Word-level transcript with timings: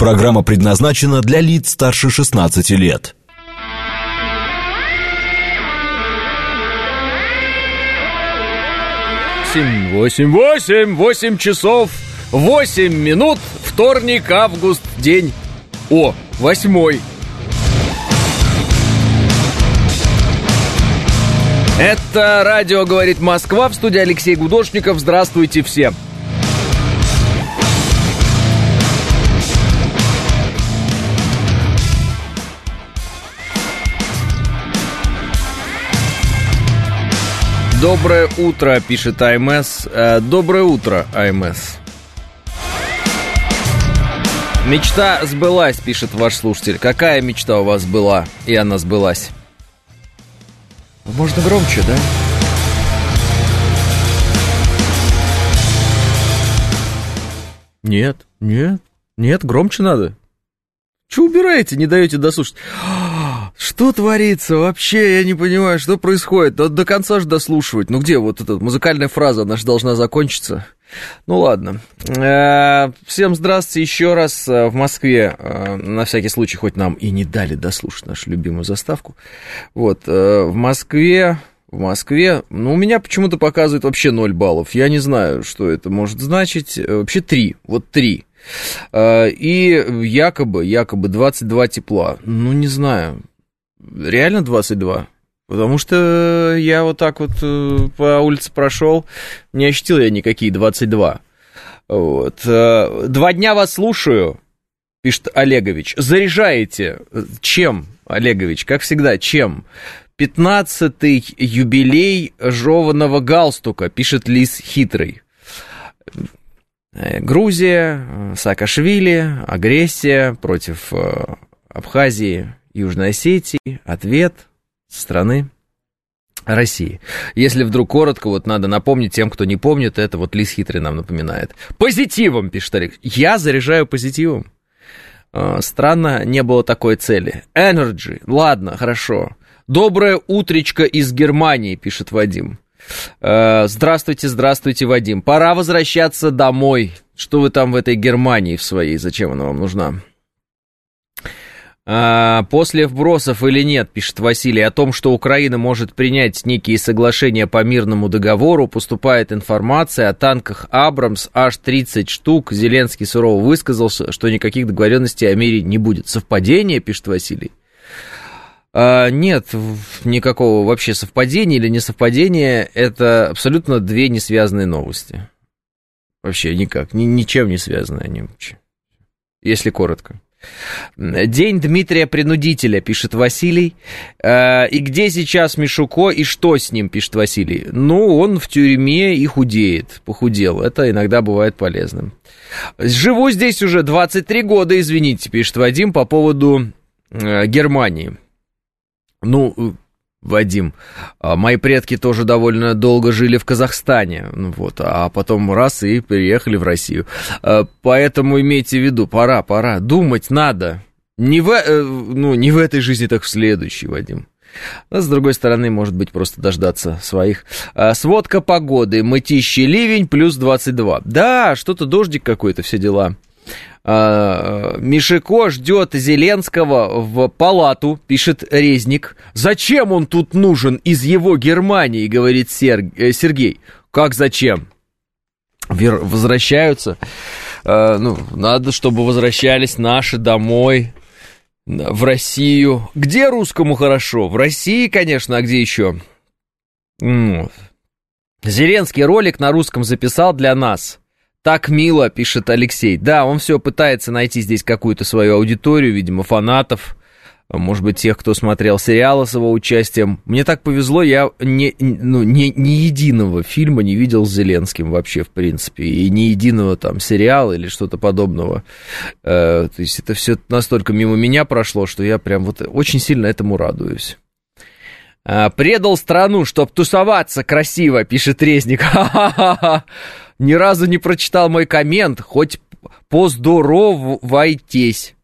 Программа 0.00 0.42
предназначена 0.42 1.20
для 1.20 1.42
лиц 1.42 1.72
старше 1.72 2.08
16 2.08 2.70
лет. 2.70 3.14
Восемь, 9.52 9.92
восемь, 9.92 10.30
восемь, 10.30 10.94
восемь 10.94 11.36
часов, 11.36 11.90
восемь 12.30 12.94
минут, 12.94 13.38
вторник, 13.62 14.30
август, 14.30 14.80
день. 14.96 15.34
О, 15.90 16.14
восьмой. 16.38 17.02
Это 21.78 22.40
радио 22.42 22.86
«Говорит 22.86 23.20
Москва» 23.20 23.68
в 23.68 23.74
студии 23.74 23.98
Алексей 23.98 24.34
Гудошников. 24.34 24.98
Здравствуйте 24.98 25.62
всем. 25.62 25.94
Доброе 37.80 38.28
утро, 38.36 38.78
пишет 38.86 39.22
АМС. 39.22 39.86
Э, 39.90 40.20
доброе 40.20 40.64
утро, 40.64 41.06
АМС. 41.14 41.78
Мечта 44.66 45.24
сбылась, 45.24 45.80
пишет 45.80 46.12
ваш 46.12 46.34
слушатель. 46.34 46.78
Какая 46.78 47.22
мечта 47.22 47.58
у 47.58 47.64
вас 47.64 47.86
была, 47.86 48.26
и 48.44 48.54
она 48.54 48.76
сбылась? 48.76 49.30
Можно 51.06 51.42
громче, 51.42 51.82
да? 51.86 51.96
Нет, 57.82 58.26
нет, 58.40 58.82
нет, 59.16 59.42
громче 59.42 59.82
надо. 59.82 60.14
Че 61.08 61.22
убираете, 61.22 61.76
не 61.76 61.86
даете 61.86 62.18
дослушать? 62.18 62.56
Что 63.56 63.92
творится 63.92 64.56
вообще? 64.56 65.18
Я 65.18 65.24
не 65.24 65.34
понимаю, 65.34 65.78
что 65.78 65.98
происходит. 65.98 66.54
До, 66.54 66.68
до 66.68 66.84
конца 66.84 67.20
же 67.20 67.26
дослушивать. 67.26 67.90
Ну 67.90 67.98
где 67.98 68.18
вот 68.18 68.40
эта 68.40 68.54
музыкальная 68.54 69.08
фраза, 69.08 69.42
она 69.42 69.56
же 69.56 69.66
должна 69.66 69.94
закончиться. 69.94 70.66
Ну 71.26 71.38
ладно. 71.38 71.80
Э, 72.08 72.90
всем 73.06 73.34
здравствуйте 73.34 73.82
еще 73.82 74.14
раз 74.14 74.48
э, 74.48 74.68
в 74.68 74.74
Москве. 74.74 75.34
Э, 75.38 75.76
на 75.76 76.04
всякий 76.04 76.28
случай, 76.28 76.56
хоть 76.56 76.76
нам 76.76 76.94
и 76.94 77.10
не 77.10 77.24
дали 77.24 77.54
дослушать 77.54 78.06
нашу 78.06 78.30
любимую 78.30 78.64
заставку. 78.64 79.16
Вот, 79.74 80.06
в 80.06 80.52
Москве 80.52 81.38
в 81.70 81.78
Москве, 81.78 82.42
ну, 82.50 82.72
у 82.72 82.76
меня 82.76 82.98
почему-то 82.98 83.38
показывает 83.38 83.84
вообще 83.84 84.10
0 84.10 84.32
баллов. 84.32 84.74
Я 84.74 84.88
не 84.88 84.98
знаю, 84.98 85.44
что 85.44 85.70
это 85.70 85.88
может 85.88 86.18
значить. 86.18 86.80
Вообще 86.84 87.20
3, 87.20 87.56
вот 87.64 87.88
3. 87.92 88.24
И 88.92 89.86
якобы, 90.02 90.64
якобы 90.64 91.06
22 91.06 91.68
тепла. 91.68 92.18
Ну, 92.24 92.52
не 92.52 92.66
знаю. 92.66 93.22
Реально 93.94 94.42
22? 94.42 95.06
Потому 95.50 95.78
что 95.78 96.54
я 96.56 96.84
вот 96.84 96.98
так 96.98 97.18
вот 97.18 97.32
э, 97.42 97.88
по 97.96 98.20
улице 98.20 98.52
прошел, 98.52 99.04
не 99.52 99.66
ощутил 99.66 99.98
я 99.98 100.08
никакие 100.08 100.52
22. 100.52 101.20
Вот. 101.88 102.40
Э, 102.46 103.06
Два 103.08 103.32
дня 103.32 103.56
вас 103.56 103.72
слушаю, 103.72 104.38
пишет 105.02 105.26
Олегович. 105.34 105.94
Заряжаете. 105.96 107.00
Чем, 107.40 107.86
Олегович? 108.06 108.64
Как 108.64 108.82
всегда, 108.82 109.18
чем? 109.18 109.64
Пятнадцатый 110.14 111.24
юбилей 111.36 112.32
жеванного 112.38 113.18
галстука, 113.18 113.90
пишет 113.90 114.28
Лис 114.28 114.56
Хитрый. 114.56 115.22
Э, 116.92 117.18
Грузия, 117.18 118.34
Саакашвили, 118.36 119.38
агрессия 119.48 120.34
против 120.34 120.92
Абхазии, 121.68 122.54
Южной 122.72 123.10
Осетии, 123.10 123.80
ответ 123.84 124.48
со 124.88 125.02
стороны 125.02 125.50
России. 126.44 127.00
Если 127.34 127.64
вдруг 127.64 127.90
коротко, 127.90 128.28
вот 128.28 128.46
надо 128.46 128.68
напомнить 128.68 129.12
тем, 129.12 129.30
кто 129.30 129.44
не 129.44 129.56
помнит, 129.56 129.98
это 129.98 130.18
вот 130.18 130.34
Лис 130.34 130.50
Хитрый 130.50 130.80
нам 130.80 130.96
напоминает. 130.96 131.54
Позитивом, 131.78 132.50
пишет 132.50 132.74
Олег. 132.74 132.94
Я 133.02 133.38
заряжаю 133.38 133.86
позитивом. 133.86 134.50
А, 135.32 135.60
странно, 135.60 136.24
не 136.24 136.42
было 136.42 136.64
такой 136.64 136.96
цели. 136.96 137.44
Energy. 137.54 138.22
Ладно, 138.26 138.76
хорошо. 138.76 139.36
Доброе 139.66 140.20
утречко 140.26 140.84
из 140.84 141.12
Германии, 141.12 141.76
пишет 141.76 142.10
Вадим. 142.10 142.58
А, 143.20 143.66
здравствуйте, 143.68 144.28
здравствуйте, 144.28 144.86
Вадим. 144.86 145.22
Пора 145.22 145.54
возвращаться 145.54 146.30
домой. 146.30 146.92
Что 147.14 147.40
вы 147.40 147.50
там 147.50 147.72
в 147.72 147.76
этой 147.76 147.96
Германии 147.96 148.56
в 148.56 148.62
своей? 148.62 148.96
Зачем 148.96 149.32
она 149.32 149.44
вам 149.44 149.58
нужна? 149.58 150.00
А, 151.86 152.44
после 152.44 152.86
вбросов 152.86 153.42
или 153.42 153.62
нет, 153.62 153.90
пишет 153.90 154.20
Василий, 154.20 154.60
о 154.60 154.70
том, 154.70 154.92
что 154.92 155.12
Украина 155.12 155.58
может 155.58 155.94
принять 155.94 156.44
некие 156.44 156.78
соглашения 156.78 157.46
по 157.46 157.64
мирному 157.64 158.08
договору, 158.08 158.68
поступает 158.68 159.32
информация 159.32 160.08
о 160.08 160.14
танках 160.14 160.66
«Абрамс» 160.70 161.28
аж 161.32 161.56
30 161.56 162.08
штук. 162.08 162.52
Зеленский 162.52 163.06
сурово 163.06 163.42
высказался, 163.42 164.12
что 164.12 164.28
никаких 164.28 164.66
договоренностей 164.66 165.26
о 165.26 165.34
мире 165.34 165.62
не 165.62 165.78
будет. 165.78 166.06
Совпадение, 166.06 166.80
пишет 166.80 167.06
Василий? 167.06 167.50
А, 168.72 169.08
нет 169.08 169.48
никакого 170.04 170.66
вообще 170.66 170.94
совпадения 170.94 171.56
или 171.56 171.68
несовпадения. 171.68 172.70
Это 172.74 173.30
абсолютно 173.30 173.80
две 173.80 174.08
несвязанные 174.08 174.66
новости. 174.66 175.28
Вообще 176.22 176.54
никак, 176.54 176.92
ни, 176.92 177.04
ничем 177.04 177.48
не 177.48 177.56
связаны 177.56 178.00
они. 178.00 178.24
Если 179.42 179.70
коротко. 179.70 180.20
День 180.96 181.60
Дмитрия 181.60 182.06
Принудителя, 182.06 182.80
пишет 182.80 183.14
Василий. 183.14 183.74
Э, 184.22 184.68
и 184.68 184.78
где 184.78 185.10
сейчас 185.10 185.56
Мишуко 185.56 186.10
и 186.10 186.24
что 186.24 186.56
с 186.56 186.72
ним, 186.72 186.88
пишет 186.88 187.14
Василий? 187.14 187.66
Ну, 187.70 188.18
он 188.18 188.38
в 188.38 188.48
тюрьме 188.48 189.14
и 189.14 189.26
худеет, 189.26 190.00
похудел. 190.04 190.60
Это 190.60 190.90
иногда 190.90 191.22
бывает 191.22 191.56
полезным. 191.56 192.12
Живу 192.78 193.30
здесь 193.30 193.62
уже 193.62 193.82
23 193.82 194.42
года, 194.42 194.78
извините, 194.78 195.30
пишет 195.30 195.56
Вадим 195.56 195.92
по 195.92 196.04
поводу 196.04 196.72
э, 197.10 197.46
Германии. 197.46 198.16
Ну, 199.22 199.76
Вадим, 200.22 200.74
а 201.18 201.34
мои 201.34 201.56
предки 201.56 201.96
тоже 201.96 202.24
довольно 202.24 202.74
долго 202.74 203.10
жили 203.10 203.38
в 203.38 203.46
Казахстане, 203.46 204.28
ну 204.34 204.52
вот, 204.54 204.74
а 204.78 205.08
потом 205.08 205.50
раз 205.52 205.82
и 205.82 206.00
переехали 206.00 206.56
в 206.56 206.62
Россию. 206.62 207.06
А, 207.42 207.66
поэтому 207.80 208.38
имейте 208.38 208.78
в 208.78 208.84
виду, 208.84 209.06
пора, 209.06 209.42
пора, 209.42 209.80
думать 209.80 210.28
надо. 210.28 210.82
Не 211.16 211.40
в, 211.40 211.50
э, 211.50 211.82
ну, 211.82 212.34
не 212.34 212.50
в 212.50 212.58
этой 212.58 212.80
жизни, 212.80 213.06
так 213.06 213.22
в 213.22 213.28
следующей, 213.28 213.86
Вадим. 213.86 214.26
А 214.90 215.00
с 215.00 215.08
другой 215.08 215.34
стороны, 215.34 215.70
может 215.70 215.94
быть, 215.94 216.10
просто 216.10 216.40
дождаться 216.40 216.98
своих. 217.02 217.44
Сводка 217.92 218.40
погоды. 218.40 219.02
Мытищий 219.02 219.66
ливень 219.66 220.08
плюс 220.08 220.36
22. 220.36 221.02
Да, 221.04 221.54
что-то 221.56 221.86
дождик 221.86 222.24
какой-то, 222.24 222.62
все 222.62 222.78
дела. 222.78 223.16
А, 223.82 224.76
Мишико 224.78 225.50
ждет 225.50 225.94
Зеленского 225.94 227.00
в 227.00 227.28
палату, 227.28 227.98
пишет 228.06 228.44
Резник. 228.50 229.16
Зачем 229.32 229.92
он 229.92 230.06
тут 230.06 230.34
нужен 230.34 230.76
из 230.84 231.02
его 231.02 231.36
Германии, 231.36 232.06
говорит 232.06 232.48
э, 232.48 233.12
Сергей. 233.12 233.60
Как 233.90 234.14
зачем? 234.14 234.68
Возвращаются. 235.68 236.98
А, 237.64 237.98
ну, 237.98 238.18
надо, 238.32 238.72
чтобы 238.72 239.06
возвращались 239.06 239.78
наши 239.78 240.18
домой, 240.18 240.92
в 241.66 242.04
Россию. 242.04 242.88
Где 242.94 243.28
русскому 243.28 243.74
хорошо? 243.74 244.28
В 244.28 244.36
России, 244.36 244.88
конечно, 244.88 245.36
а 245.36 245.42
где 245.42 245.60
еще? 245.60 246.00
Зеленский 248.42 249.04
ролик 249.04 249.38
на 249.38 249.52
русском 249.52 249.84
записал 249.84 250.32
для 250.32 250.54
нас. 250.54 250.99
Так 251.42 251.70
мило, 251.70 252.10
пишет 252.10 252.50
Алексей. 252.50 252.98
Да, 252.98 253.24
он 253.24 253.38
все 253.38 253.58
пытается 253.58 254.12
найти 254.12 254.42
здесь 254.42 254.62
какую-то 254.62 255.04
свою 255.04 255.36
аудиторию, 255.36 255.94
видимо, 255.94 256.22
фанатов, 256.22 256.96
может 257.52 257.82
быть, 257.82 257.96
тех, 257.96 258.16
кто 258.16 258.34
смотрел 258.34 258.78
сериалы 258.78 259.26
с 259.26 259.34
его 259.34 259.50
участием. 259.50 260.20
Мне 260.24 260.44
так 260.44 260.62
повезло, 260.62 261.02
я 261.02 261.30
не, 261.40 261.74
ну, 261.80 262.22
не, 262.22 262.50
ни 262.50 262.68
единого 262.68 263.42
фильма 263.42 263.82
не 263.82 263.96
видел 263.96 264.24
с 264.24 264.30
Зеленским 264.30 264.90
вообще, 264.90 265.24
в 265.24 265.30
принципе, 265.30 265.84
и 265.84 266.10
ни 266.10 266.28
единого 266.28 266.76
там 266.76 267.00
сериала 267.00 267.52
или 267.52 267.66
что-то 267.68 267.98
подобного. 267.98 268.62
Э, 269.24 269.68
то 269.74 269.80
есть 269.80 269.98
это 269.98 270.14
все 270.14 270.36
настолько 270.48 270.92
мимо 270.92 271.16
меня 271.16 271.44
прошло, 271.44 271.86
что 271.86 272.04
я 272.04 272.18
прям 272.18 272.44
вот 272.44 272.62
очень 272.62 273.00
сильно 273.00 273.26
этому 273.26 273.56
радуюсь. 273.56 274.18
Э, 275.24 275.50
предал 275.50 275.96
страну, 275.96 276.44
чтоб 276.44 276.70
тусоваться 276.70 277.42
красиво, 277.42 278.04
пишет 278.04 278.42
Резник. 278.42 278.80
Ха-ха-ха 278.82 279.84
ни 280.40 280.54
разу 280.54 280.86
не 280.86 280.98
прочитал 280.98 281.48
мой 281.48 281.66
коммент, 281.66 282.20
хоть 282.20 282.60
поздоровайтесь. 283.08 285.14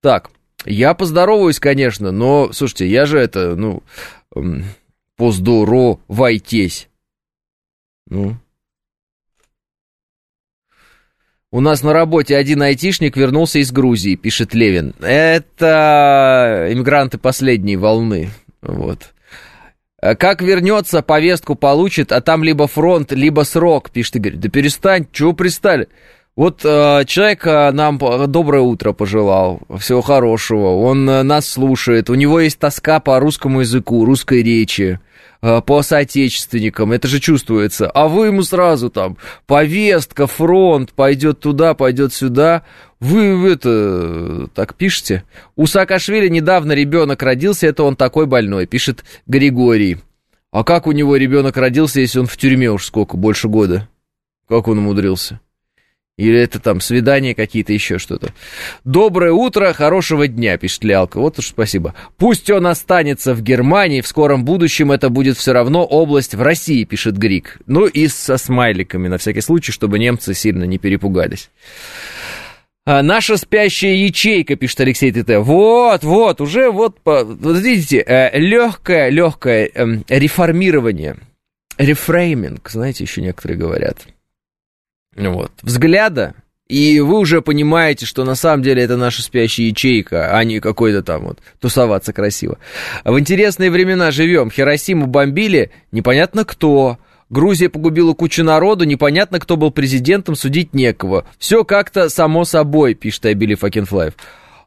Так, 0.00 0.30
я 0.64 0.94
поздороваюсь, 0.94 1.60
конечно, 1.60 2.10
но, 2.10 2.50
слушайте, 2.52 2.88
я 2.88 3.04
же 3.04 3.18
это, 3.18 3.54
ну, 3.54 3.82
поздоровайтесь. 5.16 6.88
Ну. 8.06 8.36
У 11.52 11.60
нас 11.60 11.82
на 11.82 11.92
работе 11.92 12.34
один 12.36 12.62
айтишник 12.62 13.18
вернулся 13.18 13.58
из 13.58 13.72
Грузии, 13.72 14.14
пишет 14.14 14.54
Левин. 14.54 14.94
Это 15.00 16.68
иммигранты 16.70 17.18
последней 17.18 17.76
волны. 17.76 18.30
Вот. 18.62 19.12
Как 20.00 20.40
вернется, 20.40 21.02
повестку 21.02 21.54
получит, 21.54 22.10
а 22.10 22.20
там 22.20 22.42
либо 22.42 22.66
фронт, 22.66 23.12
либо 23.12 23.42
срок, 23.42 23.90
пишет 23.90 24.16
Игорь. 24.16 24.36
Да 24.36 24.48
перестань, 24.48 25.06
чего 25.12 25.34
пристали? 25.34 25.88
Вот 26.36 26.64
э, 26.64 27.04
человек 27.06 27.46
э, 27.46 27.70
нам 27.72 27.98
доброе 27.98 28.62
утро 28.62 28.92
пожелал, 28.92 29.60
всего 29.78 30.00
хорошего, 30.00 30.76
он 30.80 31.10
э, 31.10 31.22
нас 31.22 31.46
слушает, 31.46 32.08
у 32.08 32.14
него 32.14 32.40
есть 32.40 32.58
тоска 32.58 32.98
по 33.00 33.18
русскому 33.20 33.60
языку, 33.60 34.06
русской 34.06 34.42
речи, 34.42 34.98
э, 34.98 35.09
по 35.40 35.82
соотечественникам, 35.82 36.92
это 36.92 37.08
же 37.08 37.18
чувствуется. 37.18 37.90
А 37.90 38.08
вы 38.08 38.26
ему 38.26 38.42
сразу 38.42 38.90
там, 38.90 39.16
повестка, 39.46 40.26
фронт, 40.26 40.92
пойдет 40.92 41.40
туда, 41.40 41.74
пойдет 41.74 42.12
сюда. 42.12 42.64
Вы 43.00 43.50
это 43.50 44.48
так 44.54 44.74
пишете? 44.74 45.24
У 45.56 45.66
Саакашвили 45.66 46.28
недавно 46.28 46.72
ребенок 46.72 47.22
родился, 47.22 47.66
это 47.66 47.84
он 47.84 47.96
такой 47.96 48.26
больной, 48.26 48.66
пишет 48.66 49.04
Григорий. 49.26 49.98
А 50.52 50.64
как 50.64 50.86
у 50.86 50.92
него 50.92 51.16
ребенок 51.16 51.56
родился, 51.56 52.00
если 52.00 52.18
он 52.18 52.26
в 52.26 52.36
тюрьме 52.36 52.70
уж 52.70 52.84
сколько, 52.84 53.16
больше 53.16 53.48
года? 53.48 53.88
Как 54.48 54.68
он 54.68 54.78
умудрился? 54.78 55.40
Или 56.20 56.38
это 56.38 56.60
там 56.60 56.82
свидания 56.82 57.34
какие-то, 57.34 57.72
еще 57.72 57.98
что-то. 57.98 58.34
Доброе 58.84 59.32
утро, 59.32 59.72
хорошего 59.72 60.28
дня, 60.28 60.58
пишет 60.58 60.84
Лялка. 60.84 61.18
Вот 61.18 61.38
уж 61.38 61.46
спасибо. 61.46 61.94
Пусть 62.18 62.50
он 62.50 62.66
останется 62.66 63.32
в 63.32 63.42
Германии, 63.42 64.02
в 64.02 64.06
скором 64.06 64.44
будущем 64.44 64.92
это 64.92 65.08
будет 65.08 65.38
все 65.38 65.52
равно 65.52 65.82
область 65.82 66.34
в 66.34 66.42
России, 66.42 66.84
пишет 66.84 67.16
Грик. 67.16 67.58
Ну 67.66 67.86
и 67.86 68.06
со 68.08 68.36
смайликами, 68.36 69.08
на 69.08 69.16
всякий 69.16 69.40
случай, 69.40 69.72
чтобы 69.72 69.98
немцы 69.98 70.34
сильно 70.34 70.64
не 70.64 70.76
перепугались. 70.76 71.48
А, 72.84 73.02
наша 73.02 73.38
спящая 73.38 73.94
ячейка, 73.94 74.56
пишет 74.56 74.80
Алексей 74.80 75.12
ТТ. 75.12 75.38
Вот, 75.38 76.04
вот, 76.04 76.42
уже 76.42 76.70
вот, 76.70 76.98
вот 77.04 77.58
видите, 77.58 78.04
э, 78.06 78.38
легкое, 78.38 79.08
легкое 79.08 79.70
эм, 79.72 80.04
реформирование. 80.08 81.16
Рефрейминг, 81.78 82.68
знаете, 82.68 83.04
еще 83.04 83.22
некоторые 83.22 83.56
говорят 83.56 84.06
вот, 85.16 85.52
взгляда, 85.62 86.34
и 86.70 87.00
вы 87.00 87.18
уже 87.18 87.42
понимаете, 87.42 88.06
что 88.06 88.24
на 88.24 88.36
самом 88.36 88.62
деле 88.62 88.84
это 88.84 88.96
наша 88.96 89.22
спящая 89.22 89.66
ячейка, 89.66 90.36
а 90.38 90.44
не 90.44 90.60
какой-то 90.60 91.02
там 91.02 91.24
вот 91.24 91.40
тусоваться 91.58 92.12
красиво. 92.12 92.58
В 93.04 93.18
интересные 93.18 93.72
времена 93.72 94.12
живем. 94.12 94.52
Хиросиму 94.52 95.06
бомбили, 95.06 95.72
непонятно 95.90 96.44
кто. 96.44 96.98
Грузия 97.28 97.68
погубила 97.68 98.12
кучу 98.12 98.44
народу, 98.44 98.84
непонятно, 98.84 99.40
кто 99.40 99.56
был 99.56 99.72
президентом, 99.72 100.36
судить 100.36 100.72
некого. 100.72 101.26
Все 101.40 101.64
как-то 101.64 102.08
само 102.08 102.44
собой, 102.44 102.94
пишет 102.94 103.26
Абили 103.26 103.56
Факенфлаев. 103.56 104.14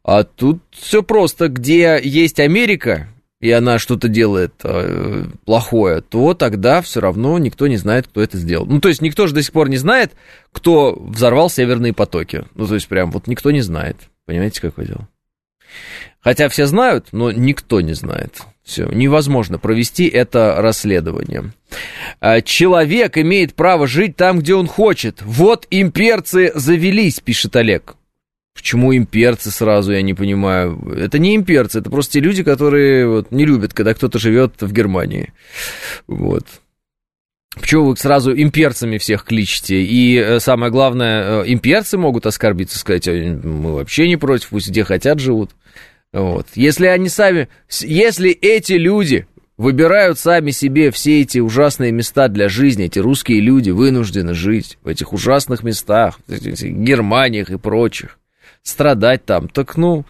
А 0.03 0.23
тут 0.23 0.61
все 0.71 1.03
просто. 1.03 1.47
Где 1.47 2.01
есть 2.03 2.41
Америка, 2.41 3.07
и 3.43 3.51
она 3.51 3.77
что-то 3.77 4.07
делает 4.07 4.53
э, 4.63 5.25
плохое, 5.43 5.99
то 5.99 6.33
тогда 6.33 6.81
все 6.81 7.01
равно 7.01 7.37
никто 7.37 7.67
не 7.67 7.75
знает, 7.75 8.07
кто 8.07 8.23
это 8.23 8.37
сделал. 8.37 8.65
Ну, 8.65 8.79
то 8.79 8.87
есть 8.87 9.01
никто 9.01 9.27
же 9.27 9.33
до 9.33 9.43
сих 9.43 9.51
пор 9.51 9.67
не 9.67 9.75
знает, 9.75 10.13
кто 10.53 10.97
взорвал 10.97 11.49
северные 11.49 11.91
потоки. 11.91 12.45
Ну, 12.55 12.65
то 12.65 12.75
есть 12.75 12.87
прям 12.87 13.11
вот 13.11 13.27
никто 13.27 13.51
не 13.51 13.59
знает. 13.59 13.97
Понимаете, 14.25 14.61
какое 14.61 14.85
дело? 14.85 15.09
Хотя 16.21 16.47
все 16.47 16.67
знают, 16.67 17.07
но 17.11 17.33
никто 17.33 17.81
не 17.81 17.91
знает. 17.91 18.43
Все, 18.63 18.85
невозможно 18.85 19.59
провести 19.59 20.07
это 20.07 20.55
расследование. 20.59 21.51
А, 22.21 22.39
человек 22.39 23.17
имеет 23.17 23.55
право 23.55 23.87
жить 23.87 24.15
там, 24.15 24.39
где 24.39 24.55
он 24.55 24.67
хочет. 24.67 25.21
Вот 25.21 25.67
имперцы 25.69 26.53
завелись, 26.55 27.19
пишет 27.19 27.57
Олег. 27.57 27.97
Почему 28.53 28.95
имперцы 28.95 29.49
сразу, 29.49 29.91
я 29.93 30.01
не 30.01 30.13
понимаю. 30.13 30.79
Это 30.95 31.17
не 31.17 31.35
имперцы, 31.35 31.79
это 31.79 31.89
просто 31.89 32.13
те 32.13 32.19
люди, 32.19 32.43
которые 32.43 33.07
вот, 33.07 33.31
не 33.31 33.45
любят, 33.45 33.73
когда 33.73 33.93
кто-то 33.93 34.19
живет 34.19 34.61
в 34.61 34.71
Германии. 34.71 35.33
Вот. 36.07 36.45
Почему 37.55 37.85
вы 37.85 37.97
сразу 37.97 38.35
имперцами 38.35 38.97
всех 38.97 39.25
кличете? 39.25 39.83
И 39.83 40.17
э, 40.17 40.39
самое 40.39 40.71
главное, 40.71 41.43
э, 41.43 41.43
имперцы 41.47 41.97
могут 41.97 42.25
оскорбиться, 42.25 42.79
сказать, 42.79 43.07
мы 43.07 43.75
вообще 43.75 44.07
не 44.07 44.17
против, 44.17 44.49
пусть 44.49 44.69
где 44.69 44.83
хотят 44.83 45.19
живут. 45.19 45.51
Вот. 46.11 46.47
Если 46.55 46.87
они 46.87 47.09
сами, 47.09 47.49
если 47.69 48.31
эти 48.31 48.73
люди 48.73 49.27
выбирают 49.57 50.17
сами 50.17 50.51
себе 50.51 50.89
все 50.91 51.21
эти 51.21 51.39
ужасные 51.39 51.91
места 51.91 52.27
для 52.27 52.49
жизни, 52.49 52.85
эти 52.85 52.99
русские 52.99 53.39
люди 53.39 53.69
вынуждены 53.69 54.33
жить 54.33 54.77
в 54.83 54.87
этих 54.87 55.13
ужасных 55.13 55.63
местах, 55.63 56.19
в 56.27 56.31
этих 56.31 56.59
Германиях 56.63 57.51
и 57.51 57.57
прочих, 57.57 58.17
страдать 58.63 59.25
там. 59.25 59.47
Так 59.47 59.77
ну, 59.77 60.05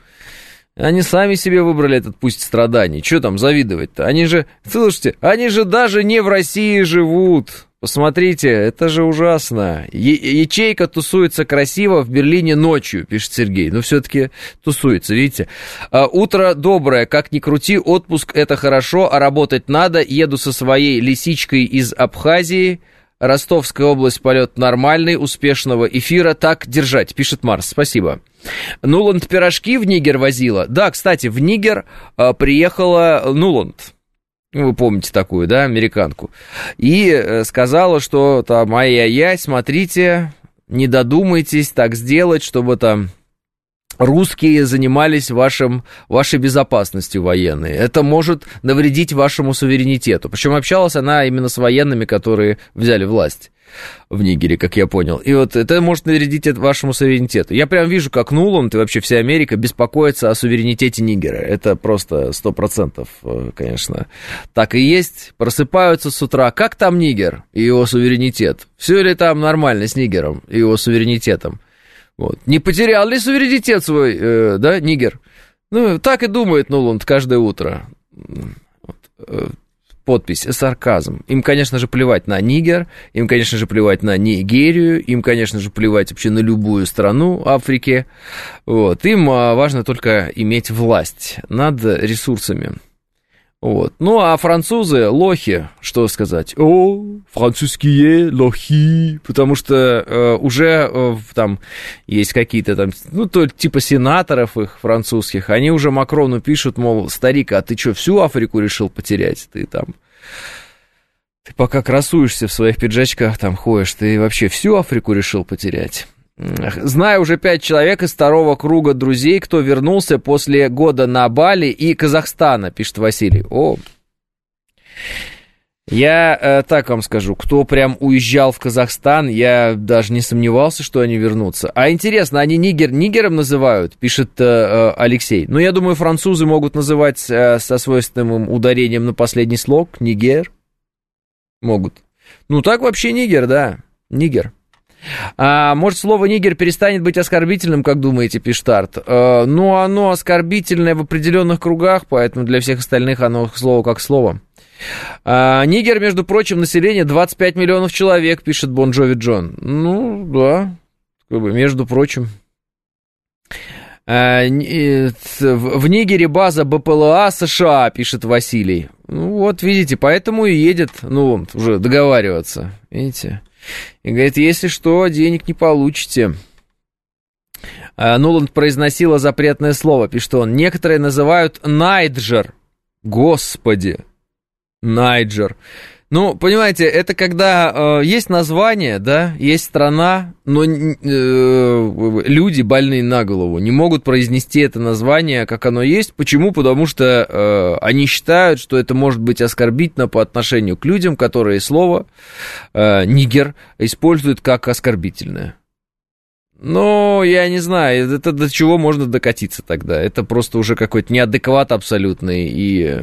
они 0.76 1.02
сами 1.02 1.36
себе 1.36 1.62
выбрали 1.62 1.98
этот 1.98 2.18
пусть 2.18 2.42
страданий. 2.42 3.04
Что 3.04 3.20
там 3.20 3.38
завидовать-то? 3.38 4.06
Они 4.06 4.26
же, 4.26 4.48
слушайте, 4.66 5.16
они 5.22 5.50
же 5.50 5.66
даже 5.66 6.04
не 6.04 6.22
в 6.22 6.28
России 6.28 6.82
живут. 6.82 7.68
Посмотрите, 7.80 8.48
это 8.48 8.88
же 8.88 9.04
ужасно. 9.04 9.86
Ячейка 9.92 10.88
тусуется 10.88 11.44
красиво 11.44 12.02
в 12.02 12.10
Берлине 12.10 12.56
ночью, 12.56 13.06
пишет 13.06 13.34
Сергей. 13.34 13.72
Но 13.72 13.82
все-таки 13.82 14.30
тусуется, 14.64 15.14
видите. 15.14 15.50
А, 15.92 16.08
утро 16.08 16.54
доброе, 16.54 17.06
как 17.06 17.34
ни 17.34 17.40
крути, 17.40 17.78
отпуск 17.78 18.32
это 18.36 18.56
хорошо, 18.56 19.14
а 19.14 19.20
работать 19.20 19.68
надо. 19.68 20.02
Еду 20.02 20.38
со 20.38 20.54
своей 20.54 21.02
лисичкой 21.02 21.66
из 21.66 21.94
Абхазии. 21.94 22.80
Ростовская 23.20 23.86
область, 23.86 24.22
полет 24.22 24.58
нормальный, 24.58 25.22
успешного 25.22 25.86
эфира. 25.86 26.36
Так 26.36 26.68
держать, 26.68 27.14
пишет 27.14 27.44
Марс. 27.44 27.68
Спасибо. 27.68 28.22
Нуланд 28.82 29.28
пирожки 29.28 29.78
в 29.78 29.86
Нигер 29.86 30.18
возила. 30.18 30.66
Да, 30.68 30.92
кстати, 30.92 31.28
в 31.28 31.40
Нигер 31.40 31.86
а, 32.16 32.34
приехала 32.34 33.24
Нуланд. 33.34 33.94
Вы 34.54 34.74
помните 34.74 35.12
такую, 35.12 35.48
да, 35.48 35.64
американку. 35.64 36.30
И 36.78 37.10
э, 37.10 37.44
сказала, 37.44 38.00
что 38.00 38.44
там, 38.44 38.76
ай-яй-яй, 38.76 39.38
смотрите, 39.40 40.32
не 40.68 40.88
додумайтесь 40.88 41.72
так 41.72 41.96
сделать, 41.96 42.44
чтобы 42.44 42.78
там 42.78 43.10
русские 43.98 44.66
занимались 44.66 45.32
вашим, 45.32 45.84
вашей 46.08 46.38
безопасностью 46.38 47.24
военной. 47.24 47.72
Это 47.72 48.04
может 48.04 48.44
навредить 48.62 49.12
вашему 49.12 49.56
суверенитету. 49.56 50.30
Причем 50.30 50.54
общалась 50.54 50.96
она 50.96 51.26
именно 51.26 51.50
с 51.50 51.58
военными, 51.58 52.06
которые 52.06 52.60
взяли 52.76 53.06
власть 53.06 53.52
в 54.10 54.22
Нигере, 54.22 54.58
как 54.58 54.78
я 54.78 54.88
понял. 54.88 55.18
И 55.18 55.34
вот 55.34 55.56
это 55.56 55.82
может 55.82 56.06
навредить 56.06 56.48
вашему 56.58 56.94
суверенитету. 56.94 57.54
Я 57.54 57.68
прям 57.68 57.90
вижу, 57.90 58.10
как 58.10 58.32
Нуланд 58.32 58.74
и 58.76 58.78
вообще 58.78 59.00
вся 59.00 59.18
Америка 59.18 59.56
беспокоится 59.56 60.30
о 60.30 60.36
суверенитете 60.36 61.04
Нигера. 61.04 61.38
Это 61.38 61.76
просто 61.76 62.32
сто 62.32 62.52
процентов, 62.52 63.08
э, 63.24 63.52
конечно. 63.56 64.08
Так 64.54 64.76
и 64.76 64.80
есть. 64.80 65.34
Просыпаются 65.38 66.12
с 66.12 66.22
утра. 66.22 66.52
Как 66.52 66.76
там 66.76 67.00
Нигер 67.00 67.44
и 67.54 67.64
его 67.64 67.86
суверенитет? 67.86 68.68
Все 68.78 69.02
ли 69.02 69.16
там 69.16 69.40
нормально 69.40 69.88
с 69.88 69.96
Нигером 69.96 70.44
и 70.48 70.60
его 70.60 70.78
суверенитетом? 70.78 71.60
Вот. 72.18 72.40
Не 72.46 72.60
потерял 72.60 73.08
ли 73.08 73.18
суверенитет 73.18 73.84
свой, 73.84 74.18
э, 74.20 74.58
да, 74.60 74.80
Нигер? 74.80 75.20
Ну, 75.72 75.98
так 75.98 76.22
и 76.22 76.28
думает 76.28 76.70
Нуланд 76.70 77.04
каждое 77.04 77.40
утро. 77.40 77.88
Вот. 78.12 78.98
Подпись 80.06 80.46
«Сарказм». 80.50 81.22
Им, 81.28 81.42
конечно 81.42 81.80
же, 81.80 81.88
плевать 81.88 82.28
на 82.28 82.42
Нигер, 82.42 82.88
им, 83.14 83.28
конечно 83.28 83.58
же, 83.58 83.68
плевать 83.68 84.04
на 84.04 84.18
Нигерию, 84.18 85.02
им, 85.02 85.22
конечно 85.22 85.60
же, 85.60 85.70
плевать 85.70 86.12
вообще 86.12 86.30
на 86.30 86.40
любую 86.40 86.86
страну 86.86 87.42
Африки. 87.46 88.06
Вот. 88.66 89.06
Им 89.06 89.30
а, 89.30 89.56
важно 89.56 89.84
только 89.84 90.32
иметь 90.36 90.72
власть 90.72 91.38
над 91.48 91.84
ресурсами. 91.84 92.74
Вот. 93.64 93.94
Ну, 94.00 94.20
а 94.20 94.36
французы 94.36 95.08
лохи, 95.08 95.70
что 95.80 96.10
сказать? 96.10 96.54
О, 96.58 97.02
французские 97.32 98.30
лохи, 98.30 99.22
потому 99.26 99.56
что 99.56 100.04
э, 100.06 100.36
уже 100.36 100.90
э, 100.94 101.16
там 101.34 101.60
есть 102.06 102.34
какие-то 102.34 102.76
там, 102.76 102.92
ну, 103.10 103.26
то 103.26 103.48
типа 103.48 103.80
сенаторов 103.80 104.58
их 104.58 104.80
французских, 104.82 105.50
они 105.50 105.72
уже 105.72 105.92
Макрону 105.92 106.42
пишут, 106.42 106.78
мол, 106.78 107.10
старик, 107.10 107.54
а 107.54 107.62
ты 107.62 107.78
что, 107.78 107.94
всю 107.94 108.20
Африку 108.20 108.60
решил 108.60 108.90
потерять? 108.90 109.48
Ты 109.54 109.66
там... 109.66 109.96
Ты 111.46 111.54
пока 111.56 111.82
красуешься 111.82 112.48
в 112.48 112.54
своих 112.54 112.76
пиджачках, 112.76 113.38
там 113.38 113.56
ходишь, 113.56 113.94
ты 113.94 114.20
вообще 114.20 114.50
всю 114.50 114.76
Африку 114.76 115.14
решил 115.14 115.46
потерять? 115.46 116.08
Знаю 116.38 117.22
уже 117.22 117.38
пять 117.38 117.62
человек 117.62 118.02
из 118.02 118.14
второго 118.14 118.56
круга 118.56 118.94
друзей, 118.94 119.40
кто 119.40 119.60
вернулся 119.60 120.18
после 120.18 120.68
года 120.68 121.06
на 121.06 121.30
Бали 121.30 121.68
и 121.68 121.94
Казахстана, 121.94 122.72
пишет 122.72 122.98
Василий. 122.98 123.44
О, 123.50 123.78
я 125.88 126.38
э, 126.42 126.64
так 126.64 126.90
вам 126.90 127.02
скажу, 127.02 127.36
кто 127.36 127.66
прям 127.66 127.98
уезжал 128.00 128.52
в 128.52 128.60
Казахстан, 128.60 129.28
я 129.28 129.76
даже 129.76 130.14
не 130.14 130.22
сомневался, 130.22 130.82
что 130.82 131.02
они 131.02 131.18
вернутся. 131.18 131.72
А 131.76 131.92
интересно, 131.92 132.40
они 132.40 132.58
Нигер 132.58 132.92
Нигером 132.92 133.36
называют, 133.36 133.98
пишет 133.98 134.40
э, 134.40 134.44
э 134.44 134.94
Алексей. 134.96 135.46
Ну, 135.48 135.60
я 135.60 135.72
думаю, 135.74 135.96
французы 135.96 136.46
могут 136.46 136.74
называть 136.74 137.30
э, 137.30 137.60
со 137.60 137.78
свойственным 137.78 138.50
ударением 138.50 139.06
на 139.06 139.14
последний 139.14 139.58
слог 139.58 140.00
Нигер. 140.00 140.52
Могут. 141.62 142.02
Ну, 142.48 142.62
так 142.62 142.82
вообще 142.82 143.12
Нигер, 143.12 143.46
да, 143.46 143.80
Нигер. 144.10 144.54
А, 145.38 145.76
может, 145.76 146.00
слово 146.00 146.26
«нигер» 146.26 146.56
перестанет 146.56 147.02
быть 147.02 147.18
оскорбительным, 147.18 147.84
как 147.84 148.00
думаете, 148.00 148.40
Пиштарт? 148.40 148.98
А, 149.06 149.46
ну, 149.46 149.76
оно 149.76 150.12
оскорбительное 150.12 150.96
в 150.96 151.02
определенных 151.02 151.60
кругах, 151.60 152.04
поэтому 152.08 152.46
для 152.46 152.60
всех 152.60 152.80
остальных 152.80 153.22
оно 153.22 153.50
слово 153.54 153.84
как 153.84 154.00
слово. 154.00 154.42
А, 155.24 155.66
Нигер, 155.66 156.00
между 156.00 156.24
прочим, 156.24 156.60
население 156.60 157.06
25 157.06 157.56
миллионов 157.56 157.92
человек, 157.92 158.44
пишет 158.44 158.72
Бон 158.72 158.92
Джон. 158.92 159.56
Ну, 159.60 160.26
да, 160.26 160.76
как 161.30 161.42
бы, 161.42 161.52
между 161.52 161.86
прочим. 161.86 162.28
А, 164.06 164.44
в 164.44 165.88
Нигере 165.88 166.28
база 166.28 166.66
БПЛА 166.66 167.30
США, 167.32 167.90
пишет 167.90 168.26
Василий. 168.26 168.90
Ну, 169.08 169.38
вот, 169.38 169.64
видите, 169.64 169.96
поэтому 169.96 170.46
и 170.46 170.56
едет, 170.56 170.90
ну, 171.02 171.46
уже 171.54 171.80
договариваться, 171.80 172.72
видите. 172.90 173.42
И 174.04 174.12
говорит, 174.12 174.38
если 174.38 174.68
что, 174.68 175.08
денег 175.08 175.48
не 175.48 175.54
получите. 175.54 176.36
А, 177.96 178.18
Нуланд 178.18 178.52
произносила 178.52 179.20
запретное 179.20 179.74
слово, 179.74 180.08
пишет 180.08 180.34
он. 180.34 180.56
Некоторые 180.56 181.00
называют 181.00 181.60
Найджер. 181.64 182.54
Господи, 183.04 184.00
Найджер. 184.82 185.56
Ну, 186.14 186.36
понимаете, 186.36 186.86
это 186.86 187.16
когда 187.16 187.72
э, 187.74 188.06
есть 188.06 188.30
название, 188.30 189.00
да, 189.00 189.34
есть 189.40 189.64
страна, 189.64 190.36
но 190.46 190.64
э, 190.64 190.68
люди 192.28 192.62
больные 192.62 193.02
на 193.02 193.26
голову 193.26 193.58
не 193.58 193.72
могут 193.72 194.04
произнести 194.04 194.60
это 194.60 194.80
название, 194.80 195.48
как 195.48 195.66
оно 195.66 195.82
есть. 195.82 196.14
Почему? 196.14 196.52
Потому 196.52 196.86
что 196.86 197.26
э, 197.28 197.78
они 197.84 198.06
считают, 198.06 198.60
что 198.60 198.78
это 198.78 198.94
может 198.94 199.22
быть 199.22 199.42
оскорбительно 199.42 200.08
по 200.08 200.22
отношению 200.22 200.78
к 200.78 200.86
людям, 200.86 201.18
которые 201.18 201.60
слово 201.60 202.06
э, 202.76 203.06
нигер 203.06 203.56
используют 203.80 204.40
как 204.40 204.68
оскорбительное. 204.68 205.56
Но 206.60 207.24
я 207.24 207.50
не 207.50 207.58
знаю, 207.58 208.14
это 208.14 208.32
до 208.32 208.52
чего 208.52 208.78
можно 208.78 209.08
докатиться 209.08 209.64
тогда. 209.66 210.00
Это 210.00 210.24
просто 210.24 210.60
уже 210.60 210.76
какой-то 210.76 211.12
неадекват 211.12 211.72
абсолютный 211.72 212.50
и 212.50 212.84
э, 212.84 213.02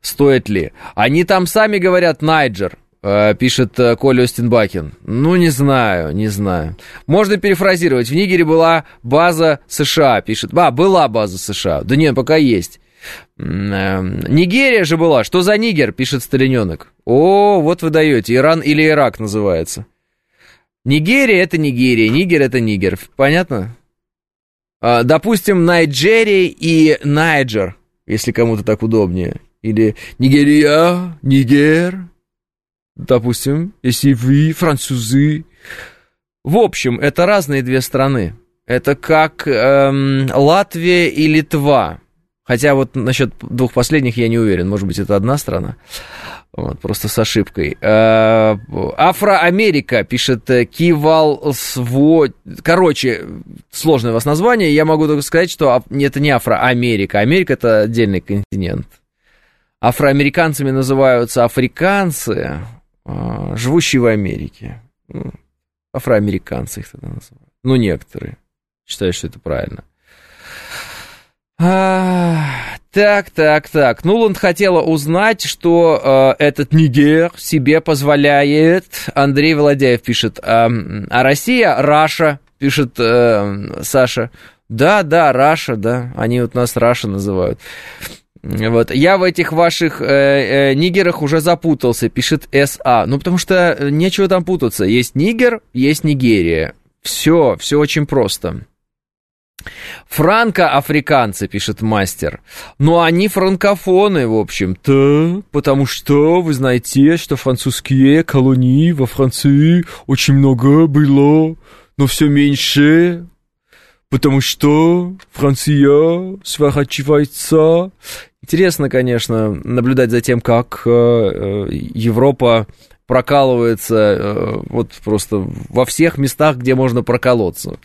стоит 0.00 0.48
ли. 0.48 0.72
Они 0.94 1.24
там 1.24 1.46
сами 1.46 1.78
говорят 1.78 2.22
Найджер, 2.22 2.78
э, 3.02 3.34
пишет 3.34 3.78
э, 3.78 3.96
Коля 3.96 4.24
Остинбакин. 4.24 4.94
Ну, 5.04 5.36
не 5.36 5.50
знаю, 5.50 6.14
не 6.14 6.28
знаю. 6.28 6.76
Можно 7.06 7.36
перефразировать. 7.36 8.08
В 8.08 8.14
Нигере 8.14 8.44
была 8.44 8.84
база 9.02 9.60
США, 9.68 10.20
пишет. 10.20 10.50
А, 10.54 10.70
была 10.70 11.08
база 11.08 11.38
США. 11.38 11.82
Да 11.82 11.96
нет, 11.96 12.14
пока 12.14 12.36
есть. 12.36 12.80
Эм, 13.38 14.20
Нигерия 14.20 14.84
же 14.84 14.96
была. 14.96 15.24
Что 15.24 15.42
за 15.42 15.56
Нигер, 15.56 15.92
пишет 15.92 16.22
Сталиненок. 16.22 16.92
О, 17.04 17.60
вот 17.60 17.82
вы 17.82 17.90
даете. 17.90 18.34
Иран 18.34 18.60
или 18.60 18.86
Ирак 18.86 19.20
называется. 19.20 19.86
Нигерия 20.84 21.42
это 21.42 21.58
Нигерия, 21.58 22.08
Нигер 22.08 22.42
это 22.42 22.60
Нигер. 22.60 22.98
Понятно? 23.16 23.76
А, 24.80 25.02
допустим, 25.02 25.64
Найджерия 25.64 26.46
и 26.46 26.98
Найджер, 27.04 27.76
если 28.06 28.32
кому-то 28.32 28.64
так 28.64 28.82
удобнее. 28.82 29.40
Или 29.68 29.96
Нигерия, 30.18 31.18
Нигер, 31.22 32.08
допустим, 32.96 33.74
если 33.82 34.14
вы 34.14 34.52
французы. 34.52 35.44
В 36.42 36.56
общем, 36.56 36.98
это 36.98 37.26
разные 37.26 37.62
две 37.62 37.80
страны. 37.80 38.34
Это 38.66 38.96
как 38.96 39.46
эм, 39.46 40.28
Латвия 40.34 41.08
и 41.08 41.26
Литва. 41.26 42.00
Хотя 42.44 42.74
вот 42.74 42.96
насчет 42.96 43.34
двух 43.42 43.74
последних 43.74 44.16
я 44.16 44.28
не 44.28 44.38
уверен. 44.38 44.68
Может 44.68 44.86
быть, 44.86 44.98
это 44.98 45.16
одна 45.16 45.36
страна. 45.36 45.76
Вот, 46.52 46.80
просто 46.80 47.08
с 47.08 47.18
ошибкой. 47.18 47.76
Э, 47.80 48.56
Афроамерика, 48.96 50.02
пишет 50.02 50.48
э, 50.48 50.64
Кивал 50.64 51.52
Сво... 51.52 52.28
Короче, 52.62 53.26
сложное 53.70 54.12
у 54.12 54.14
вас 54.14 54.24
название. 54.24 54.74
Я 54.74 54.86
могу 54.86 55.06
только 55.06 55.22
сказать, 55.22 55.50
что 55.50 55.84
это 55.90 56.20
не 56.20 56.30
Афроамерика. 56.30 57.18
Америка– 57.18 57.52
это 57.54 57.82
отдельный 57.82 58.22
континент 58.22 58.86
афроамериканцами 59.80 60.70
называются 60.70 61.44
африканцы, 61.44 62.60
а, 63.04 63.56
живущие 63.56 64.00
в 64.00 64.06
Америке. 64.06 64.82
Ну, 65.08 65.32
афроамериканцы 65.92 66.80
их 66.80 66.90
тогда 66.90 67.08
называют. 67.08 67.52
Ну, 67.62 67.76
некоторые 67.76 68.38
считают, 68.86 69.14
что 69.14 69.26
это 69.26 69.38
правильно. 69.38 69.84
А, 71.60 72.44
так, 72.92 73.30
так, 73.30 73.68
так. 73.68 74.04
Нуланд 74.04 74.38
хотела 74.38 74.80
узнать, 74.80 75.42
что 75.42 76.36
э, 76.38 76.44
этот 76.44 76.72
Нигер 76.72 77.32
себе 77.36 77.80
позволяет. 77.80 78.86
Андрей 79.14 79.54
Володяев 79.54 80.00
пишет. 80.02 80.38
Э, 80.38 80.68
а 81.10 81.22
Россия, 81.22 81.76
Russia, 81.82 82.38
пишет 82.58 82.94
э, 82.98 83.82
Саша. 83.82 84.30
Да, 84.68 85.02
да, 85.02 85.32
Russia, 85.32 85.76
да. 85.76 86.12
Они 86.16 86.40
вот 86.40 86.54
нас 86.54 86.76
Russia 86.76 87.08
называют. 87.08 87.58
Вот. 88.42 88.90
Я 88.90 89.18
в 89.18 89.22
этих 89.22 89.52
ваших 89.52 90.00
э, 90.00 90.04
э, 90.70 90.74
нигерах 90.74 91.22
уже 91.22 91.40
запутался, 91.40 92.08
пишет 92.08 92.48
СА. 92.52 93.04
Ну, 93.06 93.18
потому 93.18 93.38
что 93.38 93.76
э, 93.78 93.90
нечего 93.90 94.28
там 94.28 94.44
путаться. 94.44 94.84
Есть 94.84 95.14
нигер, 95.14 95.60
есть 95.72 96.04
Нигерия. 96.04 96.74
Все, 97.02 97.56
все 97.58 97.78
очень 97.78 98.06
просто. 98.06 98.64
Франко-африканцы, 100.08 101.48
пишет 101.48 101.82
мастер. 101.82 102.40
Но 102.78 103.02
они 103.02 103.28
франкофоны, 103.28 104.28
в 104.28 104.36
общем-то, 104.36 105.42
потому 105.50 105.86
что 105.86 106.40
вы 106.40 106.54
знаете, 106.54 107.16
что 107.16 107.36
французские 107.36 108.22
колонии 108.22 108.92
во 108.92 109.06
Франции 109.06 109.84
очень 110.06 110.34
много 110.34 110.86
было, 110.86 111.56
но 111.96 112.06
все 112.06 112.28
меньше 112.28 113.26
потому 114.10 114.40
что 114.40 115.14
Франция 115.32 116.38
сворачивается. 116.44 117.90
Интересно, 118.42 118.88
конечно, 118.88 119.54
наблюдать 119.64 120.10
за 120.10 120.20
тем, 120.20 120.40
как 120.40 120.82
э, 120.86 120.90
э, 120.90 121.68
Европа 121.70 122.66
прокалывается 123.08 123.96
э, 123.96 124.60
вот 124.68 124.92
просто 125.02 125.38
во 125.70 125.86
всех 125.86 126.18
местах, 126.18 126.58
где 126.58 126.74
можно 126.74 127.02
проколоться. 127.02 127.78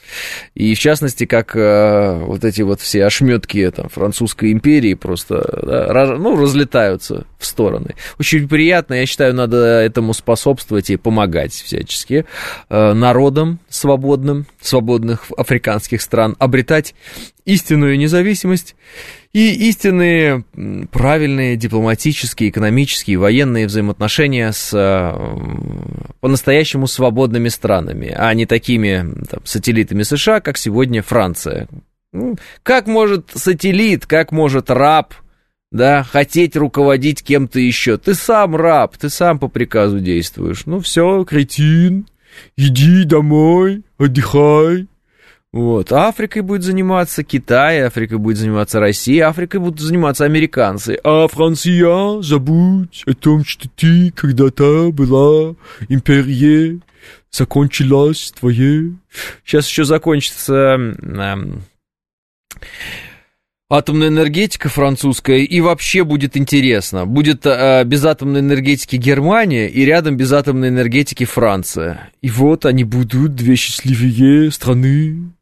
И 0.53 0.75
в 0.75 0.79
частности, 0.79 1.25
как 1.25 1.55
э, 1.55 2.19
вот 2.25 2.43
эти 2.43 2.61
вот 2.61 2.81
все 2.81 3.05
ошметки 3.05 3.71
там, 3.71 3.87
французской 3.87 4.51
империи 4.51 4.95
просто 4.95 5.59
да, 5.63 6.17
ну, 6.17 6.35
разлетаются 6.35 7.25
в 7.39 7.45
стороны. 7.45 7.95
Очень 8.19 8.49
приятно, 8.49 8.95
я 8.95 9.05
считаю, 9.05 9.33
надо 9.33 9.57
этому 9.57 10.13
способствовать 10.13 10.89
и 10.89 10.97
помогать 10.97 11.53
всячески 11.53 12.25
э, 12.69 12.93
народам 12.93 13.59
свободным, 13.69 14.45
свободных 14.59 15.31
африканских 15.37 16.01
стран 16.01 16.35
обретать 16.37 16.95
истинную 17.45 17.97
независимость 17.97 18.75
и 19.33 19.67
истинные 19.67 20.45
правильные 20.91 21.55
дипломатические, 21.55 22.51
экономические, 22.51 23.17
военные 23.17 23.65
взаимоотношения 23.65 24.51
с 24.51 24.71
э, 24.73 26.13
по-настоящему 26.19 26.85
свободными 26.85 27.49
странами, 27.49 28.13
а 28.15 28.31
не 28.35 28.45
такими 28.45 29.05
там, 29.29 29.43
сателлитами 29.43 30.03
США, 30.03 30.39
как 30.39 30.57
сегодня 30.57 31.01
Франция. 31.01 31.67
Ну, 32.11 32.37
как 32.61 32.85
может 32.85 33.31
сателлит, 33.33 34.05
как 34.05 34.31
может 34.31 34.69
раб, 34.69 35.15
да, 35.71 36.03
хотеть 36.03 36.55
руководить 36.55 37.23
кем-то 37.23 37.59
еще? 37.59 37.97
Ты 37.97 38.13
сам 38.13 38.55
раб, 38.55 38.95
ты 38.97 39.09
сам 39.09 39.39
по 39.39 39.47
приказу 39.47 39.99
действуешь. 39.99 40.67
Ну 40.67 40.79
все, 40.79 41.23
кретин, 41.23 42.05
иди 42.55 43.03
домой, 43.03 43.81
отдыхай. 43.97 44.87
Вот. 45.53 45.91
Африкой 45.91 46.41
будет 46.41 46.63
заниматься 46.63 47.23
Китай, 47.23 47.83
Африкой 47.83 48.17
будет 48.17 48.37
заниматься 48.37 48.79
Россия, 48.79 49.27
Африкой 49.27 49.59
будут 49.59 49.79
заниматься 49.79 50.25
американцы. 50.25 50.99
А 51.03 51.27
Франция, 51.27 52.23
забудь 52.23 53.03
о 53.05 53.13
том, 53.13 53.45
что 53.45 53.69
ты 53.69 54.11
когда-то 54.11 54.91
была 54.91 55.53
империей, 55.89 56.81
закончилась 57.29 58.33
твоей. 58.37 58.95
Сейчас 59.45 59.67
еще 59.67 59.83
закончится 59.83 60.53
эм, 60.53 61.61
атомная 63.69 64.07
энергетика 64.07 64.69
французская, 64.69 65.37
и 65.37 65.61
вообще 65.61 66.03
будет 66.03 66.35
интересно. 66.35 67.05
Будет 67.05 67.45
э, 67.45 67.83
без 67.85 68.03
атомной 68.05 68.39
энергетики 68.39 68.95
Германия, 68.95 69.69
и 69.69 69.85
рядом 69.85 70.17
без 70.17 70.31
атомной 70.31 70.69
энергетики 70.69 71.25
Франция. 71.25 72.09
И 72.23 72.31
вот 72.31 72.65
они 72.65 72.83
будут 72.83 73.35
две 73.35 73.55
счастливые 73.55 74.49
страны. 74.49 75.33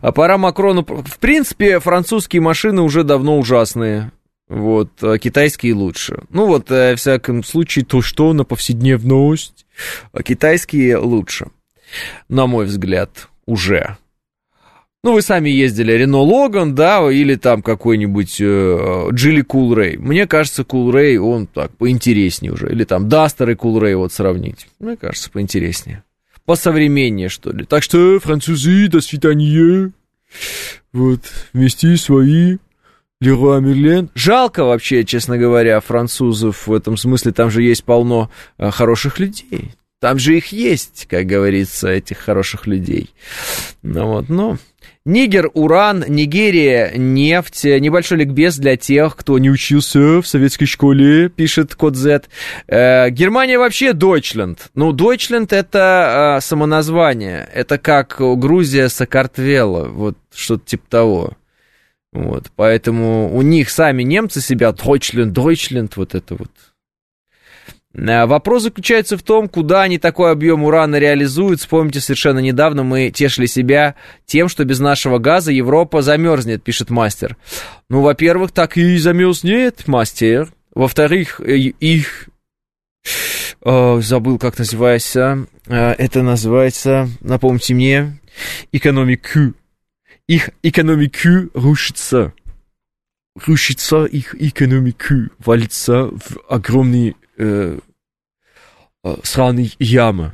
А 0.00 0.12
пора 0.12 0.38
Макрону... 0.38 0.84
В 0.84 1.18
принципе, 1.18 1.80
французские 1.80 2.42
машины 2.42 2.82
уже 2.82 3.04
давно 3.04 3.38
ужасные. 3.38 4.12
Вот, 4.48 4.90
а 5.02 5.18
китайские 5.18 5.74
лучше. 5.74 6.24
Ну 6.28 6.46
вот, 6.46 6.70
э, 6.70 6.94
в 6.94 6.98
всяком 6.98 7.42
случае, 7.42 7.84
то, 7.84 8.02
что 8.02 8.32
на 8.34 8.44
повседневность, 8.44 9.66
а 10.12 10.22
китайские 10.22 10.98
лучше. 10.98 11.46
На 12.28 12.46
мой 12.46 12.66
взгляд, 12.66 13.28
уже. 13.46 13.96
Ну, 15.04 15.14
вы 15.14 15.22
сами 15.22 15.48
ездили 15.50 15.92
Рено 15.92 16.20
Логан, 16.20 16.74
да, 16.76 17.10
или 17.10 17.34
там 17.34 17.60
какой-нибудь 17.62 18.40
э, 18.40 19.08
Джили 19.12 19.40
Кулрей. 19.40 19.96
Мне 19.96 20.28
кажется, 20.28 20.64
Кулрей, 20.64 21.18
он 21.18 21.48
так, 21.48 21.76
поинтереснее 21.76 22.52
уже. 22.52 22.70
Или 22.70 22.84
там 22.84 23.08
Дастер 23.08 23.50
и 23.50 23.54
Кулрей 23.54 23.94
вот 23.94 24.12
сравнить. 24.12 24.68
Мне 24.78 24.96
кажется, 24.96 25.30
поинтереснее. 25.30 26.04
Посовременнее, 26.44 27.28
что 27.28 27.52
ли. 27.52 27.64
Так 27.64 27.82
что, 27.82 28.18
французы, 28.20 28.88
до 28.88 29.00
свидания. 29.00 29.92
Вот, 30.92 31.20
вместе 31.52 31.96
свои. 31.96 32.58
Леруа 33.20 33.60
Мерлен. 33.60 34.10
Жалко 34.16 34.64
вообще, 34.64 35.04
честно 35.04 35.38
говоря, 35.38 35.80
французов 35.80 36.66
в 36.66 36.72
этом 36.72 36.96
смысле. 36.96 37.30
Там 37.30 37.52
же 37.52 37.62
есть 37.62 37.84
полно 37.84 38.30
э, 38.58 38.70
хороших 38.72 39.20
людей. 39.20 39.76
Там 40.00 40.18
же 40.18 40.36
их 40.36 40.48
есть, 40.48 41.06
как 41.08 41.26
говорится, 41.26 41.88
этих 41.88 42.18
хороших 42.18 42.66
людей. 42.66 43.10
Ну 43.82 44.06
вот, 44.06 44.28
ну... 44.28 44.58
Нигер, 45.04 45.50
уран, 45.54 46.04
Нигерия, 46.06 46.92
нефть. 46.96 47.64
Небольшой 47.64 48.18
ликбез 48.18 48.56
для 48.56 48.76
тех, 48.76 49.16
кто 49.16 49.36
не 49.38 49.50
учился 49.50 50.22
в 50.22 50.26
советской 50.26 50.66
школе, 50.66 51.28
пишет 51.28 51.74
код 51.74 51.96
Z. 51.96 52.22
Э, 52.68 53.10
Германия 53.10 53.58
вообще 53.58 53.94
Дойчленд. 53.94 54.70
Ну, 54.74 54.92
Дойчленд 54.92 55.52
это 55.52 56.36
э, 56.38 56.40
самоназвание. 56.40 57.48
Это 57.52 57.78
как 57.78 58.16
Грузия 58.18 58.88
Сакартвела. 58.88 59.88
Вот 59.88 60.16
что-то 60.32 60.64
типа 60.66 60.84
того. 60.88 61.32
Вот, 62.12 62.52
поэтому 62.54 63.34
у 63.34 63.42
них 63.42 63.70
сами 63.70 64.04
немцы 64.04 64.40
себя 64.40 64.70
Дойчленд, 64.72 65.32
Дойчленд, 65.32 65.96
вот 65.96 66.14
это 66.14 66.36
вот. 66.36 66.50
Э, 67.94 68.26
вопрос 68.26 68.64
заключается 68.64 69.16
в 69.16 69.22
том, 69.22 69.48
куда 69.48 69.82
они 69.82 69.98
такой 69.98 70.32
объем 70.32 70.64
урана 70.64 70.96
реализуют. 70.96 71.60
Вспомните, 71.60 72.00
совершенно 72.00 72.38
недавно 72.38 72.82
мы 72.82 73.10
тешили 73.10 73.46
себя 73.46 73.94
тем, 74.26 74.48
что 74.48 74.64
без 74.64 74.80
нашего 74.80 75.18
газа 75.18 75.52
Европа 75.52 76.02
замерзнет, 76.02 76.62
пишет 76.62 76.90
мастер. 76.90 77.36
Ну, 77.88 78.00
во-первых, 78.02 78.52
так 78.52 78.76
и 78.76 78.96
замерзнет, 78.98 79.86
мастер. 79.86 80.48
Во-вторых, 80.74 81.40
э, 81.40 81.56
их... 81.56 82.28
Э, 83.64 84.00
забыл, 84.00 84.38
как 84.38 84.58
называется. 84.58 85.46
Это 85.66 86.22
называется, 86.22 87.08
напомните 87.20 87.74
мне, 87.74 88.18
экономику. 88.72 89.54
Их 90.26 90.50
экономику 90.62 91.50
рушится. 91.54 92.32
Рушится 93.46 94.04
их 94.04 94.34
экономику, 94.34 95.30
валится 95.38 96.06
в 96.06 96.38
огромный 96.48 97.16
э, 97.42 97.78
э, 99.04 99.16
сраной 99.22 99.74
ямы. 99.78 100.32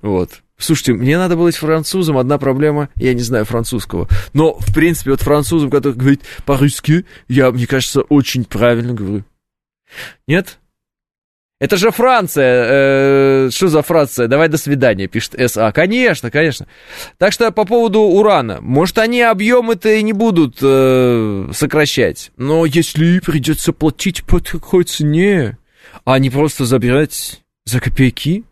Вот. 0.00 0.42
Слушайте, 0.56 0.92
мне 0.92 1.18
надо 1.18 1.36
быть 1.36 1.56
французом, 1.56 2.18
одна 2.18 2.38
проблема, 2.38 2.88
я 2.94 3.14
не 3.14 3.22
знаю 3.22 3.44
французского. 3.44 4.08
Но, 4.32 4.54
в 4.54 4.72
принципе, 4.72 5.10
вот 5.10 5.20
французом, 5.20 5.70
который 5.70 5.94
говорит 5.94 6.22
по-русски, 6.44 7.04
я, 7.28 7.50
мне 7.50 7.66
кажется, 7.66 8.02
очень 8.02 8.44
правильно 8.44 8.94
говорю. 8.94 9.24
Нет? 10.28 10.58
Это 11.62 11.76
же 11.76 11.92
Франция. 11.92 12.64
Э, 12.66 13.50
что 13.52 13.68
за 13.68 13.82
Франция? 13.82 14.26
Давай 14.26 14.48
до 14.48 14.56
свидания, 14.56 15.06
пишет 15.06 15.34
СА. 15.48 15.70
Конечно, 15.70 16.28
конечно. 16.28 16.66
Так 17.18 17.32
что 17.32 17.52
по 17.52 17.64
поводу 17.64 18.00
урана. 18.00 18.58
Может, 18.60 18.98
они 18.98 19.22
объемы-то 19.22 19.88
и 19.88 20.02
не 20.02 20.12
будут 20.12 20.58
э, 20.60 21.50
сокращать. 21.52 22.32
Но 22.36 22.66
если 22.66 23.20
придется 23.20 23.72
платить 23.72 24.24
по 24.24 24.40
такой 24.40 24.82
цене, 24.82 25.56
а 26.04 26.18
не 26.18 26.30
просто 26.30 26.64
забирать 26.64 27.42
за 27.64 27.80
копейки, 27.80 28.44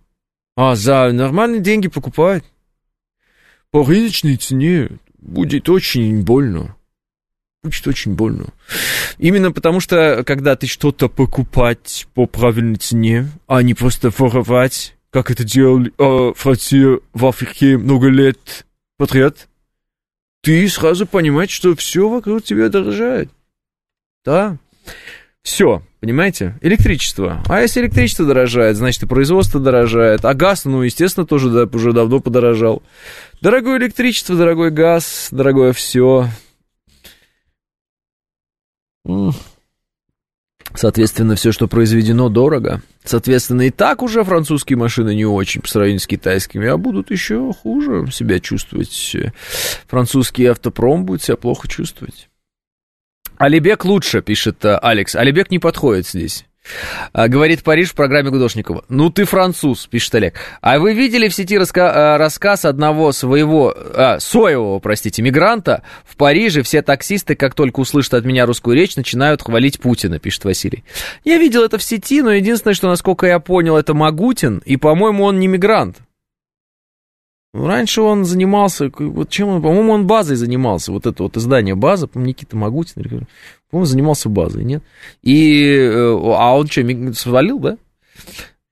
а 0.56 0.74
за 0.74 1.10
нормальные 1.12 1.60
деньги 1.60 1.88
покупать. 1.88 2.44
По 3.70 3.84
рыночной 3.84 4.36
цене 4.36 4.98
будет 5.18 5.68
очень 5.68 6.22
больно. 6.22 6.76
Будет 7.62 7.86
очень 7.86 8.14
больно. 8.14 8.46
Именно 9.18 9.52
потому 9.52 9.80
что, 9.80 10.24
когда 10.24 10.56
ты 10.56 10.66
что-то 10.66 11.08
покупать 11.08 12.06
по 12.14 12.26
правильной 12.26 12.76
цене, 12.76 13.28
а 13.46 13.62
не 13.62 13.74
просто 13.74 14.10
воровать, 14.16 14.96
как 15.10 15.30
это 15.30 15.44
делали 15.44 15.92
э, 15.98 16.32
Франция 16.34 17.00
в 17.12 17.26
Африке 17.26 17.76
много 17.76 18.08
лет 18.08 18.66
подряд, 18.96 19.48
ты 20.42 20.66
сразу 20.68 21.06
понимаешь, 21.06 21.50
что 21.50 21.76
все 21.76 22.08
вокруг 22.08 22.42
тебя 22.42 22.68
дорожает. 22.68 23.30
Да. 24.24 24.56
Все, 25.42 25.82
понимаете? 26.00 26.58
Электричество. 26.60 27.42
А 27.48 27.60
если 27.60 27.80
электричество 27.80 28.26
дорожает, 28.26 28.76
значит 28.76 29.02
и 29.02 29.06
производство 29.06 29.58
дорожает. 29.58 30.24
А 30.24 30.34
газ, 30.34 30.64
ну, 30.64 30.82
естественно, 30.82 31.26
тоже 31.26 31.50
да, 31.50 31.64
уже 31.76 31.92
давно 31.92 32.20
подорожал. 32.20 32.82
Дорогое 33.40 33.78
электричество, 33.78 34.36
дорогой 34.36 34.70
газ, 34.70 35.28
дорогое 35.30 35.72
все. 35.72 36.28
Соответственно, 40.74 41.34
все, 41.34 41.52
что 41.52 41.66
произведено, 41.66 42.28
дорого. 42.28 42.82
Соответственно, 43.04 43.62
и 43.62 43.70
так 43.70 44.02
уже 44.02 44.22
французские 44.22 44.76
машины 44.76 45.14
не 45.14 45.24
очень 45.24 45.62
по 45.62 45.68
сравнению 45.68 46.00
с 46.00 46.06
китайскими, 46.06 46.68
а 46.68 46.76
будут 46.76 47.10
еще 47.10 47.52
хуже 47.52 48.08
себя 48.12 48.38
чувствовать. 48.38 49.16
Французский 49.88 50.46
автопром 50.46 51.04
будет 51.04 51.22
себя 51.22 51.36
плохо 51.36 51.66
чувствовать. 51.66 52.29
Алибек 53.40 53.86
лучше, 53.86 54.20
пишет 54.20 54.62
э, 54.66 54.76
Алекс. 54.82 55.16
Алибек 55.16 55.50
не 55.50 55.58
подходит 55.58 56.06
здесь. 56.06 56.44
А, 57.14 57.26
говорит 57.26 57.62
Париж 57.62 57.88
в 57.88 57.94
программе 57.94 58.28
Гудошникова. 58.28 58.84
Ну 58.90 59.08
ты 59.08 59.24
француз, 59.24 59.86
пишет 59.86 60.14
Олег. 60.14 60.34
А 60.60 60.78
вы 60.78 60.92
видели 60.92 61.26
в 61.26 61.34
сети 61.34 61.56
раска- 61.56 61.90
э, 61.90 62.16
рассказ 62.18 62.66
одного 62.66 63.12
своего, 63.12 63.74
а, 63.74 64.20
соевого, 64.20 64.78
простите, 64.78 65.22
мигранта 65.22 65.84
в 66.04 66.16
Париже? 66.16 66.62
Все 66.62 66.82
таксисты, 66.82 67.34
как 67.34 67.54
только 67.54 67.80
услышат 67.80 68.12
от 68.12 68.26
меня 68.26 68.44
русскую 68.44 68.76
речь, 68.76 68.94
начинают 68.96 69.40
хвалить 69.40 69.80
Путина, 69.80 70.18
пишет 70.18 70.44
Василий. 70.44 70.84
Я 71.24 71.38
видел 71.38 71.64
это 71.64 71.78
в 71.78 71.82
сети, 71.82 72.20
но 72.20 72.32
единственное, 72.32 72.74
что, 72.74 72.88
насколько 72.88 73.26
я 73.26 73.38
понял, 73.38 73.78
это 73.78 73.94
Магутин, 73.94 74.58
и, 74.66 74.76
по-моему, 74.76 75.24
он 75.24 75.40
не 75.40 75.46
мигрант. 75.46 75.96
Ну, 77.52 77.66
раньше 77.66 78.00
он 78.00 78.24
занимался, 78.24 78.90
вот 78.96 79.28
чем 79.28 79.48
он, 79.48 79.62
по-моему, 79.62 79.92
он 79.92 80.06
базой 80.06 80.36
занимался, 80.36 80.92
вот 80.92 81.06
это 81.06 81.24
вот 81.24 81.36
издание 81.36 81.74
база, 81.74 82.06
по-моему, 82.06 82.28
Никита 82.28 82.56
Магутин, 82.56 83.26
по-моему, 83.70 83.86
занимался 83.86 84.28
базой, 84.28 84.64
нет? 84.64 84.84
И, 85.22 85.74
э, 85.74 86.12
а 86.36 86.56
он 86.56 86.68
что, 86.68 86.82
свалил, 87.14 87.58
да? 87.58 87.76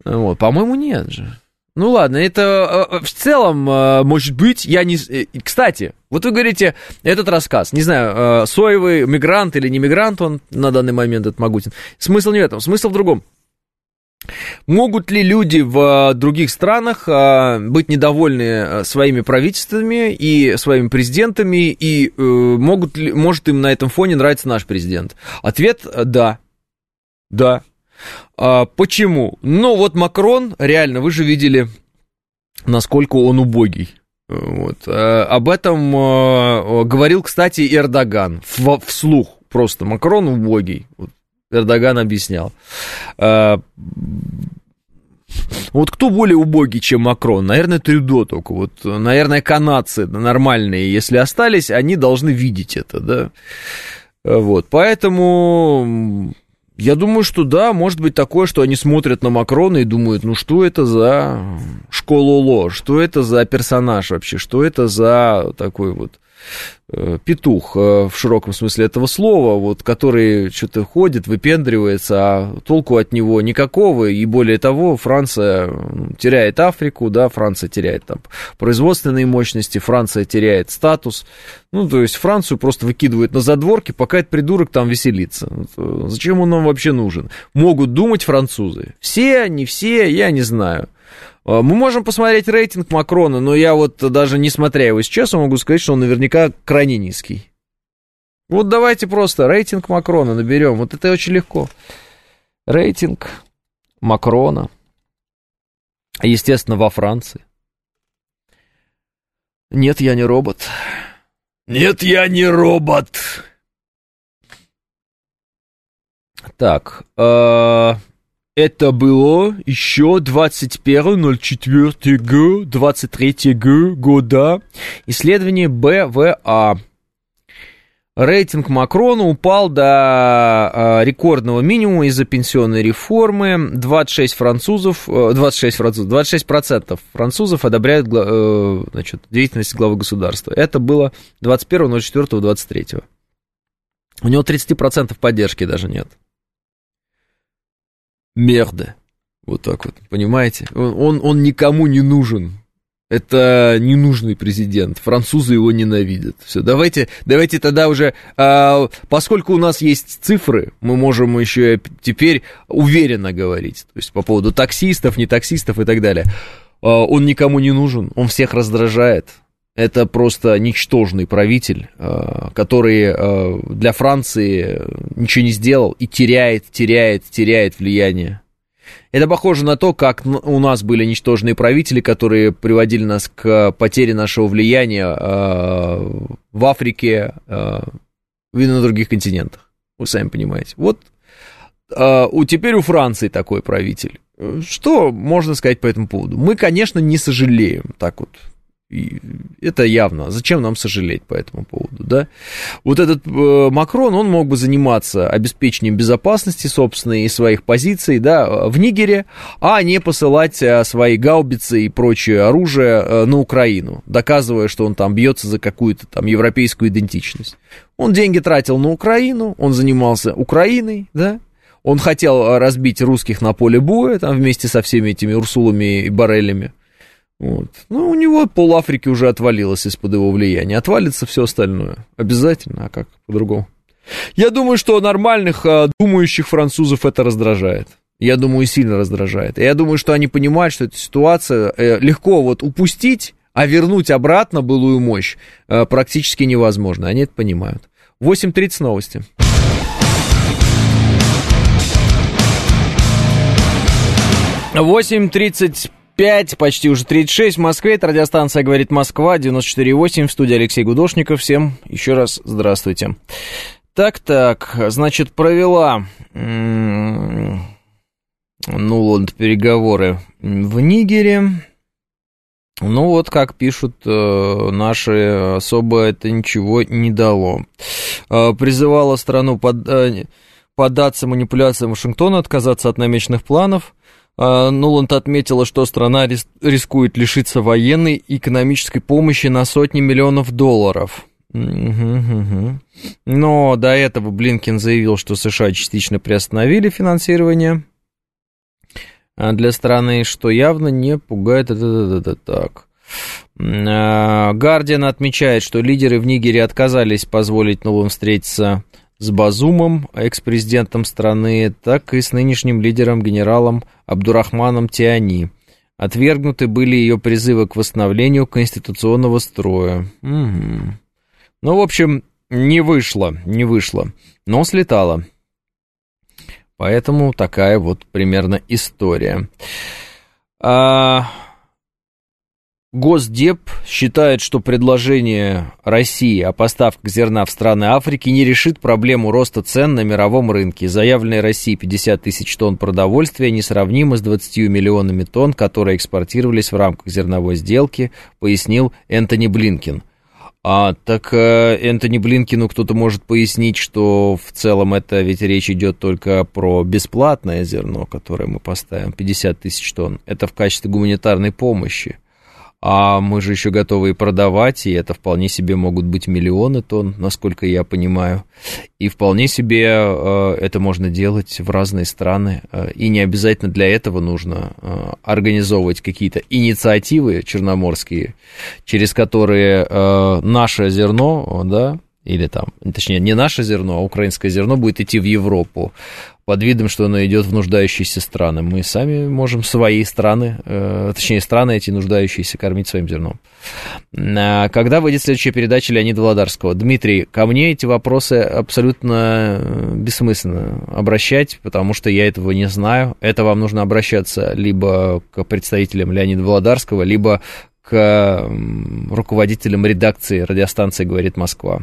Вот, 0.05 0.39
по-моему, 0.39 0.77
нет 0.77 1.11
же. 1.11 1.39
Ну 1.75 1.91
ладно, 1.91 2.19
это 2.19 2.89
э, 2.91 3.05
в 3.05 3.13
целом, 3.13 3.69
э, 3.69 4.03
может 4.05 4.37
быть, 4.37 4.65
я 4.65 4.85
не... 4.85 4.97
Кстати, 5.43 5.93
вот 6.09 6.25
вы 6.25 6.31
говорите, 6.31 6.77
этот 7.03 7.29
рассказ, 7.29 7.73
не 7.73 7.83
знаю, 7.83 8.47
соевый 8.47 9.07
мигрант 9.07 9.57
или 9.57 9.69
не 9.69 9.81
мигрант 9.81 10.21
он 10.23 10.41
на 10.51 10.71
данный 10.71 10.93
момент, 10.93 11.27
этот 11.27 11.41
Магутин. 11.41 11.73
Смысл 11.99 12.31
не 12.31 12.41
в 12.41 12.45
этом, 12.45 12.61
смысл 12.61 12.91
в 12.91 12.93
другом. 12.93 13.25
Могут 14.67 15.11
ли 15.11 15.23
люди 15.23 15.61
в 15.61 16.13
других 16.15 16.51
странах 16.51 17.05
а, 17.07 17.59
быть 17.61 17.89
недовольны 17.89 18.43
э, 18.43 18.85
своими 18.85 19.21
правительствами 19.21 20.13
и 20.13 20.57
своими 20.57 20.89
президентами, 20.89 21.71
и 21.71 22.09
э, 22.09 22.23
могут 22.23 22.97
ли, 22.97 23.13
может 23.13 23.49
им 23.49 23.61
на 23.61 23.73
этом 23.73 23.89
фоне 23.89 24.17
нравиться 24.17 24.49
наш 24.49 24.67
президент? 24.67 25.17
Ответ– 25.43 25.87
да. 26.05 26.39
Да. 27.31 27.63
А, 28.37 28.67
почему? 28.67 29.39
Ну, 29.43 29.77
вот 29.77 29.95
Макрон, 29.95 30.55
реально, 30.59 31.01
вы 31.01 31.11
же 31.11 31.25
видели, 31.25 31.69
насколько 32.67 33.17
он 33.17 33.39
убогий. 33.39 33.95
Вот. 34.29 34.79
А, 34.87 35.25
об 35.25 35.49
этом 35.49 35.93
говорил, 36.87 37.23
кстати, 37.23 37.67
Эрдоган 37.75 38.43
вслух 38.87 39.39
просто. 39.49 39.85
Макрон 39.85 40.29
убогий. 40.29 40.87
Вот 40.97 41.11
Эрдоган 41.51 41.99
объяснял. 41.99 42.53
А, 43.17 43.61
вот 45.73 45.91
кто 45.91 46.11
более 46.11 46.37
убогий, 46.37 46.81
чем 46.81 47.03
Макрон? 47.03 47.47
Наверное, 47.47 47.79
Трюдо 47.79 48.25
только. 48.25 48.53
Вот, 48.53 48.73
наверное, 48.85 49.41
канадцы 49.41 50.07
нормальные, 50.07 50.93
если 50.93 51.17
остались, 51.17 51.71
они 51.71 51.97
должны 51.97 52.31
видеть 52.31 52.77
это, 52.77 53.01
да. 53.01 53.31
Вот, 54.25 54.67
поэтому 54.69 56.35
я 56.77 56.97
думаю, 56.97 57.25
что 57.25 57.45
да, 57.45 57.73
может 57.73 58.01
быть 58.01 58.15
такое, 58.15 58.47
что 58.47 58.63
они 58.63 58.77
смотрят 58.77 59.23
на 59.23 59.31
Макрона 59.31 59.79
и 59.79 59.85
думают, 59.85 60.25
ну 60.25 60.35
что 60.35 60.65
это 60.65 60.85
за 60.85 61.41
школу 61.89 62.41
Ло, 62.41 62.69
что 62.69 63.01
это 63.01 63.23
за 63.23 63.45
персонаж 63.47 64.11
вообще, 64.11 64.39
что 64.39 64.63
это 64.65 64.87
за 64.87 65.53
такой 65.57 65.93
вот 65.93 66.21
петух 67.25 67.77
э, 67.77 68.09
в 68.09 68.13
широком 68.17 68.55
смысле 68.55 68.87
этого 68.87 69.07
слова, 69.07 69.59
вот, 69.61 69.83
который 69.83 70.51
что-то 70.51 70.85
ходит, 70.85 71.27
выпендривается, 71.27 72.17
а 72.19 72.61
толку 72.65 72.97
от 72.97 73.13
него 73.13 73.43
никакого, 73.43 74.07
и 74.07 74.25
более 74.25 74.57
того, 74.57 74.97
Франция 74.97 75.71
теряет 76.19 76.59
Африку, 76.61 77.11
да, 77.11 77.29
Франция 77.29 77.69
теряет 77.69 78.07
там 78.07 78.19
производственные 78.57 79.27
мощности, 79.27 79.79
Франция 79.79 80.25
теряет 80.25 80.71
статус, 80.71 81.27
ну, 81.73 81.87
то 81.87 82.01
есть 82.01 82.17
Францию 82.17 82.57
просто 82.57 82.87
выкидывают 82.87 83.35
на 83.35 83.41
задворки, 83.41 83.93
пока 83.93 84.21
этот 84.21 84.31
придурок 84.31 84.71
там 84.71 84.89
веселится. 84.89 85.49
Э, 85.77 86.05
зачем 86.07 86.41
он 86.41 86.49
нам 86.49 86.65
вообще 86.65 86.93
нужен? 86.93 87.31
Могут 87.53 87.93
думать 87.93 88.25
французы. 88.25 88.95
Все, 88.99 89.47
не 89.49 89.67
все, 89.67 90.11
я 90.11 90.31
не 90.31 90.41
знаю. 90.41 90.89
А, 91.49 91.63
мы 91.63 91.75
можем 91.75 92.05
посмотреть 92.05 92.47
рейтинг 92.47 92.91
Макрона, 92.91 93.41
но 93.41 93.55
я 93.55 93.75
вот 93.75 93.97
даже 93.97 94.39
не 94.39 94.51
смотря 94.51 94.87
его 94.87 95.01
сейчас, 95.01 95.33
могу 95.33 95.57
сказать, 95.57 95.81
что 95.81 95.95
он 95.95 96.01
наверняка 96.01 96.53
крайне 96.67 96.99
низкий. 96.99 97.51
Вот 98.51 98.69
давайте 98.69 99.07
просто 99.07 99.49
рейтинг 99.49 99.89
Макрона 99.89 100.35
наберем. 100.35 100.77
Вот 100.77 100.93
это 100.93 101.11
очень 101.11 101.33
легко. 101.33 101.69
Рейтинг 102.67 103.31
Макрона. 104.03 104.69
Естественно, 106.23 106.77
во 106.77 106.91
Франции. 106.91 107.47
Нет, 109.71 110.03
я 110.03 110.15
не 110.15 110.25
робот. 110.25 110.69
Нет, 111.67 112.03
я 112.03 112.29
не 112.29 112.47
робот. 112.47 113.17
Так, 116.59 117.05
э, 117.17 117.95
это 118.59 118.91
было 118.91 119.55
еще 119.67 120.19
21.04 120.21 122.65
23 122.65 123.55
года. 123.95 124.61
Исследование 125.07 125.69
БВА. 125.69 126.81
Рейтинг 128.17 128.69
Макрона 128.69 129.29
упал 129.29 129.69
до 129.69 130.73
э, 130.75 131.05
рекордного 131.05 131.61
минимума 131.61 132.09
из-за 132.09 132.25
пенсионной 132.25 132.83
реформы. 132.83 133.71
26 133.75 134.35
французов, 134.35 135.09
э, 135.09 135.35
26 135.35 135.77
французов, 135.77 136.09
26 136.09 136.45
процентов 136.45 136.99
французов 137.13 137.65
одобряют 137.65 138.09
э, 138.13 138.83
значит, 138.91 139.23
деятельность 139.31 139.77
главы 139.77 139.95
государства. 139.95 140.53
Это 140.53 140.81
было 140.81 141.13
21.04.23. 141.45 143.05
У 144.23 144.29
него 144.29 144.43
30% 144.43 145.17
поддержки 145.21 145.65
даже 145.65 145.87
нет. 145.87 146.09
Мерда. 148.39 148.95
Вот 149.47 149.63
так 149.63 149.85
вот, 149.85 149.95
понимаете? 150.11 150.69
Он, 150.75 151.21
он, 151.23 151.43
никому 151.43 151.87
не 151.89 152.03
нужен. 152.03 152.59
Это 153.11 153.79
ненужный 153.81 154.37
президент. 154.37 154.99
Французы 154.99 155.55
его 155.55 155.73
ненавидят. 155.73 156.37
Все, 156.45 156.61
давайте, 156.61 157.09
давайте 157.25 157.59
тогда 157.59 157.89
уже, 157.89 158.15
а, 158.37 158.89
поскольку 159.09 159.55
у 159.55 159.59
нас 159.59 159.81
есть 159.81 160.19
цифры, 160.23 160.73
мы 160.81 160.97
можем 160.97 161.37
еще 161.39 161.81
теперь 162.01 162.43
уверенно 162.69 163.33
говорить. 163.33 163.87
То 163.93 163.97
есть 163.99 164.13
по 164.13 164.23
поводу 164.23 164.53
таксистов, 164.53 165.17
не 165.17 165.27
таксистов 165.27 165.81
и 165.81 165.85
так 165.85 166.01
далее. 166.01 166.27
А, 166.81 167.05
он 167.05 167.27
никому 167.27 167.59
не 167.59 167.73
нужен, 167.73 168.13
он 168.15 168.29
всех 168.29 168.55
раздражает. 168.55 169.31
Это 169.79 170.07
просто 170.07 170.59
ничтожный 170.59 171.29
правитель, 171.29 171.87
а, 171.99 172.51
который 172.53 173.13
а, 173.13 173.61
для 173.63 173.93
Франции 173.93 174.83
ничего 175.15 175.45
не 175.45 175.53
сделал 175.53 175.93
и 176.01 176.09
теряет, 176.09 176.65
теряет, 176.73 177.23
теряет 177.31 177.79
влияние. 177.79 178.41
Это 179.13 179.29
похоже 179.29 179.65
на 179.65 179.77
то, 179.77 179.95
как 179.95 180.27
у 180.27 180.59
нас 180.59 180.83
были 180.83 181.05
ничтожные 181.05 181.55
правители, 181.55 182.01
которые 182.01 182.51
приводили 182.51 183.05
нас 183.05 183.31
к 183.33 183.71
потере 183.71 184.15
нашего 184.15 184.49
влияния 184.49 185.07
э, 185.17 186.11
в 186.51 186.65
Африке 186.65 187.35
э, 187.47 187.81
и 188.55 188.67
на 188.67 188.83
других 188.83 189.09
континентах. 189.11 189.71
Вы 189.97 190.09
сами 190.09 190.29
понимаете. 190.29 190.75
Вот 190.77 190.99
э, 191.95 192.27
у, 192.33 192.45
теперь 192.47 192.75
у 192.75 192.81
Франции 192.81 193.29
такой 193.29 193.63
правитель. 193.63 194.19
Что 194.61 195.13
можно 195.13 195.55
сказать 195.55 195.79
по 195.79 195.87
этому 195.87 196.09
поводу? 196.09 196.37
Мы, 196.37 196.57
конечно, 196.57 196.99
не 196.99 197.17
сожалеем, 197.17 197.95
так 197.97 198.19
вот 198.19 198.31
это 199.61 199.85
явно. 199.85 200.31
Зачем 200.31 200.63
нам 200.63 200.75
сожалеть 200.75 201.23
по 201.23 201.35
этому 201.35 201.65
поводу, 201.65 202.05
да? 202.05 202.29
Вот 202.85 202.99
этот 202.99 203.27
э, 203.27 203.69
Макрон, 203.71 204.15
он 204.15 204.31
мог 204.31 204.49
бы 204.49 204.57
заниматься 204.57 205.29
обеспечением 205.29 205.97
безопасности 205.97 206.69
собственной 206.69 207.25
и 207.25 207.29
своих 207.29 207.65
позиций, 207.65 208.19
да, 208.19 208.69
в 208.69 208.79
Нигере, 208.79 209.27
а 209.61 209.83
не 209.83 210.01
посылать 210.01 210.63
э, 210.63 210.83
свои 210.85 211.19
гаубицы 211.19 211.83
и 211.83 211.89
прочее 211.91 212.43
оружие 212.43 213.03
э, 213.05 213.25
на 213.27 213.39
Украину, 213.39 214.03
доказывая, 214.07 214.69
что 214.69 214.87
он 214.87 214.95
там 214.95 215.15
бьется 215.15 215.49
за 215.49 215.59
какую-то 215.59 216.07
там 216.07 216.25
европейскую 216.25 216.89
идентичность. 216.89 217.59
Он 217.99 218.15
деньги 218.15 218.39
тратил 218.39 218.79
на 218.79 218.89
Украину, 218.89 219.55
он 219.59 219.75
занимался 219.75 220.33
Украиной, 220.33 221.11
да, 221.13 221.41
он 221.83 221.99
хотел 221.99 222.43
э, 222.43 222.59
разбить 222.59 223.03
русских 223.03 223.43
на 223.43 223.53
поле 223.53 223.81
боя, 223.81 224.19
там 224.19 224.37
вместе 224.37 224.67
со 224.67 224.81
всеми 224.81 225.11
этими 225.11 225.35
Урсулами 225.35 226.05
и 226.05 226.09
Барелями. 226.09 226.73
Вот. 227.39 227.69
Ну, 227.89 228.11
у 228.11 228.15
него 228.15 228.47
пол 228.47 228.77
Африки 228.77 229.09
уже 229.09 229.29
отвалилось 229.29 229.87
из-под 229.87 230.15
его 230.15 230.31
влияния. 230.31 230.77
Отвалится 230.77 231.25
все 231.25 231.45
остальное. 231.45 232.07
Обязательно, 232.17 232.87
а 232.87 232.89
как 232.89 233.09
по-другому? 233.27 233.69
Я 234.35 234.51
думаю, 234.51 234.79
что 234.79 235.01
нормальных 235.01 235.65
а, 235.65 235.91
думающих 236.01 236.49
французов 236.49 237.07
это 237.07 237.23
раздражает. 237.23 237.89
Я 238.19 238.37
думаю, 238.37 238.67
сильно 238.67 238.97
раздражает. 238.97 239.59
Я 239.59 239.75
думаю, 239.75 239.99
что 239.99 240.13
они 240.13 240.27
понимают, 240.27 240.75
что 240.75 240.85
эта 240.85 240.97
ситуация 240.97 241.73
э, 241.77 242.01
легко 242.01 242.43
вот 242.43 242.65
упустить, 242.65 243.35
а 243.53 243.65
вернуть 243.67 244.11
обратно 244.11 244.61
былую 244.61 244.99
мощь 244.99 245.37
э, 245.69 245.85
практически 245.87 246.43
невозможно. 246.43 247.07
Они 247.07 247.23
это 247.23 247.33
понимают. 247.33 247.89
8.30 248.21 248.83
новости. 248.83 249.23
Восемь 254.75 255.29
тридцать 255.29 255.91
5, 256.19 256.59
почти 256.59 256.91
уже 256.91 257.05
36 257.05 257.59
в 257.59 257.61
Москве. 257.61 257.95
Это 257.95 258.09
радиостанция 258.09 258.65
«Говорит 258.65 258.91
Москва», 258.91 259.39
94,8. 259.39 260.27
В 260.27 260.33
студии 260.33 260.57
Алексей 260.57 260.83
Гудошников. 260.83 261.41
Всем 261.41 261.75
еще 261.85 262.15
раз 262.15 262.41
здравствуйте. 262.45 263.15
Так-так, 263.95 264.75
значит, 264.89 265.31
провела 265.31 266.07
Нуланд 266.35 266.93
переговоры 269.35 270.19
в 270.41 270.81
Нигере. 270.81 271.51
Ну 272.81 273.05
вот, 273.05 273.31
как 273.31 273.55
пишут 273.55 273.95
э, 274.05 274.71
наши, 274.73 275.55
особо 275.57 276.01
это 276.01 276.33
ничего 276.33 276.83
не 276.83 277.13
дало. 277.13 277.65
Э, 278.29 278.53
призывала 278.55 279.15
страну 279.15 279.57
под, 279.57 279.89
э, 279.89 280.25
поддаться 280.75 281.29
манипуляциям 281.29 281.91
Вашингтона, 281.91 282.39
отказаться 282.39 282.89
от 282.89 282.99
намеченных 282.99 283.45
планов– 283.45 283.95
Нуланд 284.39 285.13
отметила, 285.13 285.67
что 285.67 285.85
страна 285.85 286.27
рискует 286.27 287.17
лишиться 287.17 287.61
военной 287.61 288.17
и 288.17 288.37
экономической 288.37 289.01
помощи 289.01 289.49
на 289.49 289.65
сотни 289.65 290.01
миллионов 290.01 290.53
долларов. 290.53 291.27
Но 291.53 292.79
до 293.77 293.89
этого 293.89 294.31
Блинкин 294.31 294.79
заявил, 294.79 295.17
что 295.17 295.35
США 295.35 295.73
частично 295.73 296.21
приостановили 296.21 296.91
финансирование 296.91 297.85
а, 299.37 299.53
для 299.53 299.73
страны, 299.73 300.25
что 300.25 300.51
явно 300.51 300.89
не 300.89 301.19
пугает. 301.19 301.69
Так. 302.45 302.87
Гардиан 303.57 305.05
отмечает, 305.05 305.63
что 305.63 305.81
лидеры 305.81 306.21
в 306.21 306.27
Нигере 306.27 306.63
отказались 306.63 307.25
позволить 307.25 307.85
новым 307.85 308.11
встретиться 308.11 308.85
с 309.19 309.31
Базумом, 309.31 310.09
экс-президентом 310.13 311.05
страны, 311.05 311.75
так 311.83 312.15
и 312.15 312.21
с 312.21 312.33
нынешним 312.33 312.83
лидером 312.83 313.23
генералом 313.23 313.83
Абдурахманом 314.09 314.89
Тиани. 314.89 315.51
Отвергнуты 315.99 316.67
были 316.67 316.97
ее 316.97 317.19
призывы 317.19 317.69
к 317.69 317.77
восстановлению 317.77 318.47
конституционного 318.47 319.39
строя. 319.39 320.07
Угу. 320.23 320.95
Ну, 321.63 321.77
в 321.77 321.81
общем, 321.81 322.25
не 322.49 322.81
вышло, 322.81 323.37
не 323.45 323.65
вышло, 323.65 324.13
но 324.47 324.65
слетало. 324.65 325.25
Поэтому 326.79 327.33
такая 327.35 327.79
вот 327.79 328.07
примерно 328.07 328.63
история. 328.69 329.49
А, 330.61 331.31
Госдеп 332.95 333.69
считает, 333.87 334.41
что 334.41 334.61
предложение 334.61 335.73
России 335.85 336.41
о 336.41 336.53
поставках 336.53 337.11
зерна 337.11 337.45
в 337.45 337.51
страны 337.51 337.85
Африки 337.85 338.31
не 338.31 338.47
решит 338.47 338.81
проблему 338.81 339.31
роста 339.31 339.63
цен 339.63 339.95
на 339.95 340.05
мировом 340.05 340.51
рынке. 340.51 340.89
Заявленные 340.89 341.43
России 341.43 341.75
50 341.75 342.23
тысяч 342.23 342.57
тонн 342.57 342.79
продовольствия 342.79 343.51
несравнимы 343.51 344.17
с 344.17 344.23
20 344.23 344.71
миллионами 344.71 345.25
тонн, 345.25 345.53
которые 345.53 345.97
экспортировались 345.97 346.73
в 346.73 346.77
рамках 346.77 347.13
зерновой 347.13 347.57
сделки, 347.57 348.11
пояснил 348.39 348.95
Энтони 349.09 349.49
Блинкин. 349.49 350.03
А, 350.65 350.95
так 350.95 351.35
э, 351.35 351.77
Энтони 351.83 352.17
Блинкину 352.17 352.71
кто-то 352.71 352.95
может 352.95 353.23
пояснить, 353.23 353.77
что 353.77 354.39
в 354.43 354.51
целом 354.53 354.95
это 354.95 355.21
ведь 355.21 355.43
речь 355.43 355.69
идет 355.69 355.99
только 355.99 356.43
про 356.45 356.85
бесплатное 356.85 357.65
зерно, 357.65 358.07
которое 358.07 358.47
мы 358.47 358.61
поставим, 358.61 359.13
50 359.13 359.61
тысяч 359.61 359.93
тонн. 359.93 360.21
Это 360.25 360.47
в 360.47 360.55
качестве 360.55 360.91
гуманитарной 360.91 361.53
помощи 361.53 362.17
а 362.81 363.21
мы 363.21 363.41
же 363.41 363.53
еще 363.53 363.71
готовы 363.71 364.11
и 364.11 364.15
продавать, 364.15 364.87
и 364.87 364.93
это 364.93 365.13
вполне 365.13 365.49
себе 365.49 365.75
могут 365.75 366.05
быть 366.05 366.29
миллионы 366.29 366.81
тонн, 366.81 367.15
насколько 367.19 367.67
я 367.67 367.83
понимаю. 367.83 368.45
И 369.01 369.09
вполне 369.09 369.49
себе 369.49 369.87
э, 369.87 370.57
это 370.61 370.79
можно 370.79 371.11
делать 371.11 371.59
в 371.59 371.71
разные 371.71 372.05
страны, 372.05 372.63
э, 372.71 372.93
и 372.93 373.09
не 373.09 373.21
обязательно 373.21 373.73
для 373.73 373.89
этого 373.89 374.21
нужно 374.21 374.73
э, 374.81 375.13
организовывать 375.23 376.01
какие-то 376.01 376.41
инициативы 376.51 377.43
черноморские, 377.43 378.35
через 378.85 379.13
которые 379.13 379.87
наше 380.43 380.91
зерно, 380.91 381.63
да, 381.65 381.99
или 382.25 382.47
там, 382.47 382.67
точнее, 382.93 383.21
не 383.21 383.35
наше 383.35 383.63
зерно, 383.63 383.97
а 383.97 384.01
украинское 384.01 384.51
зерно 384.51 384.77
будет 384.77 385.01
идти 385.01 385.19
в 385.19 385.25
Европу 385.25 385.93
под 386.49 386.63
видом, 386.63 386.89
что 386.89 387.05
оно 387.05 387.23
идет 387.27 387.45
в 387.45 387.53
нуждающиеся 387.53 388.23
страны. 388.23 388.63
Мы 388.63 388.83
сами 388.83 389.29
можем 389.29 389.63
свои 389.63 390.03
страны, 390.03 390.57
э, 390.65 391.13
точнее, 391.15 391.43
страны 391.43 391.77
эти 391.77 391.91
нуждающиеся 391.91 392.57
кормить 392.57 392.89
своим 392.89 393.07
зерном. 393.07 393.39
А 394.17 394.71
когда 394.71 395.03
выйдет 395.03 395.21
следующая 395.21 395.53
передача 395.53 395.93
Леонида 395.93 396.23
Владарского? 396.23 396.75
Дмитрий, 396.75 397.27
ко 397.31 397.45
мне 397.45 397.73
эти 397.73 397.85
вопросы 397.85 398.41
абсолютно 398.41 399.59
э, 399.61 399.93
бессмысленно 399.97 400.85
обращать, 400.91 401.61
потому 401.63 401.93
что 401.93 402.09
я 402.09 402.27
этого 402.27 402.53
не 402.53 402.67
знаю. 402.67 403.15
Это 403.21 403.45
вам 403.45 403.61
нужно 403.61 403.83
обращаться 403.83 404.55
либо 404.55 405.23
к 405.31 405.45
представителям 405.45 406.13
Леонида 406.13 406.43
Владарского, 406.43 407.03
либо 407.03 407.43
к 407.89 408.51
руководителям 409.11 409.87
редакции 409.87 410.41
радиостанции 410.41 411.05
«Говорит 411.05 411.39
Москва». 411.39 411.81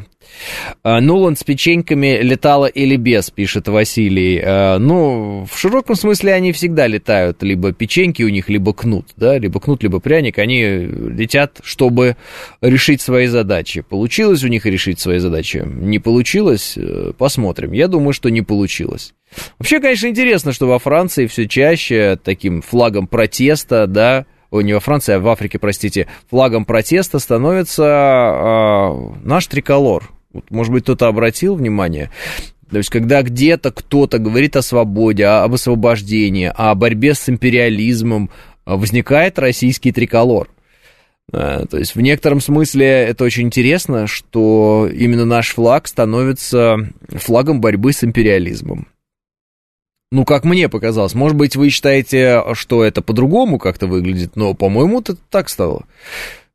А, 0.84 1.02
Нуланд 1.02 1.40
с 1.40 1.44
печеньками 1.44 2.20
летала 2.22 2.68
или 2.68 2.96
без, 2.96 3.32
пишет 3.32 3.68
Василий. 3.68 4.40
А, 4.44 4.78
ну, 4.78 5.48
в 5.52 5.58
широком 5.58 5.96
смысле 5.96 6.34
они 6.34 6.52
всегда 6.52 6.86
летают. 6.86 7.42
Либо 7.42 7.72
печеньки 7.72 8.22
у 8.22 8.30
них, 8.30 8.50
либо 8.50 8.74
кнут, 8.74 9.08
да, 9.18 9.40
либо 9.40 9.60
кнут, 9.60 9.82
либо 9.82 10.00
пряник. 10.00 10.38
Они 10.38 10.64
летят, 10.64 11.60
чтобы 11.64 12.18
решить 12.62 13.02
свои 13.02 13.26
задачи. 13.26 13.82
Получилось 13.82 14.44
у 14.44 14.48
них 14.48 14.66
решить 14.68 15.00
свои 15.00 15.18
задачи? 15.18 15.64
Не 15.66 15.98
получилось? 15.98 16.74
Э, 16.78 17.14
посмотрим. 17.18 17.72
Я 17.72 17.88
думаю, 17.88 18.14
что 18.14 18.30
не 18.30 18.44
получилось. 18.44 19.14
Вообще, 19.58 19.80
конечно, 19.80 20.08
интересно, 20.08 20.54
что 20.54 20.68
во 20.68 20.78
Франции 20.78 21.26
все 21.26 21.48
чаще 21.48 22.18
таким 22.24 22.62
флагом 22.62 23.08
протеста, 23.08 23.88
да, 23.88 24.26
о, 24.56 24.62
не 24.62 24.74
во 24.74 24.80
Франции, 24.80 25.14
а 25.14 25.20
в 25.20 25.28
Африке, 25.28 25.60
простите, 25.60 26.08
флагом 26.30 26.66
протеста 26.66 27.20
становится 27.20 27.84
э, 27.84 29.18
наш 29.24 29.48
триколор. 29.48 30.12
Вот, 30.34 30.50
может 30.52 30.74
быть, 30.74 30.84
кто-то 30.84 31.08
обратил 31.08 31.56
внимание. 31.56 32.10
То 32.70 32.78
есть, 32.78 32.90
когда 32.90 33.22
где-то 33.22 33.72
кто-то 33.72 34.18
говорит 34.18 34.56
о 34.56 34.62
свободе, 34.62 35.26
об 35.26 35.54
освобождении, 35.54 36.52
о 36.54 36.74
борьбе 36.76 37.14
с 37.14 37.30
империализмом, 37.30 38.32
возникает 38.66 39.38
российский 39.38 39.92
триколор. 39.92 40.50
То 41.32 41.68
есть, 41.72 41.96
в 41.96 42.02
некотором 42.02 42.42
смысле 42.42 42.86
это 42.86 43.24
очень 43.24 43.44
интересно, 43.44 44.08
что 44.08 44.90
именно 44.92 45.26
наш 45.26 45.54
флаг 45.54 45.88
становится 45.88 46.78
флагом 47.10 47.62
борьбы 47.62 47.94
с 47.94 48.04
империализмом. 48.04 48.88
Ну, 50.12 50.24
как 50.24 50.46
мне 50.46 50.70
показалось. 50.70 51.16
Может 51.16 51.38
быть, 51.38 51.56
вы 51.56 51.70
считаете, 51.70 52.44
что 52.54 52.84
это 52.84 53.02
по-другому 53.02 53.58
как-то 53.58 53.88
выглядит, 53.88 54.36
но, 54.36 54.54
по-моему, 54.54 55.02
это 55.02 55.16
так 55.30 55.50
стало. 55.50 55.86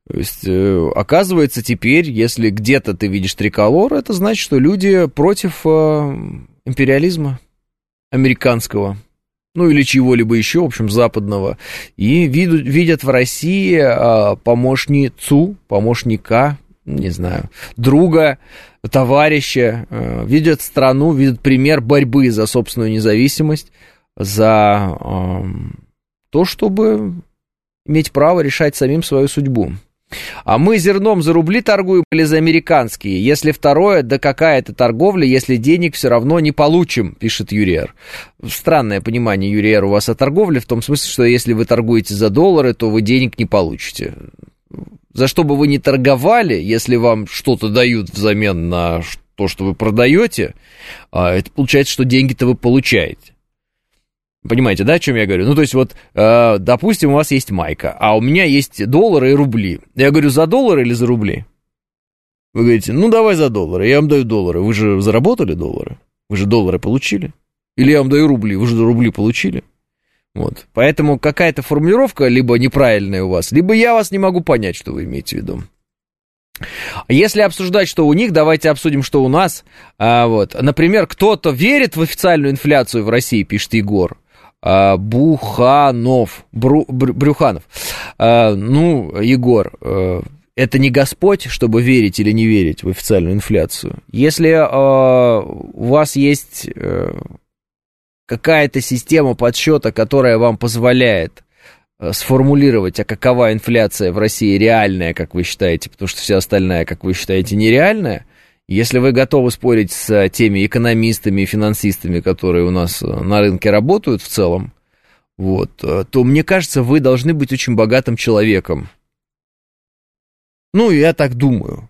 То 0.09 0.19
есть, 0.19 0.45
э, 0.47 0.91
оказывается, 0.95 1.63
теперь, 1.63 2.11
если 2.11 2.51
где-то 2.51 2.95
ты 2.97 3.07
видишь 3.07 3.35
триколор, 3.35 3.95
это 3.95 4.13
значит, 4.13 4.43
что 4.43 4.59
люди 4.59 5.07
против 5.07 5.61
э, 5.65 6.17
империализма 6.65 7.39
американского, 8.11 8.97
ну 9.55 9.69
или 9.69 9.83
чего-либо 9.83 10.35
еще, 10.35 10.61
в 10.61 10.65
общем, 10.65 10.89
западного, 10.89 11.59
и 11.97 12.27
видят, 12.27 13.05
в 13.05 13.09
России 13.09 13.79
э, 13.79 14.37
помощницу, 14.37 15.57
помощника, 15.69 16.59
не 16.97 17.11
знаю, 17.11 17.51
друга, 17.77 18.39
товарища, 18.91 19.87
э, 19.91 20.25
видят 20.27 20.61
страну, 20.61 21.13
видят 21.13 21.41
пример 21.41 21.81
борьбы 21.81 22.31
за 22.31 22.47
собственную 22.47 22.91
независимость, 22.91 23.73
за 24.17 24.99
то, 26.31 26.45
чтобы 26.45 27.15
иметь 27.87 28.13
право 28.13 28.41
решать 28.41 28.77
самим 28.77 29.03
свою 29.03 29.29
судьбу. 29.29 29.73
А 30.45 30.59
мы 30.59 30.79
зерном 30.79 31.23
за 31.23 31.33
рубли 31.33 31.61
торгуем 31.61 32.05
или 32.11 32.25
за 32.25 32.37
американские? 32.39 33.25
Если 33.25 33.53
второе, 33.53 34.03
да 34.03 34.19
какая 34.19 34.59
это 34.59 34.75
торговля, 34.75 35.25
если 35.25 35.57
денег 35.57 35.95
все 35.95 36.09
равно 36.09 36.41
не 36.41 36.51
получим, 36.53 37.15
пишет 37.15 37.53
Юриер. 37.53 37.95
Странное 38.45 39.01
понимание, 39.01 39.51
Юриер, 39.51 39.85
у 39.85 39.91
вас 39.91 40.09
о 40.09 40.15
торговле, 40.15 40.61
в 40.61 40.67
том 40.67 40.83
смысле, 40.83 41.09
что 41.09 41.25
если 41.25 41.53
вы 41.53 41.65
торгуете 41.65 42.15
за 42.15 42.29
доллары, 42.29 42.75
то 42.75 42.91
вы 42.91 43.03
денег 43.03 43.39
не 43.39 43.47
получите 43.47 44.15
за 45.13 45.29
что 45.29 45.45
бы 45.45 45.57
вы 45.57 45.67
ни 45.67 45.79
торговали, 45.79 46.55
если 46.55 46.97
вам 46.97 47.27
что-то 47.27 47.69
дают 47.69 48.11
взамен 48.11 48.69
на 48.69 49.03
то, 49.35 49.49
что 49.49 49.65
вы 49.65 49.75
продаете, 49.75 50.55
а, 51.11 51.33
это 51.33 51.51
получается, 51.51 51.93
что 51.93 52.05
деньги-то 52.05 52.47
вы 52.47 52.55
получаете. 52.55 53.35
Понимаете, 54.49 54.85
да, 54.85 54.95
о 54.95 54.99
чем 54.99 55.17
я 55.17 55.27
говорю? 55.27 55.47
Ну, 55.47 55.55
то 55.55 55.61
есть, 55.61 55.75
вот, 55.75 55.95
э, 56.15 56.57
допустим, 56.59 57.11
у 57.11 57.15
вас 57.15 57.31
есть 57.31 57.51
майка, 57.51 57.95
а 57.99 58.17
у 58.17 58.23
меня 58.23 58.45
есть 58.45 58.87
доллары 58.87 59.33
и 59.33 59.35
рубли. 59.35 59.81
Я 59.95 60.11
говорю, 60.11 60.31
за 60.31 60.47
доллары 60.47 60.83
или 60.83 60.95
за 60.95 61.07
рубли? 61.07 61.45
Вы 62.55 62.63
говорите, 62.63 62.93
ну, 62.93 63.11
давай 63.11 63.35
за 63.35 63.51
доллары. 63.51 63.89
Я 63.89 63.97
вам 64.01 64.09
даю 64.09 64.25
доллары. 64.25 64.61
Вы 64.61 64.73
же 64.73 65.01
заработали 65.03 65.53
доллары? 65.53 65.99
Вы 66.31 66.37
же 66.37 66.47
доллары 66.47 66.79
получили? 66.79 67.33
Или 67.77 67.93
я 67.93 67.99
вам 67.99 68.09
даю 68.09 68.27
рубли? 68.29 68.57
Вы 68.57 68.67
же 68.67 68.83
рубли 68.83 69.11
получили? 69.11 69.63
Вот. 70.35 70.67
Поэтому 70.75 71.19
какая-то 71.19 71.63
формулировка 71.63 72.29
либо 72.29 72.59
неправильная 72.59 73.25
у 73.25 73.31
вас, 73.31 73.53
либо 73.53 73.75
я 73.75 73.95
вас 73.95 74.11
не 74.11 74.19
могу 74.19 74.43
понять, 74.43 74.77
что 74.77 74.93
вы 74.93 75.05
имеете 75.05 75.37
в 75.37 75.41
виду. 75.41 75.63
Если 77.09 77.41
обсуждать, 77.41 77.89
что 77.89 78.07
у 78.07 78.13
них, 78.13 78.33
давайте 78.33 78.71
обсудим, 78.71 79.03
что 79.03 79.25
у 79.25 79.29
нас. 79.29 79.65
А, 79.99 80.27
вот. 80.27 80.55
Например, 80.61 81.07
кто-то 81.07 81.51
верит 81.51 81.97
в 81.97 82.03
официальную 82.03 82.53
инфляцию 82.53 83.05
в 83.05 83.09
России, 83.09 83.43
пишет 83.43 83.75
Егор. 83.75 84.19
А, 84.63 84.97
Буханов, 84.97 86.45
Бру, 86.53 86.85
Брю, 86.87 87.15
Брюханов. 87.15 87.63
А, 88.19 88.55
ну, 88.55 89.19
Егор, 89.21 89.73
а, 89.81 90.23
это 90.55 90.79
не 90.79 90.91
Господь, 90.91 91.47
чтобы 91.47 91.81
верить 91.81 92.21
или 92.21 92.31
не 92.33 92.47
верить 92.47 92.83
в 92.83 92.89
официальную 92.89 93.35
инфляцию. 93.35 94.03
Если 94.13 94.51
а, 94.51 95.41
у 95.41 95.87
вас 95.87 96.17
есть 96.17 96.69
а, 96.77 97.19
какая-то 98.31 98.81
система 98.81 99.35
подсчета, 99.35 99.91
которая 99.91 100.39
вам 100.39 100.57
позволяет 100.57 101.43
э, 101.99 102.13
сформулировать, 102.13 103.01
а 103.01 103.05
какова 103.05 103.53
инфляция 103.53 104.13
в 104.13 104.19
России 104.19 104.57
реальная, 104.57 105.15
как 105.15 105.35
вы 105.35 105.43
считаете, 105.43 105.91
потому 105.91 106.07
что 106.07 106.21
вся 106.21 106.37
остальная, 106.37 106.85
как 106.85 107.03
вы 107.03 107.13
считаете, 107.13 107.57
нереальная, 107.57 108.27
если 108.69 109.01
вы 109.01 109.11
готовы 109.11 109.51
спорить 109.51 109.91
с 109.91 110.29
теми 110.29 110.65
экономистами 110.65 111.43
и 111.43 111.47
финансистами, 111.47 112.21
которые 112.21 112.65
у 112.65 112.71
нас 112.71 113.03
э, 113.03 113.07
на 113.09 113.41
рынке 113.41 113.69
работают 113.73 114.23
в 114.23 114.29
целом, 114.29 114.73
вот, 115.37 115.83
э, 115.83 116.05
то 116.09 116.23
мне 116.23 116.45
кажется, 116.45 116.85
вы 116.85 117.01
должны 117.01 117.35
быть 117.35 117.53
очень 117.53 117.75
богатым 117.75 118.15
человеком. 118.15 118.91
Ну, 120.73 120.93
я 120.93 121.15
так 121.15 121.35
думаю. 121.35 121.90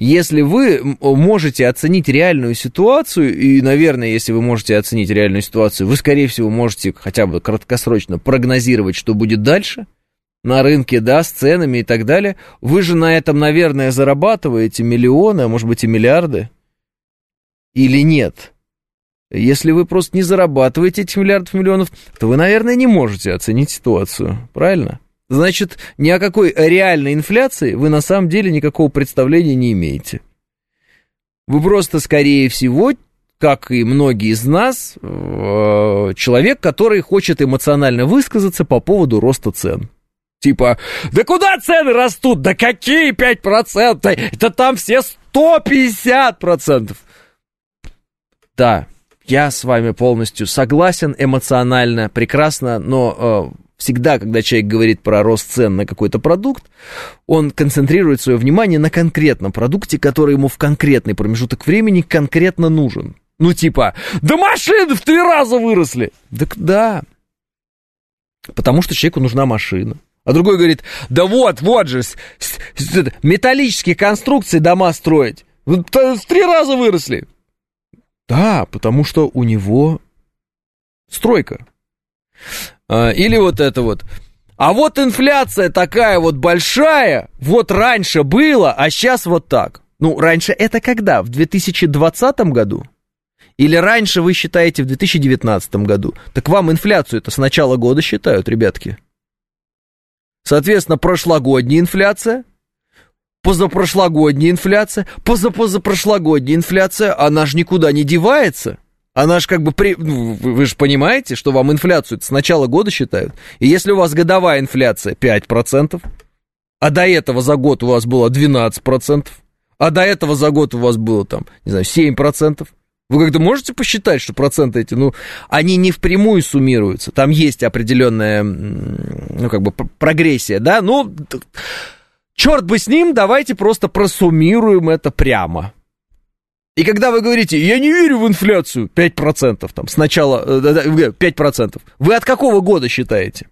Если 0.00 0.40
вы 0.40 0.96
можете 1.02 1.68
оценить 1.68 2.08
реальную 2.08 2.54
ситуацию, 2.54 3.38
и, 3.38 3.60
наверное, 3.60 4.08
если 4.08 4.32
вы 4.32 4.40
можете 4.40 4.78
оценить 4.78 5.10
реальную 5.10 5.42
ситуацию, 5.42 5.86
вы, 5.86 5.94
скорее 5.96 6.26
всего, 6.26 6.48
можете 6.48 6.94
хотя 6.96 7.26
бы 7.26 7.42
краткосрочно 7.42 8.18
прогнозировать, 8.18 8.96
что 8.96 9.12
будет 9.12 9.42
дальше 9.42 9.86
на 10.42 10.62
рынке, 10.62 11.00
да, 11.00 11.22
с 11.22 11.30
ценами 11.30 11.78
и 11.80 11.82
так 11.82 12.06
далее, 12.06 12.36
вы 12.62 12.80
же 12.80 12.96
на 12.96 13.14
этом, 13.14 13.38
наверное, 13.38 13.90
зарабатываете 13.90 14.84
миллионы, 14.84 15.42
а 15.42 15.48
может 15.48 15.68
быть 15.68 15.84
и 15.84 15.86
миллиарды. 15.86 16.48
Или 17.74 18.02
нет? 18.02 18.54
Если 19.30 19.70
вы 19.70 19.84
просто 19.84 20.16
не 20.16 20.22
зарабатываете 20.22 21.02
этих 21.02 21.18
миллиардов 21.18 21.52
миллионов, 21.52 21.92
то 22.18 22.26
вы, 22.26 22.38
наверное, 22.38 22.74
не 22.74 22.86
можете 22.86 23.32
оценить 23.32 23.68
ситуацию, 23.68 24.48
правильно? 24.54 24.98
Значит, 25.30 25.78
ни 25.96 26.10
о 26.10 26.18
какой 26.18 26.52
реальной 26.54 27.14
инфляции 27.14 27.74
вы 27.74 27.88
на 27.88 28.02
самом 28.02 28.28
деле 28.28 28.50
никакого 28.50 28.90
представления 28.90 29.54
не 29.54 29.72
имеете. 29.72 30.20
Вы 31.46 31.62
просто, 31.62 32.00
скорее 32.00 32.48
всего, 32.48 32.92
как 33.38 33.70
и 33.70 33.84
многие 33.84 34.32
из 34.32 34.44
нас, 34.44 34.96
э, 35.00 36.12
человек, 36.14 36.60
который 36.60 37.00
хочет 37.00 37.40
эмоционально 37.40 38.04
высказаться 38.04 38.64
по 38.64 38.80
поводу 38.80 39.18
роста 39.18 39.50
цен. 39.50 39.88
Типа, 40.40 40.78
да 41.12 41.24
куда 41.24 41.58
цены 41.58 41.92
растут? 41.92 42.42
Да 42.42 42.54
какие 42.54 43.12
5%? 43.12 44.08
Это 44.32 44.50
там 44.50 44.76
все 44.76 45.00
150%. 45.34 46.96
Да, 48.56 48.86
я 49.24 49.50
с 49.50 49.64
вами 49.64 49.92
полностью 49.92 50.46
согласен 50.46 51.14
эмоционально, 51.18 52.08
прекрасно, 52.08 52.78
но 52.78 53.52
э, 53.54 53.69
всегда, 53.80 54.18
когда 54.18 54.42
человек 54.42 54.68
говорит 54.68 55.00
про 55.00 55.22
рост 55.22 55.50
цен 55.50 55.76
на 55.76 55.86
какой-то 55.86 56.18
продукт, 56.18 56.64
он 57.26 57.50
концентрирует 57.50 58.20
свое 58.20 58.38
внимание 58.38 58.78
на 58.78 58.90
конкретном 58.90 59.52
продукте, 59.52 59.98
который 59.98 60.34
ему 60.34 60.48
в 60.48 60.58
конкретный 60.58 61.14
промежуток 61.14 61.66
времени 61.66 62.02
конкретно 62.02 62.68
нужен. 62.68 63.16
Ну, 63.38 63.54
типа, 63.54 63.94
да 64.20 64.36
машины 64.36 64.94
в 64.94 65.00
три 65.00 65.16
раза 65.16 65.58
выросли. 65.58 66.12
Так 66.38 66.56
да. 66.56 67.02
Потому 68.54 68.82
что 68.82 68.94
человеку 68.94 69.20
нужна 69.20 69.46
машина. 69.46 69.96
А 70.24 70.34
другой 70.34 70.58
говорит, 70.58 70.82
да 71.08 71.24
вот, 71.24 71.62
вот 71.62 71.88
же, 71.88 72.02
металлические 73.22 73.94
конструкции 73.96 74.58
дома 74.58 74.92
строить. 74.92 75.46
В 75.64 75.82
три 75.82 76.42
раза 76.42 76.76
выросли. 76.76 77.26
Да, 78.28 78.66
потому 78.66 79.04
что 79.04 79.30
у 79.32 79.42
него 79.44 80.00
стройка. 81.10 81.66
А, 82.90 83.10
или 83.10 83.36
вот 83.36 83.60
это 83.60 83.82
вот. 83.82 84.04
А 84.56 84.72
вот 84.72 84.98
инфляция 84.98 85.70
такая 85.70 86.18
вот 86.18 86.36
большая, 86.36 87.30
вот 87.38 87.70
раньше 87.70 88.24
было, 88.24 88.72
а 88.72 88.90
сейчас 88.90 89.26
вот 89.26 89.46
так. 89.46 89.80
Ну, 90.00 90.18
раньше 90.18 90.52
это 90.52 90.80
когда? 90.80 91.22
В 91.22 91.28
2020 91.28 92.40
году? 92.40 92.84
Или 93.58 93.76
раньше 93.76 94.22
вы 94.22 94.32
считаете 94.32 94.82
в 94.82 94.86
2019 94.86 95.76
году? 95.76 96.14
Так 96.34 96.48
вам 96.48 96.72
инфляцию 96.72 97.20
это 97.20 97.30
с 97.30 97.38
начала 97.38 97.76
года 97.76 98.02
считают, 98.02 98.48
ребятки. 98.48 98.98
Соответственно, 100.42 100.98
прошлогодняя 100.98 101.78
инфляция, 101.78 102.44
позапрошлогодняя 103.42 104.50
инфляция, 104.50 105.06
позапозапрошлогодняя 105.24 106.56
инфляция, 106.56 107.16
она 107.16 107.46
же 107.46 107.56
никуда 107.56 107.92
не 107.92 108.02
девается. 108.02 108.78
Она 109.20 109.38
же 109.38 109.46
как 109.46 109.62
бы, 109.62 109.72
при... 109.72 109.94
Ну, 109.98 110.32
вы 110.32 110.64
же 110.64 110.74
понимаете, 110.76 111.34
что 111.34 111.52
вам 111.52 111.70
инфляцию 111.70 112.20
с 112.22 112.30
начала 112.30 112.66
года 112.68 112.90
считают. 112.90 113.34
И 113.58 113.66
если 113.66 113.92
у 113.92 113.96
вас 113.96 114.14
годовая 114.14 114.60
инфляция 114.60 115.14
5%, 115.14 116.02
а 116.80 116.90
до 116.90 117.06
этого 117.06 117.42
за 117.42 117.56
год 117.56 117.82
у 117.82 117.88
вас 117.88 118.06
было 118.06 118.30
12%, 118.30 119.26
а 119.78 119.90
до 119.90 120.00
этого 120.00 120.34
за 120.36 120.50
год 120.50 120.74
у 120.74 120.78
вас 120.78 120.96
было 120.96 121.26
там, 121.26 121.44
не 121.66 121.70
знаю, 121.70 121.84
7%. 121.84 122.66
Вы 123.10 123.24
как-то 123.24 123.40
можете 123.40 123.74
посчитать, 123.74 124.22
что 124.22 124.32
проценты 124.32 124.80
эти, 124.80 124.94
ну, 124.94 125.12
они 125.50 125.76
не 125.76 125.90
впрямую 125.90 126.40
суммируются. 126.40 127.12
Там 127.12 127.28
есть 127.28 127.62
определенная, 127.62 128.42
ну, 128.42 129.50
как 129.50 129.60
бы 129.60 129.72
прогрессия, 129.98 130.60
да? 130.60 130.80
Ну, 130.80 131.14
черт 132.34 132.64
бы 132.64 132.78
с 132.78 132.86
ним, 132.86 133.12
давайте 133.12 133.54
просто 133.54 133.88
просуммируем 133.88 134.88
это 134.88 135.10
прямо. 135.10 135.74
И 136.76 136.84
когда 136.84 137.10
вы 137.10 137.20
говорите, 137.20 137.58
я 137.60 137.78
не 137.78 137.90
верю 137.90 138.18
в 138.18 138.28
инфляцию, 138.28 138.88
5%, 138.94 139.70
там, 139.74 139.88
сначала, 139.88 140.44
5%, 141.10 141.76
э, 141.76 141.90
вы 141.98 142.14
от 142.14 142.24
какого 142.24 142.60
года 142.60 142.88
считаете? 142.88 143.48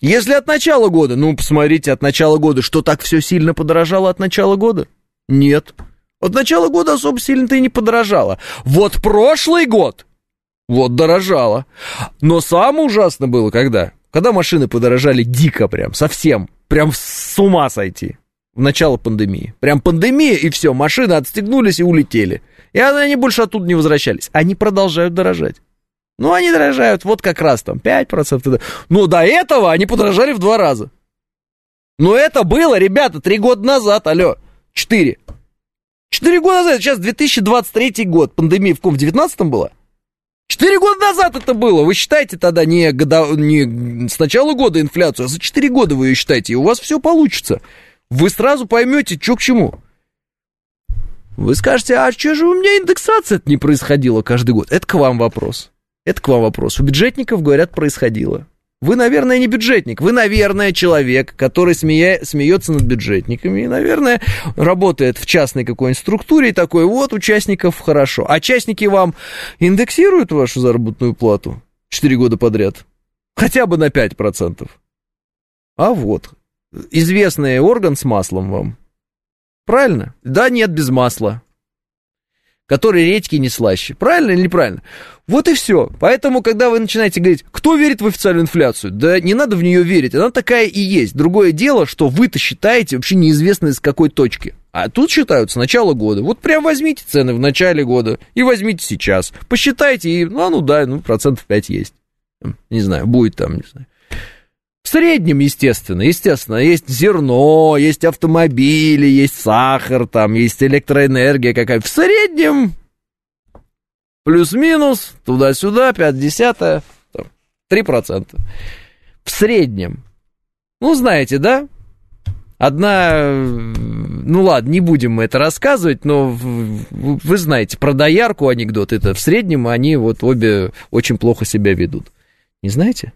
Если 0.00 0.32
от 0.32 0.46
начала 0.46 0.88
года, 0.88 1.16
ну, 1.16 1.34
посмотрите, 1.34 1.92
от 1.92 2.02
начала 2.02 2.38
года, 2.38 2.62
что 2.62 2.82
так 2.82 3.00
все 3.00 3.20
сильно 3.20 3.54
подорожало 3.54 4.10
от 4.10 4.18
начала 4.18 4.56
года? 4.56 4.88
Нет. 5.28 5.74
От 6.20 6.34
начала 6.34 6.68
года 6.68 6.94
особо 6.94 7.18
сильно-то 7.18 7.56
и 7.56 7.60
не 7.60 7.68
подорожало. 7.68 8.38
Вот 8.64 9.00
прошлый 9.02 9.66
год, 9.66 10.06
вот 10.68 10.94
дорожало. 10.94 11.66
Но 12.20 12.40
самое 12.40 12.86
ужасное 12.86 13.28
было 13.28 13.50
когда? 13.50 13.92
Когда 14.10 14.32
машины 14.32 14.68
подорожали 14.68 15.22
дико 15.22 15.68
прям, 15.68 15.94
совсем, 15.94 16.48
прям 16.68 16.92
с 16.92 17.38
ума 17.38 17.68
сойти. 17.70 18.16
В 18.56 18.60
начало 18.60 18.96
пандемии. 18.96 19.54
Прям 19.60 19.82
пандемия, 19.82 20.34
и 20.34 20.48
все, 20.48 20.72
машины 20.72 21.12
отстегнулись 21.12 21.78
и 21.78 21.84
улетели. 21.84 22.42
И 22.72 22.80
они 22.80 23.14
больше 23.14 23.42
оттуда 23.42 23.66
не 23.66 23.74
возвращались. 23.74 24.30
Они 24.32 24.54
продолжают 24.54 25.12
дорожать. 25.12 25.56
Ну, 26.18 26.32
они 26.32 26.50
дорожают 26.50 27.04
вот 27.04 27.20
как 27.20 27.42
раз 27.42 27.62
там 27.62 27.76
5%. 27.76 28.60
Но 28.88 29.06
до 29.06 29.18
этого 29.18 29.70
они 29.70 29.84
подорожали 29.84 30.32
в 30.32 30.38
два 30.38 30.56
раза. 30.56 30.90
Но 31.98 32.16
это 32.16 32.44
было, 32.44 32.78
ребята, 32.78 33.20
три 33.20 33.36
года 33.36 33.62
назад, 33.62 34.06
алло, 34.06 34.36
четыре. 34.72 35.18
Четыре 36.08 36.40
года 36.40 36.62
назад, 36.62 36.80
сейчас 36.80 36.98
2023 36.98 38.06
год, 38.06 38.34
пандемия 38.34 38.74
в 38.74 38.80
ком, 38.80 38.94
в 38.94 38.98
19 38.98 39.38
была? 39.40 39.70
Четыре 40.48 40.78
года 40.78 40.98
назад 40.98 41.36
это 41.36 41.52
было. 41.52 41.84
Вы 41.84 41.92
считаете 41.92 42.38
тогда 42.38 42.64
не, 42.64 42.92
года, 42.92 43.26
не 43.34 44.08
с 44.08 44.18
начала 44.18 44.54
года 44.54 44.80
инфляцию, 44.80 45.26
а 45.26 45.28
за 45.28 45.38
четыре 45.38 45.68
года 45.68 45.94
вы 45.94 46.08
ее 46.08 46.14
считаете, 46.14 46.54
и 46.54 46.56
у 46.56 46.62
вас 46.62 46.80
все 46.80 47.00
получится. 47.00 47.60
Вы 48.10 48.30
сразу 48.30 48.66
поймете, 48.66 49.18
что 49.20 49.36
к 49.36 49.40
чему. 49.40 49.74
Вы 51.36 51.54
скажете, 51.54 51.96
а 51.96 52.12
что 52.12 52.34
же 52.34 52.46
у 52.46 52.54
меня 52.54 52.78
индексация 52.78 53.42
не 53.44 53.56
происходила 53.56 54.22
каждый 54.22 54.52
год? 54.52 54.70
Это 54.70 54.86
к 54.86 54.94
вам 54.94 55.18
вопрос. 55.18 55.70
Это 56.04 56.22
к 56.22 56.28
вам 56.28 56.42
вопрос. 56.42 56.80
У 56.80 56.84
бюджетников, 56.84 57.42
говорят, 57.42 57.72
происходило. 57.72 58.46
Вы, 58.80 58.94
наверное, 58.94 59.38
не 59.38 59.46
бюджетник. 59.46 60.00
Вы, 60.00 60.12
наверное, 60.12 60.72
человек, 60.72 61.34
который 61.34 61.74
смея... 61.74 62.20
смеется 62.22 62.72
над 62.72 62.82
бюджетниками 62.82 63.62
и, 63.62 63.66
наверное, 63.66 64.20
работает 64.54 65.18
в 65.18 65.26
частной 65.26 65.64
какой-нибудь 65.64 65.98
структуре 65.98 66.50
и 66.50 66.52
такой, 66.52 66.84
вот, 66.84 67.12
участников 67.12 67.80
хорошо. 67.80 68.26
А 68.28 68.38
частники 68.38 68.84
вам 68.84 69.14
индексируют 69.58 70.30
вашу 70.30 70.60
заработную 70.60 71.14
плату 71.14 71.62
4 71.88 72.16
года 72.16 72.36
подряд? 72.36 72.84
Хотя 73.34 73.66
бы 73.66 73.76
на 73.76 73.88
5%. 73.88 74.68
А 75.76 75.92
вот, 75.92 76.30
известный 76.90 77.58
орган 77.60 77.96
с 77.96 78.04
маслом 78.04 78.50
вам. 78.50 78.78
Правильно? 79.64 80.14
Да, 80.22 80.48
нет, 80.48 80.70
без 80.70 80.90
масла 80.90 81.42
который 82.66 83.06
редьки 83.06 83.36
не 83.36 83.48
слаще. 83.48 83.94
Правильно 83.94 84.32
или 84.32 84.42
неправильно? 84.42 84.82
Вот 85.26 85.48
и 85.48 85.54
все. 85.54 85.90
Поэтому, 85.98 86.42
когда 86.42 86.68
вы 86.68 86.80
начинаете 86.80 87.20
говорить, 87.20 87.44
кто 87.50 87.76
верит 87.76 88.00
в 88.00 88.06
официальную 88.06 88.42
инфляцию, 88.42 88.92
да 88.92 89.20
не 89.20 89.34
надо 89.34 89.56
в 89.56 89.62
нее 89.62 89.82
верить, 89.82 90.14
она 90.14 90.30
такая 90.30 90.66
и 90.66 90.80
есть. 90.80 91.16
Другое 91.16 91.52
дело, 91.52 91.86
что 91.86 92.08
вы-то 92.08 92.38
считаете 92.38 92.96
вообще 92.96 93.14
неизвестно 93.14 93.68
из 93.68 93.80
какой 93.80 94.10
точки. 94.10 94.54
А 94.72 94.88
тут 94.88 95.10
считают 95.10 95.50
с 95.50 95.56
начала 95.56 95.94
года. 95.94 96.22
Вот 96.22 96.40
прям 96.40 96.64
возьмите 96.64 97.04
цены 97.06 97.34
в 97.34 97.40
начале 97.40 97.84
года 97.84 98.18
и 98.34 98.42
возьмите 98.42 98.84
сейчас. 98.84 99.32
Посчитайте, 99.48 100.10
и, 100.10 100.24
ну, 100.24 100.50
ну 100.50 100.60
да, 100.60 100.86
ну, 100.86 101.00
процентов 101.00 101.44
5 101.46 101.68
есть. 101.70 101.94
Не 102.68 102.80
знаю, 102.80 103.06
будет 103.06 103.36
там, 103.36 103.54
не 103.54 103.62
знаю. 103.70 103.86
В 104.86 104.88
среднем, 104.88 105.40
естественно, 105.40 106.02
естественно, 106.02 106.58
есть 106.58 106.88
зерно, 106.88 107.76
есть 107.76 108.04
автомобили, 108.04 109.04
есть 109.04 109.34
сахар, 109.34 110.06
там 110.06 110.34
есть 110.34 110.62
электроэнергия 110.62 111.54
какая. 111.54 111.80
В 111.80 111.88
среднем 111.88 112.72
плюс-минус, 114.22 115.16
туда-сюда, 115.24 115.92
50 115.92 116.84
3%. 117.68 118.36
В 119.24 119.30
среднем. 119.32 120.04
Ну, 120.80 120.94
знаете, 120.94 121.38
да? 121.38 121.66
Одна, 122.56 123.28
ну 123.32 124.44
ладно, 124.44 124.70
не 124.70 124.78
будем 124.78 125.14
мы 125.14 125.24
это 125.24 125.40
рассказывать, 125.40 126.04
но 126.04 126.30
вы 126.30 127.36
знаете 127.38 127.76
про 127.76 127.92
доярку 127.92 128.46
анекдот, 128.46 128.92
это 128.92 129.14
в 129.14 129.18
среднем 129.18 129.66
они 129.66 129.96
вот 129.96 130.22
обе 130.22 130.70
очень 130.92 131.18
плохо 131.18 131.44
себя 131.44 131.74
ведут. 131.74 132.12
Не 132.62 132.68
знаете? 132.68 133.12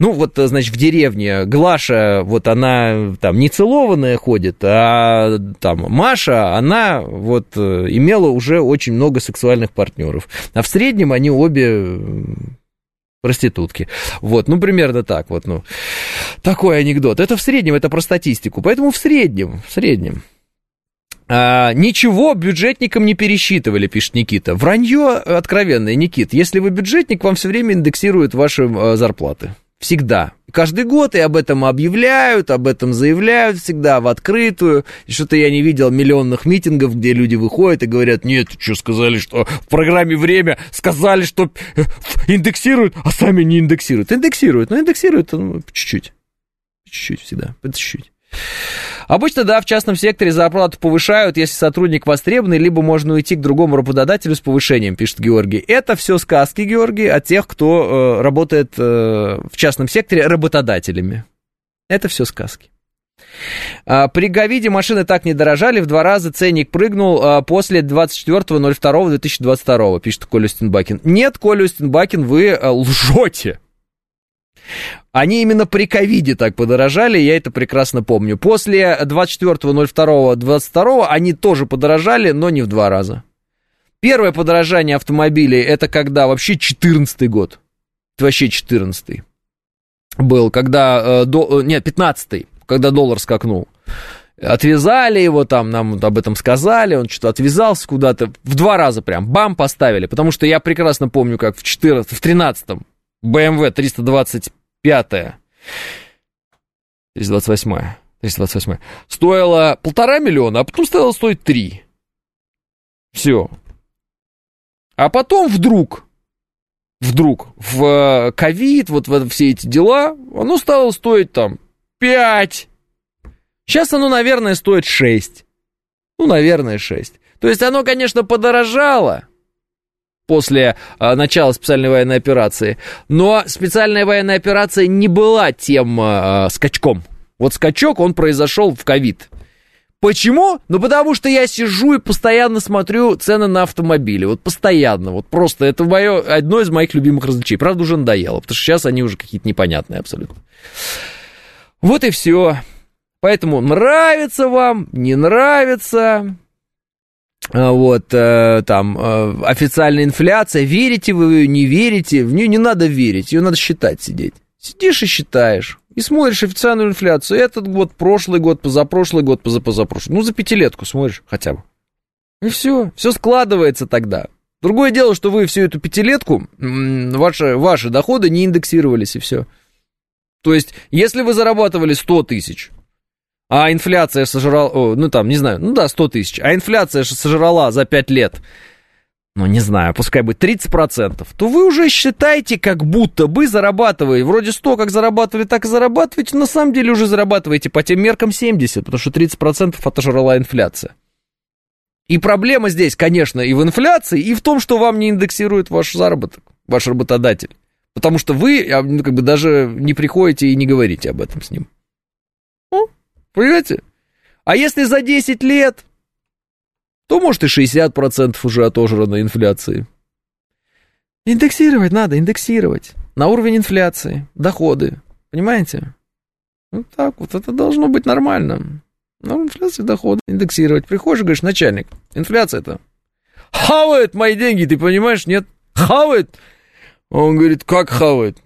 Ну, 0.00 0.12
вот, 0.12 0.32
значит, 0.36 0.74
в 0.74 0.78
деревне 0.78 1.44
Глаша, 1.44 2.22
вот 2.24 2.48
она 2.48 3.14
там 3.20 3.38
не 3.38 3.48
целованная 3.48 4.16
ходит, 4.16 4.56
а 4.62 5.38
там 5.60 5.86
Маша, 5.88 6.56
она 6.56 7.00
вот 7.00 7.56
имела 7.56 8.28
уже 8.28 8.60
очень 8.60 8.94
много 8.94 9.20
сексуальных 9.20 9.72
партнеров. 9.72 10.28
А 10.54 10.62
в 10.62 10.66
среднем 10.66 11.12
они 11.12 11.30
обе 11.30 12.00
проститутки. 13.20 13.88
Вот, 14.20 14.48
ну, 14.48 14.60
примерно 14.60 15.02
так 15.02 15.28
вот, 15.28 15.46
ну. 15.46 15.64
Такой 16.42 16.78
анекдот. 16.78 17.20
Это 17.20 17.36
в 17.36 17.42
среднем, 17.42 17.74
это 17.74 17.90
про 17.90 18.00
статистику. 18.00 18.62
Поэтому 18.62 18.90
в 18.90 18.96
среднем, 18.96 19.60
в 19.66 19.72
среднем. 19.72 20.22
А, 21.28 21.72
ничего 21.74 22.34
бюджетникам 22.34 23.04
не 23.04 23.14
пересчитывали, 23.14 23.86
пишет 23.86 24.14
Никита. 24.14 24.54
Вранье 24.54 25.16
откровенное, 25.16 25.94
Никит. 25.94 26.32
Если 26.32 26.58
вы 26.58 26.70
бюджетник, 26.70 27.22
вам 27.22 27.34
все 27.34 27.48
время 27.48 27.74
индексируют 27.74 28.34
ваши 28.34 28.64
а, 28.64 28.96
зарплаты. 28.96 29.54
Всегда. 29.78 30.32
Каждый 30.50 30.84
год 30.84 31.14
и 31.14 31.20
об 31.20 31.36
этом 31.36 31.64
объявляют, 31.64 32.50
об 32.50 32.66
этом 32.66 32.92
заявляют 32.92 33.58
всегда 33.58 34.00
в 34.00 34.08
открытую. 34.08 34.84
Что-то 35.06 35.36
я 35.36 35.50
не 35.50 35.62
видел 35.62 35.90
миллионных 35.90 36.46
митингов, 36.46 36.96
где 36.96 37.12
люди 37.12 37.36
выходят 37.36 37.84
и 37.84 37.86
говорят, 37.86 38.24
нет, 38.24 38.48
что 38.58 38.74
сказали, 38.74 39.18
что 39.18 39.44
в 39.44 39.68
программе 39.68 40.16
«Время» 40.16 40.58
сказали, 40.72 41.22
что 41.22 41.52
э, 41.76 41.82
индексируют, 42.26 42.94
а 43.04 43.10
сами 43.12 43.44
не 43.44 43.60
индексируют. 43.60 44.10
Индексируют, 44.10 44.70
но 44.70 44.80
индексируют 44.80 45.30
ну, 45.32 45.60
чуть-чуть. 45.72 46.12
Чуть-чуть 46.84 47.20
всегда, 47.20 47.54
по 47.60 47.68
чуть-чуть. 47.68 48.10
Обычно, 49.08 49.44
да, 49.44 49.60
в 49.60 49.64
частном 49.64 49.96
секторе 49.96 50.30
зарплату 50.30 50.78
повышают, 50.78 51.38
если 51.38 51.54
сотрудник 51.54 52.06
востребованный, 52.06 52.58
либо 52.58 52.82
можно 52.82 53.14
уйти 53.14 53.36
к 53.36 53.40
другому 53.40 53.76
работодателю 53.76 54.36
с 54.36 54.40
повышением, 54.40 54.96
пишет 54.96 55.18
Георгий. 55.18 55.64
Это 55.66 55.96
все 55.96 56.18
сказки, 56.18 56.60
Георгий, 56.60 57.08
от 57.08 57.24
тех, 57.24 57.46
кто 57.46 58.18
э, 58.18 58.22
работает 58.22 58.74
э, 58.76 59.40
в 59.50 59.56
частном 59.56 59.88
секторе 59.88 60.26
работодателями. 60.26 61.24
Это 61.88 62.08
все 62.08 62.26
сказки. 62.26 62.68
А, 63.86 64.08
при 64.08 64.26
говиде 64.28 64.68
машины 64.70 65.04
так 65.04 65.24
не 65.24 65.34
дорожали, 65.34 65.80
в 65.80 65.86
два 65.86 66.02
раза 66.02 66.32
ценник 66.32 66.70
прыгнул 66.70 67.20
а, 67.22 67.42
после 67.42 67.80
24.02.2022, 67.80 70.00
пишет 70.00 70.24
Коля 70.26 70.48
Стенбакин. 70.48 71.00
Нет, 71.04 71.38
Коля 71.38 71.66
Стенбакин, 71.66 72.24
вы 72.24 72.52
а, 72.52 72.72
лжете. 72.72 73.60
Они 75.12 75.42
именно 75.42 75.66
при 75.66 75.86
ковиде 75.86 76.34
так 76.34 76.54
подорожали, 76.54 77.18
я 77.18 77.36
это 77.36 77.50
прекрасно 77.50 78.02
помню. 78.02 78.36
После 78.36 78.98
24.02.22 79.02 81.06
они 81.08 81.32
тоже 81.32 81.66
подорожали, 81.66 82.30
но 82.30 82.50
не 82.50 82.62
в 82.62 82.66
два 82.66 82.88
раза. 82.88 83.24
Первое 84.00 84.32
подорожание 84.32 84.96
автомобилей, 84.96 85.60
это 85.60 85.88
когда 85.88 86.26
вообще 86.26 86.56
14 86.56 87.28
год. 87.28 87.58
Это 88.16 88.24
вообще 88.24 88.48
14 88.48 89.22
был, 90.18 90.50
когда... 90.50 91.22
Э, 91.22 91.24
до, 91.24 91.60
э, 91.60 91.64
нет, 91.64 91.84
15 91.84 92.46
когда 92.68 92.90
доллар 92.90 93.18
скакнул. 93.18 93.66
Отвязали 94.40 95.18
его 95.18 95.44
там, 95.44 95.70
нам 95.70 95.98
об 96.00 96.18
этом 96.18 96.36
сказали, 96.36 96.94
он 96.94 97.08
что-то 97.08 97.30
отвязался 97.30 97.88
куда-то. 97.88 98.30
В 98.44 98.54
два 98.54 98.76
раза 98.76 99.02
прям, 99.02 99.26
бам, 99.26 99.56
поставили. 99.56 100.06
Потому 100.06 100.30
что 100.30 100.46
я 100.46 100.60
прекрасно 100.60 101.08
помню, 101.08 101.38
как 101.38 101.56
в 101.56 101.64
14, 101.64 102.16
в 102.16 102.20
13 102.20 102.78
BMW 103.24 103.70
325 103.70 105.34
328 107.14 107.78
328 108.20 108.78
стоила 109.08 109.78
полтора 109.82 110.18
миллиона, 110.18 110.60
а 110.60 110.64
потом 110.64 110.86
стала 110.86 111.12
стоить 111.12 111.42
три. 111.42 111.84
Все. 113.12 113.50
А 114.96 115.08
потом 115.08 115.48
вдруг, 115.48 116.06
вдруг 117.00 117.48
в 117.56 117.84
э, 117.84 118.32
ковид, 118.32 118.90
вот 118.90 119.08
в 119.08 119.28
все 119.28 119.50
эти 119.50 119.66
дела, 119.66 120.16
оно 120.34 120.58
стало 120.58 120.90
стоить 120.90 121.32
там 121.32 121.58
5. 121.98 122.68
Сейчас 123.66 123.92
оно, 123.92 124.08
наверное, 124.08 124.54
стоит 124.54 124.84
6. 124.84 125.44
Ну, 126.18 126.26
наверное, 126.26 126.78
6. 126.78 127.14
То 127.38 127.48
есть 127.48 127.62
оно, 127.62 127.84
конечно, 127.84 128.24
подорожало, 128.24 129.27
после 130.28 130.76
а, 130.98 131.16
начала 131.16 131.52
специальной 131.52 131.88
военной 131.88 132.16
операции. 132.16 132.78
Но 133.08 133.42
специальная 133.46 134.06
военная 134.06 134.36
операция 134.36 134.86
не 134.86 135.08
была 135.08 135.50
тем 135.50 135.98
а, 136.00 136.48
скачком. 136.50 137.02
Вот 137.40 137.54
скачок, 137.54 137.98
он 137.98 138.14
произошел 138.14 138.72
в 138.74 138.84
ковид. 138.84 139.28
Почему? 140.00 140.60
Ну, 140.68 140.78
потому 140.78 141.16
что 141.16 141.28
я 141.28 141.48
сижу 141.48 141.94
и 141.94 141.98
постоянно 141.98 142.60
смотрю 142.60 143.16
цены 143.16 143.48
на 143.48 143.62
автомобили. 143.62 144.26
Вот 144.26 144.40
постоянно. 144.40 145.10
Вот 145.10 145.26
просто 145.26 145.64
это 145.64 145.82
мое, 145.82 146.20
одно 146.20 146.60
из 146.60 146.70
моих 146.70 146.94
любимых 146.94 147.24
развлечений. 147.24 147.58
Правда, 147.58 147.82
уже 147.82 147.96
надоело, 147.96 148.38
потому 148.38 148.54
что 148.54 148.64
сейчас 148.64 148.86
они 148.86 149.02
уже 149.02 149.16
какие-то 149.16 149.48
непонятные 149.48 149.98
абсолютно. 149.98 150.36
Вот 151.80 152.04
и 152.04 152.10
все. 152.10 152.58
Поэтому 153.20 153.60
нравится 153.60 154.48
вам, 154.48 154.88
не 154.92 155.16
нравится, 155.16 156.36
вот 157.52 158.12
э, 158.12 158.62
там 158.66 158.98
э, 158.98 159.42
официальная 159.44 160.04
инфляция, 160.04 160.64
верите 160.64 161.12
вы 161.12 161.26
в 161.26 161.30
ее, 161.30 161.48
не 161.48 161.64
верите, 161.64 162.24
в 162.24 162.32
нее 162.32 162.48
не 162.48 162.58
надо 162.58 162.86
верить, 162.86 163.32
ее 163.32 163.40
надо 163.40 163.56
считать 163.56 164.02
сидеть. 164.02 164.34
Сидишь 164.58 165.02
и 165.02 165.06
считаешь, 165.06 165.78
и 165.94 166.00
смотришь 166.00 166.42
официальную 166.42 166.90
инфляцию, 166.90 167.40
этот 167.40 167.68
год, 167.68 167.92
прошлый 167.94 168.40
год, 168.40 168.60
позапрошлый 168.60 169.22
год, 169.22 169.42
позапозапрошлый, 169.42 170.16
ну 170.16 170.22
за 170.22 170.32
пятилетку 170.32 170.84
смотришь 170.84 171.22
хотя 171.26 171.54
бы. 171.54 171.62
И 172.42 172.48
все, 172.48 172.92
все 172.94 173.12
складывается 173.12 173.86
тогда. 173.86 174.26
Другое 174.60 174.90
дело, 174.90 175.14
что 175.14 175.30
вы 175.30 175.46
всю 175.46 175.62
эту 175.62 175.80
пятилетку, 175.80 176.48
ваши, 176.58 177.56
ваши 177.56 177.90
доходы 177.90 178.28
не 178.28 178.44
индексировались, 178.44 179.16
и 179.16 179.20
все. 179.20 179.46
То 180.42 180.54
есть, 180.54 180.74
если 180.90 181.22
вы 181.22 181.32
зарабатывали 181.32 181.94
100 181.94 182.22
тысяч, 182.24 182.70
а 183.48 183.72
инфляция 183.72 184.26
сожрала, 184.26 184.94
ну 184.94 185.08
там, 185.08 185.28
не 185.28 185.36
знаю, 185.36 185.58
ну 185.60 185.72
да, 185.72 185.88
100 185.88 186.08
тысяч, 186.08 186.40
а 186.40 186.54
инфляция 186.54 187.04
сожрала 187.04 187.70
за 187.70 187.84
5 187.84 188.10
лет, 188.10 188.40
ну 189.34 189.46
не 189.46 189.60
знаю, 189.60 189.94
пускай 189.94 190.22
будет 190.22 190.42
30%, 190.42 191.26
то 191.36 191.48
вы 191.48 191.66
уже 191.66 191.88
считаете, 191.88 192.58
как 192.58 192.84
будто 192.84 193.26
бы 193.26 193.46
зарабатываете, 193.46 194.24
вроде 194.24 194.52
100 194.52 194.76
как 194.76 194.90
зарабатывали, 194.90 195.46
так 195.46 195.64
и 195.64 195.68
зарабатываете, 195.68 196.36
на 196.36 196.46
самом 196.46 196.72
деле 196.72 196.92
уже 196.92 197.06
зарабатываете 197.06 197.70
по 197.70 197.82
тем 197.82 198.00
меркам 198.00 198.32
70, 198.32 198.84
потому 198.84 198.98
что 198.98 199.10
30% 199.10 199.76
отожрала 199.82 200.36
инфляция. 200.36 200.94
И 202.08 202.16
проблема 202.18 202.70
здесь, 202.70 202.96
конечно, 202.96 203.40
и 203.40 203.52
в 203.52 203.62
инфляции, 203.62 204.20
и 204.20 204.34
в 204.34 204.40
том, 204.40 204.60
что 204.60 204.78
вам 204.78 204.98
не 204.98 205.10
индексирует 205.10 205.68
ваш 205.68 205.92
заработок, 205.92 206.42
ваш 206.66 206.86
работодатель. 206.86 207.50
Потому 207.94 208.18
что 208.18 208.32
вы 208.32 208.68
а, 208.70 208.82
ну, 208.82 209.02
как 209.02 209.14
бы 209.14 209.22
даже 209.22 209.70
не 209.72 209.92
приходите 209.92 210.48
и 210.48 210.56
не 210.56 210.66
говорите 210.66 211.10
об 211.10 211.20
этом 211.20 211.42
с 211.42 211.50
ним. 211.50 211.68
Понимаете? 213.38 213.84
А 214.44 214.56
если 214.56 214.82
за 214.82 215.00
10 215.00 215.44
лет, 215.44 215.84
то 217.06 217.20
может 217.20 217.44
и 217.44 217.46
60% 217.46 218.36
уже 218.42 218.66
отожрано 218.66 219.20
инфляции. 219.20 219.86
Индексировать 221.24 221.92
надо, 221.92 222.18
индексировать. 222.18 222.94
На 223.14 223.28
уровень 223.28 223.58
инфляции, 223.58 224.26
доходы. 224.34 225.00
Понимаете? 225.30 225.94
Вот 226.72 226.88
так 226.96 227.14
вот, 227.18 227.36
это 227.36 227.52
должно 227.52 227.86
быть 227.86 228.06
нормально. 228.06 228.82
На 229.20 229.34
уровень 229.34 229.46
инфляции, 229.46 229.84
доходы, 229.84 230.20
индексировать. 230.26 230.88
Приходишь, 230.88 231.22
говоришь, 231.22 231.42
начальник, 231.42 231.86
инфляция 232.14 232.58
это 232.58 232.80
хавает 233.52 234.14
мои 234.14 234.34
деньги, 234.34 234.64
ты 234.64 234.76
понимаешь, 234.76 235.28
нет? 235.28 235.46
Хавает. 235.74 236.36
Он 237.08 237.36
говорит, 237.36 237.62
как 237.62 237.88
хавает? 237.88 238.38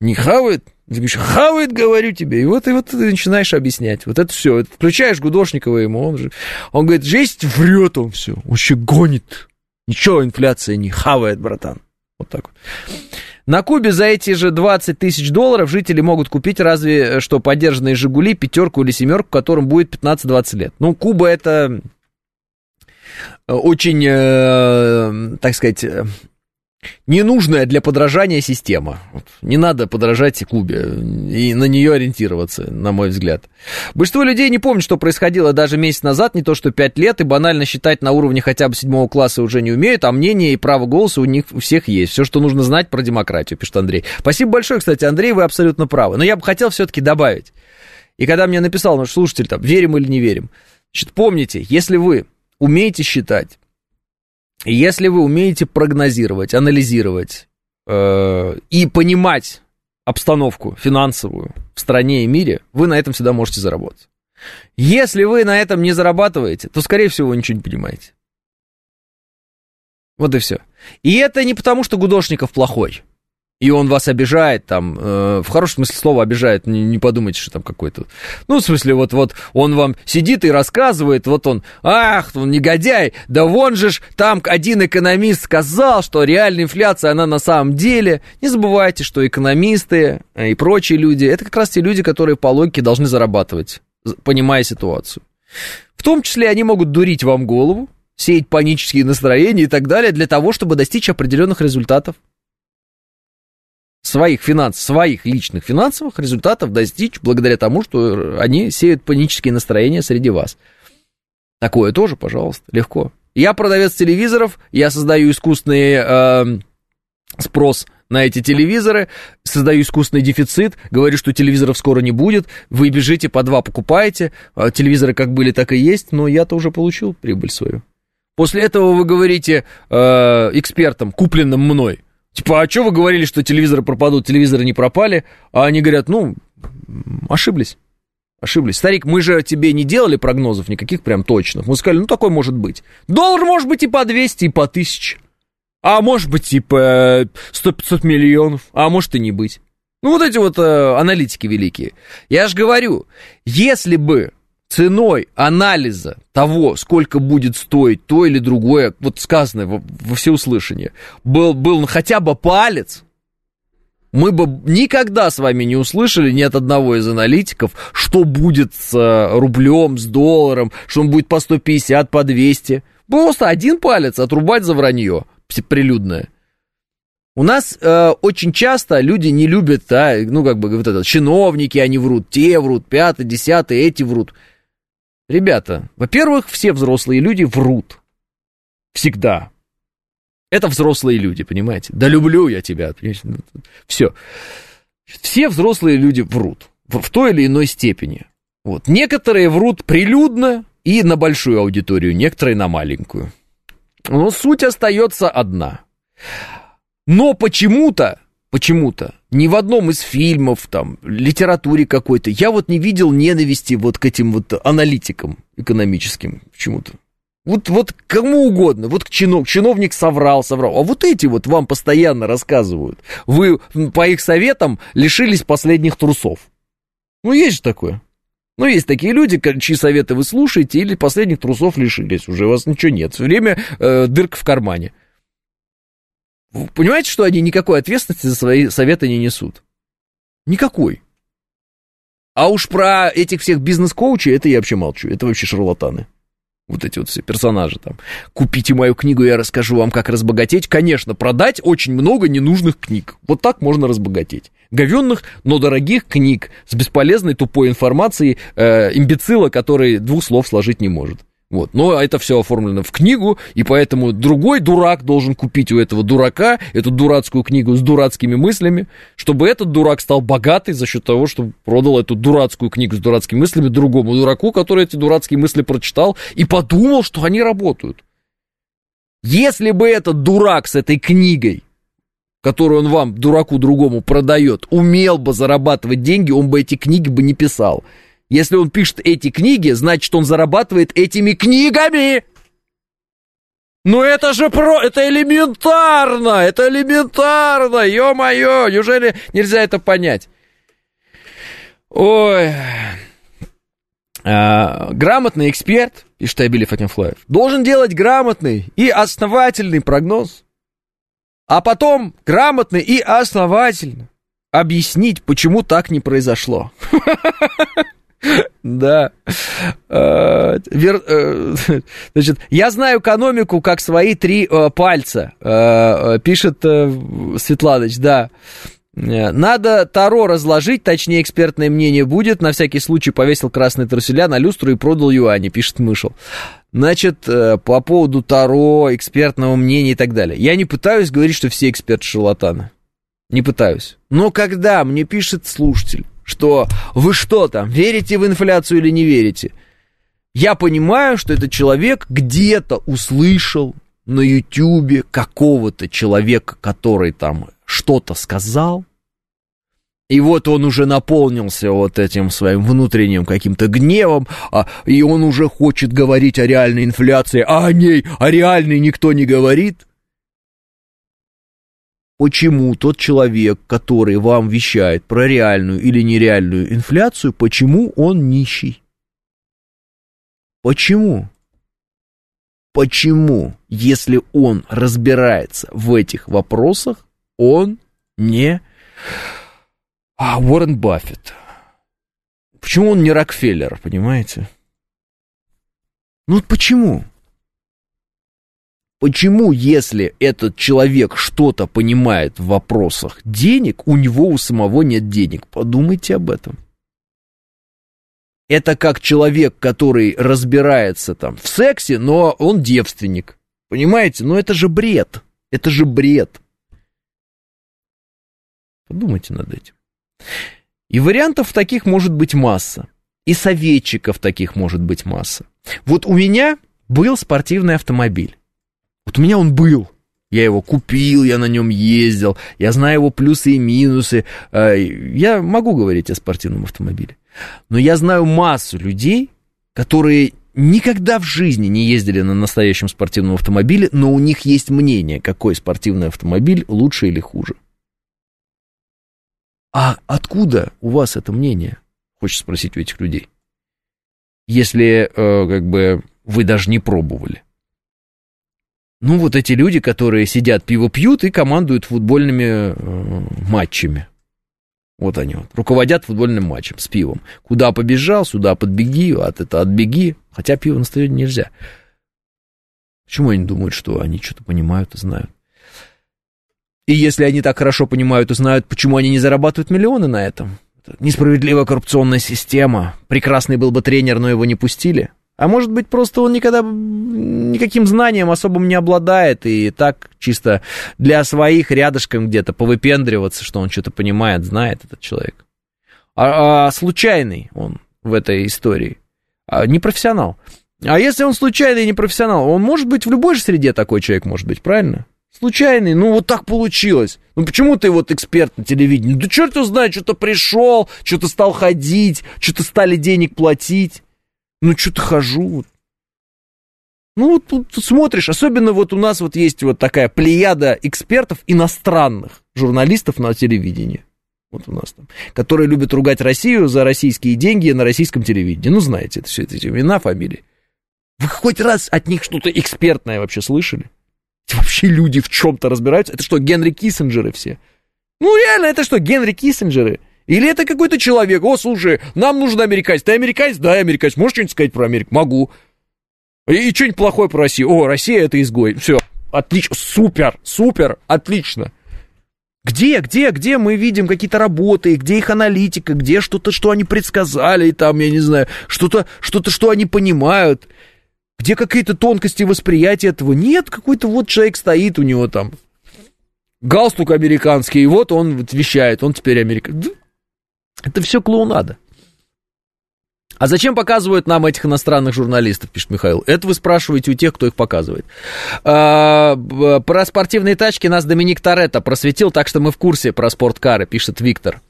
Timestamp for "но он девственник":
411.98-413.38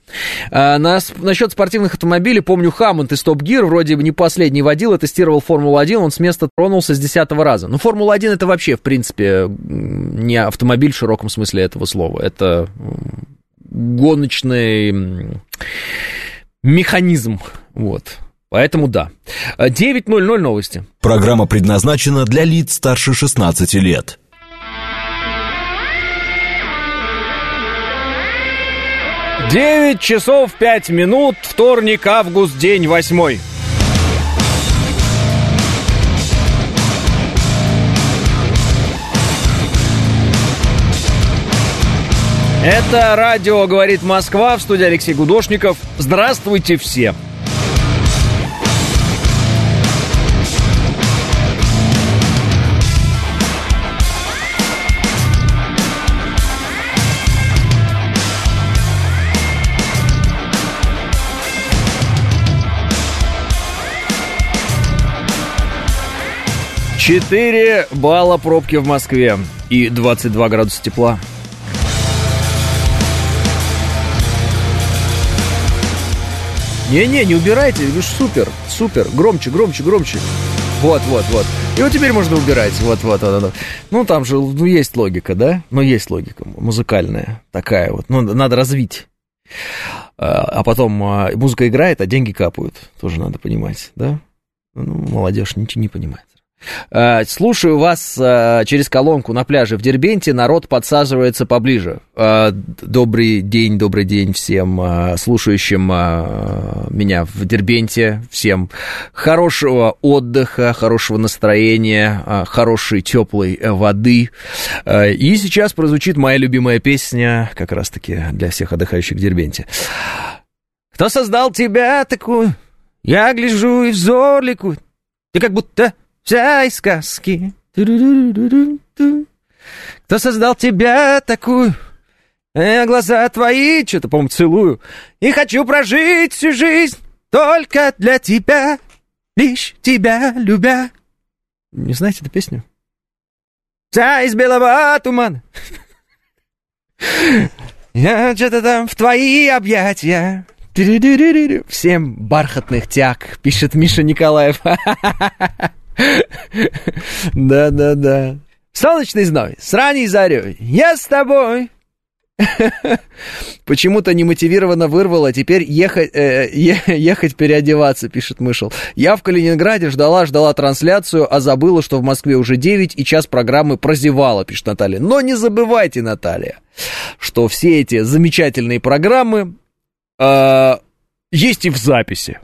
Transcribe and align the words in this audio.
А, 0.53 0.79
на, 0.79 1.01
насчет 1.17 1.51
спортивных 1.51 1.95
автомобилей, 1.95 2.43
помню, 2.43 2.71
Хаммонд 2.71 3.11
из 3.11 3.25
Топ 3.25 3.43
Гир, 3.43 3.65
вроде 3.65 3.97
бы 3.97 4.05
не 4.05 4.13
последний 4.13 4.63
водил, 4.63 4.97
тестировал 4.97 5.41
Формулу-1, 5.41 5.97
он 5.97 6.13
с 6.13 6.21
места 6.21 6.49
тронулся 6.57 6.95
с 6.95 7.01
десятого 7.01 7.43
раза. 7.43 7.67
Ну, 7.67 7.77
Формула-1 7.77 8.35
это 8.35 8.47
вообще, 8.47 8.77
в 8.77 8.83
принципе, 8.83 9.49
не 9.49 10.37
автомобиль 10.37 10.93
в 10.93 10.97
широком 10.97 11.29
смысле 11.29 11.65
этого 11.65 11.87
слова. 11.87 12.23
Это 12.23 12.69
гоночный 13.71 15.41
механизм, 16.63 17.41
вот. 17.75 18.19
Поэтому 18.51 18.89
да. 18.89 19.11
9.00 19.59 20.39
новости. 20.39 20.85
Программа 21.01 21.47
предназначена 21.47 22.25
для 22.25 22.45
лиц 22.45 22.75
старше 22.75 23.15
16 23.15 23.75
лет. 23.75 24.19
Девять 29.51 30.01
часов 30.01 30.53
пять 30.55 30.91
минут, 30.91 31.37
вторник, 31.43 32.07
август, 32.07 32.57
день 32.59 32.87
восьмой. 32.87 33.41
Это 42.63 43.17
радио 43.17 43.67
«Говорит 43.67 44.03
Москва» 44.03 44.55
в 44.59 44.61
студии 44.61 44.85
Алексей 44.85 45.15
Гудошников. 45.15 45.79
Здравствуйте 45.97 46.77
все! 46.77 47.15
Четыре 66.99 67.87
балла 67.91 68.37
пробки 68.37 68.77
в 68.77 68.87
Москве 68.87 69.39
и 69.71 69.89
22 69.89 70.49
градуса 70.51 70.83
тепла. 70.83 71.19
Не-не, 76.91 77.25
не 77.25 77.37
убирайте, 77.37 77.87
вы 77.87 78.03
ж 78.03 78.05
супер, 78.05 78.49
супер, 78.69 79.07
громче, 79.15 79.51
громче, 79.51 79.85
громче. 79.85 80.19
Вот, 80.83 81.01
вот, 81.03 81.25
вот. 81.31 81.47
И 81.79 81.83
вот 81.83 81.93
теперь 81.93 82.13
можно 82.13 82.37
убирать. 82.37 82.73
Вот, 82.81 82.99
вот, 83.05 83.23
вот, 83.23 83.43
вот. 83.43 83.55
Ну, 83.93 84.05
там 84.05 84.25
же, 84.25 84.35
ну, 84.35 84.65
есть 84.65 84.97
логика, 84.97 85.37
да? 85.37 85.63
Ну, 85.71 85.83
есть 85.83 86.11
логика 86.11 86.43
музыкальная 86.45 87.45
такая 87.53 87.93
вот. 87.93 88.07
Ну, 88.09 88.23
надо 88.23 88.57
развить. 88.57 89.07
А, 90.19 90.43
а 90.43 90.65
потом 90.65 91.01
а, 91.05 91.31
музыка 91.37 91.69
играет, 91.69 92.01
а 92.01 92.07
деньги 92.07 92.33
капают. 92.33 92.75
Тоже 93.01 93.21
надо 93.21 93.39
понимать, 93.39 93.93
да? 93.95 94.19
Ну, 94.75 94.95
молодежь 95.11 95.55
ничего 95.55 95.83
не 95.83 95.89
понимает. 95.89 96.27
Э, 96.91 97.25
слушаю 97.25 97.79
вас 97.79 98.19
э, 98.19 98.65
через 98.67 98.89
колонку 98.89 99.33
на 99.33 99.45
пляже 99.45 99.77
в 99.77 99.83
Дербенте, 99.83 100.33
народ 100.33 100.69
подсаживается 100.69 101.47
поближе. 101.47 102.01
Э, 102.17 102.51
добрый 102.53 103.41
день, 103.41 103.79
добрый 103.79 104.05
день 104.05 104.33
всем 104.33 104.81
слушающим 105.17 105.87
меня 106.91 107.25
в 107.25 107.45
Дербенте, 107.45 108.23
всем 108.31 108.71
хорошего 109.13 109.97
отдыха, 110.03 110.73
хорошего 110.73 111.17
настроения, 111.17 112.45
хорошей 112.47 113.01
теплой 113.01 113.59
воды. 113.63 114.31
И 114.87 115.37
сейчас 115.37 115.73
прозвучит 115.73 116.17
моя 116.17 116.37
любимая 116.37 116.79
песня, 116.79 117.51
как 117.55 117.73
раз-таки 117.73 118.25
для 118.33 118.51
всех 118.51 118.73
отдыхающих 118.73 119.17
в 119.17 119.21
Дербенте. 119.21 119.67
Кто 120.95 121.09
создал 121.09 121.51
тебя 121.51 122.05
такую? 122.05 122.55
Я 123.03 123.33
гляжу 123.33 123.85
и 123.85 123.91
взор 123.91 124.43
ликует. 124.43 124.81
Ты 125.33 125.41
как 125.41 125.53
будто 125.53 125.95
вся 126.23 126.65
из 126.65 126.75
сказки. 126.75 127.53
Кто 130.07 130.19
создал 130.19 130.55
тебя 130.55 131.21
такую? 131.21 131.75
Я 132.55 132.85
глаза 132.87 133.29
твои, 133.29 133.87
что-то, 133.87 134.09
по-моему, 134.09 134.29
целую. 134.29 134.81
И 135.21 135.31
хочу 135.31 135.65
прожить 135.65 136.33
всю 136.33 136.53
жизнь 136.53 136.99
только 137.31 137.95
для 137.99 138.19
тебя, 138.19 138.79
лишь 139.37 139.77
тебя 139.83 140.33
любя. 140.37 140.91
Не 141.71 141.95
знаете 141.95 142.21
эту 142.23 142.31
песню? 142.31 142.65
Вся 143.91 144.23
из 144.23 144.35
белого 144.35 144.99
тумана. 145.03 145.43
Я 147.93 148.35
что-то 148.37 148.63
там 148.63 148.89
в 148.89 148.95
твои 148.95 149.49
объятия. 149.49 150.47
Всем 151.69 152.15
бархатных 152.15 152.89
тяг, 152.89 153.39
пишет 153.43 153.75
Миша 153.75 154.03
Николаев. 154.03 154.61
Да-да-да. 157.35 158.37
Солнечный 158.73 159.25
зной, 159.25 159.57
с 159.59 159.75
ранней 159.75 160.07
зарей, 160.07 160.57
я 160.61 160.97
с 160.97 161.07
тобой. 161.07 161.71
Почему-то 163.65 164.15
немотивированно 164.15 164.89
вырвало, 164.89 165.33
теперь 165.33 165.63
ехать, 165.63 166.11
э, 166.15 166.49
ехать 166.53 167.37
переодеваться, 167.37 168.09
пишет 168.09 168.41
Мышел. 168.41 168.73
Я 168.95 169.17
в 169.17 169.23
Калининграде 169.23 169.91
ждала, 169.91 170.27
ждала 170.27 170.53
трансляцию, 170.55 171.33
а 171.33 171.41
забыла, 171.41 171.83
что 171.83 171.99
в 171.99 172.03
Москве 172.03 172.37
уже 172.37 172.57
9 172.57 172.95
и 172.97 173.05
час 173.05 173.27
программы 173.27 173.77
прозевала, 173.77 174.45
пишет 174.45 174.67
Наталья. 174.67 175.01
Но 175.01 175.21
не 175.21 175.35
забывайте, 175.35 176.03
Наталья, 176.03 176.59
что 177.19 177.49
все 177.49 177.81
эти 177.81 178.01
замечательные 178.01 178.81
программы 178.81 179.55
э, 180.19 180.77
есть 181.33 181.65
и 181.67 181.71
в 181.71 181.77
записи. 181.77 182.41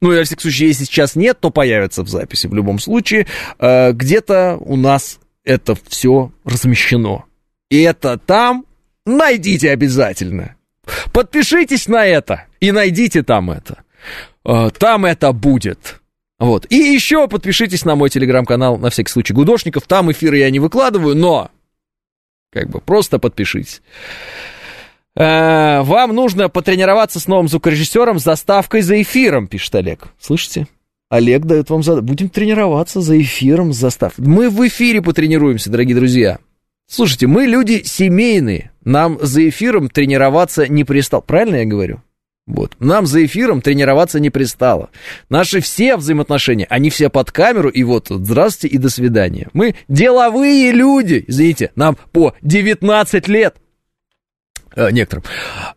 Ну, 0.00 0.16
во 0.16 0.22
всяком 0.22 0.42
случае, 0.42 0.68
если 0.68 0.84
сейчас 0.84 1.16
нет, 1.16 1.38
то 1.40 1.50
появится 1.50 2.02
в 2.02 2.08
записи 2.08 2.46
в 2.46 2.54
любом 2.54 2.78
случае. 2.78 3.26
Э, 3.58 3.92
где-то 3.92 4.56
у 4.60 4.76
нас 4.76 5.18
это 5.44 5.76
все 5.88 6.32
размещено. 6.44 7.24
И 7.70 7.80
это 7.82 8.18
там 8.18 8.64
найдите 9.04 9.70
обязательно. 9.70 10.56
Подпишитесь 11.12 11.88
на 11.88 12.06
это 12.06 12.44
и 12.60 12.70
найдите 12.70 13.22
там 13.22 13.50
это. 13.50 13.82
Э, 14.44 14.70
там 14.78 15.04
это 15.04 15.32
будет. 15.32 16.00
Вот. 16.38 16.66
И 16.70 16.76
еще 16.76 17.26
подпишитесь 17.26 17.84
на 17.84 17.96
мой 17.96 18.10
телеграм-канал, 18.10 18.78
на 18.78 18.90
всякий 18.90 19.10
случай, 19.10 19.32
Гудошников. 19.32 19.88
Там 19.88 20.12
эфиры 20.12 20.38
я 20.38 20.50
не 20.50 20.60
выкладываю, 20.60 21.16
но 21.16 21.50
как 22.52 22.70
бы 22.70 22.80
просто 22.80 23.18
подпишитесь. 23.18 23.82
Э, 25.18 25.82
Вам 25.82 26.14
нужно 26.14 26.48
потренироваться 26.48 27.18
с 27.18 27.26
новым 27.26 27.48
звукорежиссером 27.48 28.20
с 28.20 28.24
заставкой 28.24 28.82
за 28.82 29.02
эфиром, 29.02 29.48
пишет 29.48 29.74
Олег. 29.74 30.08
Слышите? 30.20 30.68
Олег 31.10 31.44
дает 31.44 31.70
вам 31.70 31.82
задание. 31.82 32.06
Будем 32.06 32.28
тренироваться 32.28 33.00
за 33.00 33.20
эфиром 33.20 33.72
с 33.72 33.76
заставкой. 33.76 34.24
Мы 34.24 34.48
в 34.48 34.66
эфире 34.68 35.02
потренируемся, 35.02 35.70
дорогие 35.70 35.96
друзья. 35.96 36.38
Слушайте, 36.88 37.26
мы 37.26 37.46
люди 37.46 37.82
семейные. 37.84 38.70
Нам 38.84 39.18
за 39.20 39.48
эфиром 39.48 39.88
тренироваться 39.88 40.68
не 40.68 40.84
пристало. 40.84 41.22
Правильно 41.22 41.56
я 41.56 41.64
говорю? 41.64 42.00
Вот. 42.46 42.76
Нам 42.78 43.04
за 43.04 43.24
эфиром 43.26 43.60
тренироваться 43.60 44.20
не 44.20 44.30
пристало. 44.30 44.90
Наши 45.28 45.60
все 45.60 45.96
взаимоотношения, 45.96 46.66
они 46.70 46.88
все 46.90 47.10
под 47.10 47.30
камеру, 47.30 47.68
и 47.68 47.82
вот 47.82 48.06
здравствуйте 48.08 48.74
и 48.74 48.78
до 48.78 48.88
свидания. 48.88 49.48
Мы 49.52 49.74
деловые 49.88 50.70
люди, 50.72 51.24
извините, 51.26 51.72
нам 51.74 51.98
по 52.12 52.34
19 52.40 53.28
лет. 53.28 53.56
Э, 54.78 54.92
некоторым. 54.92 55.24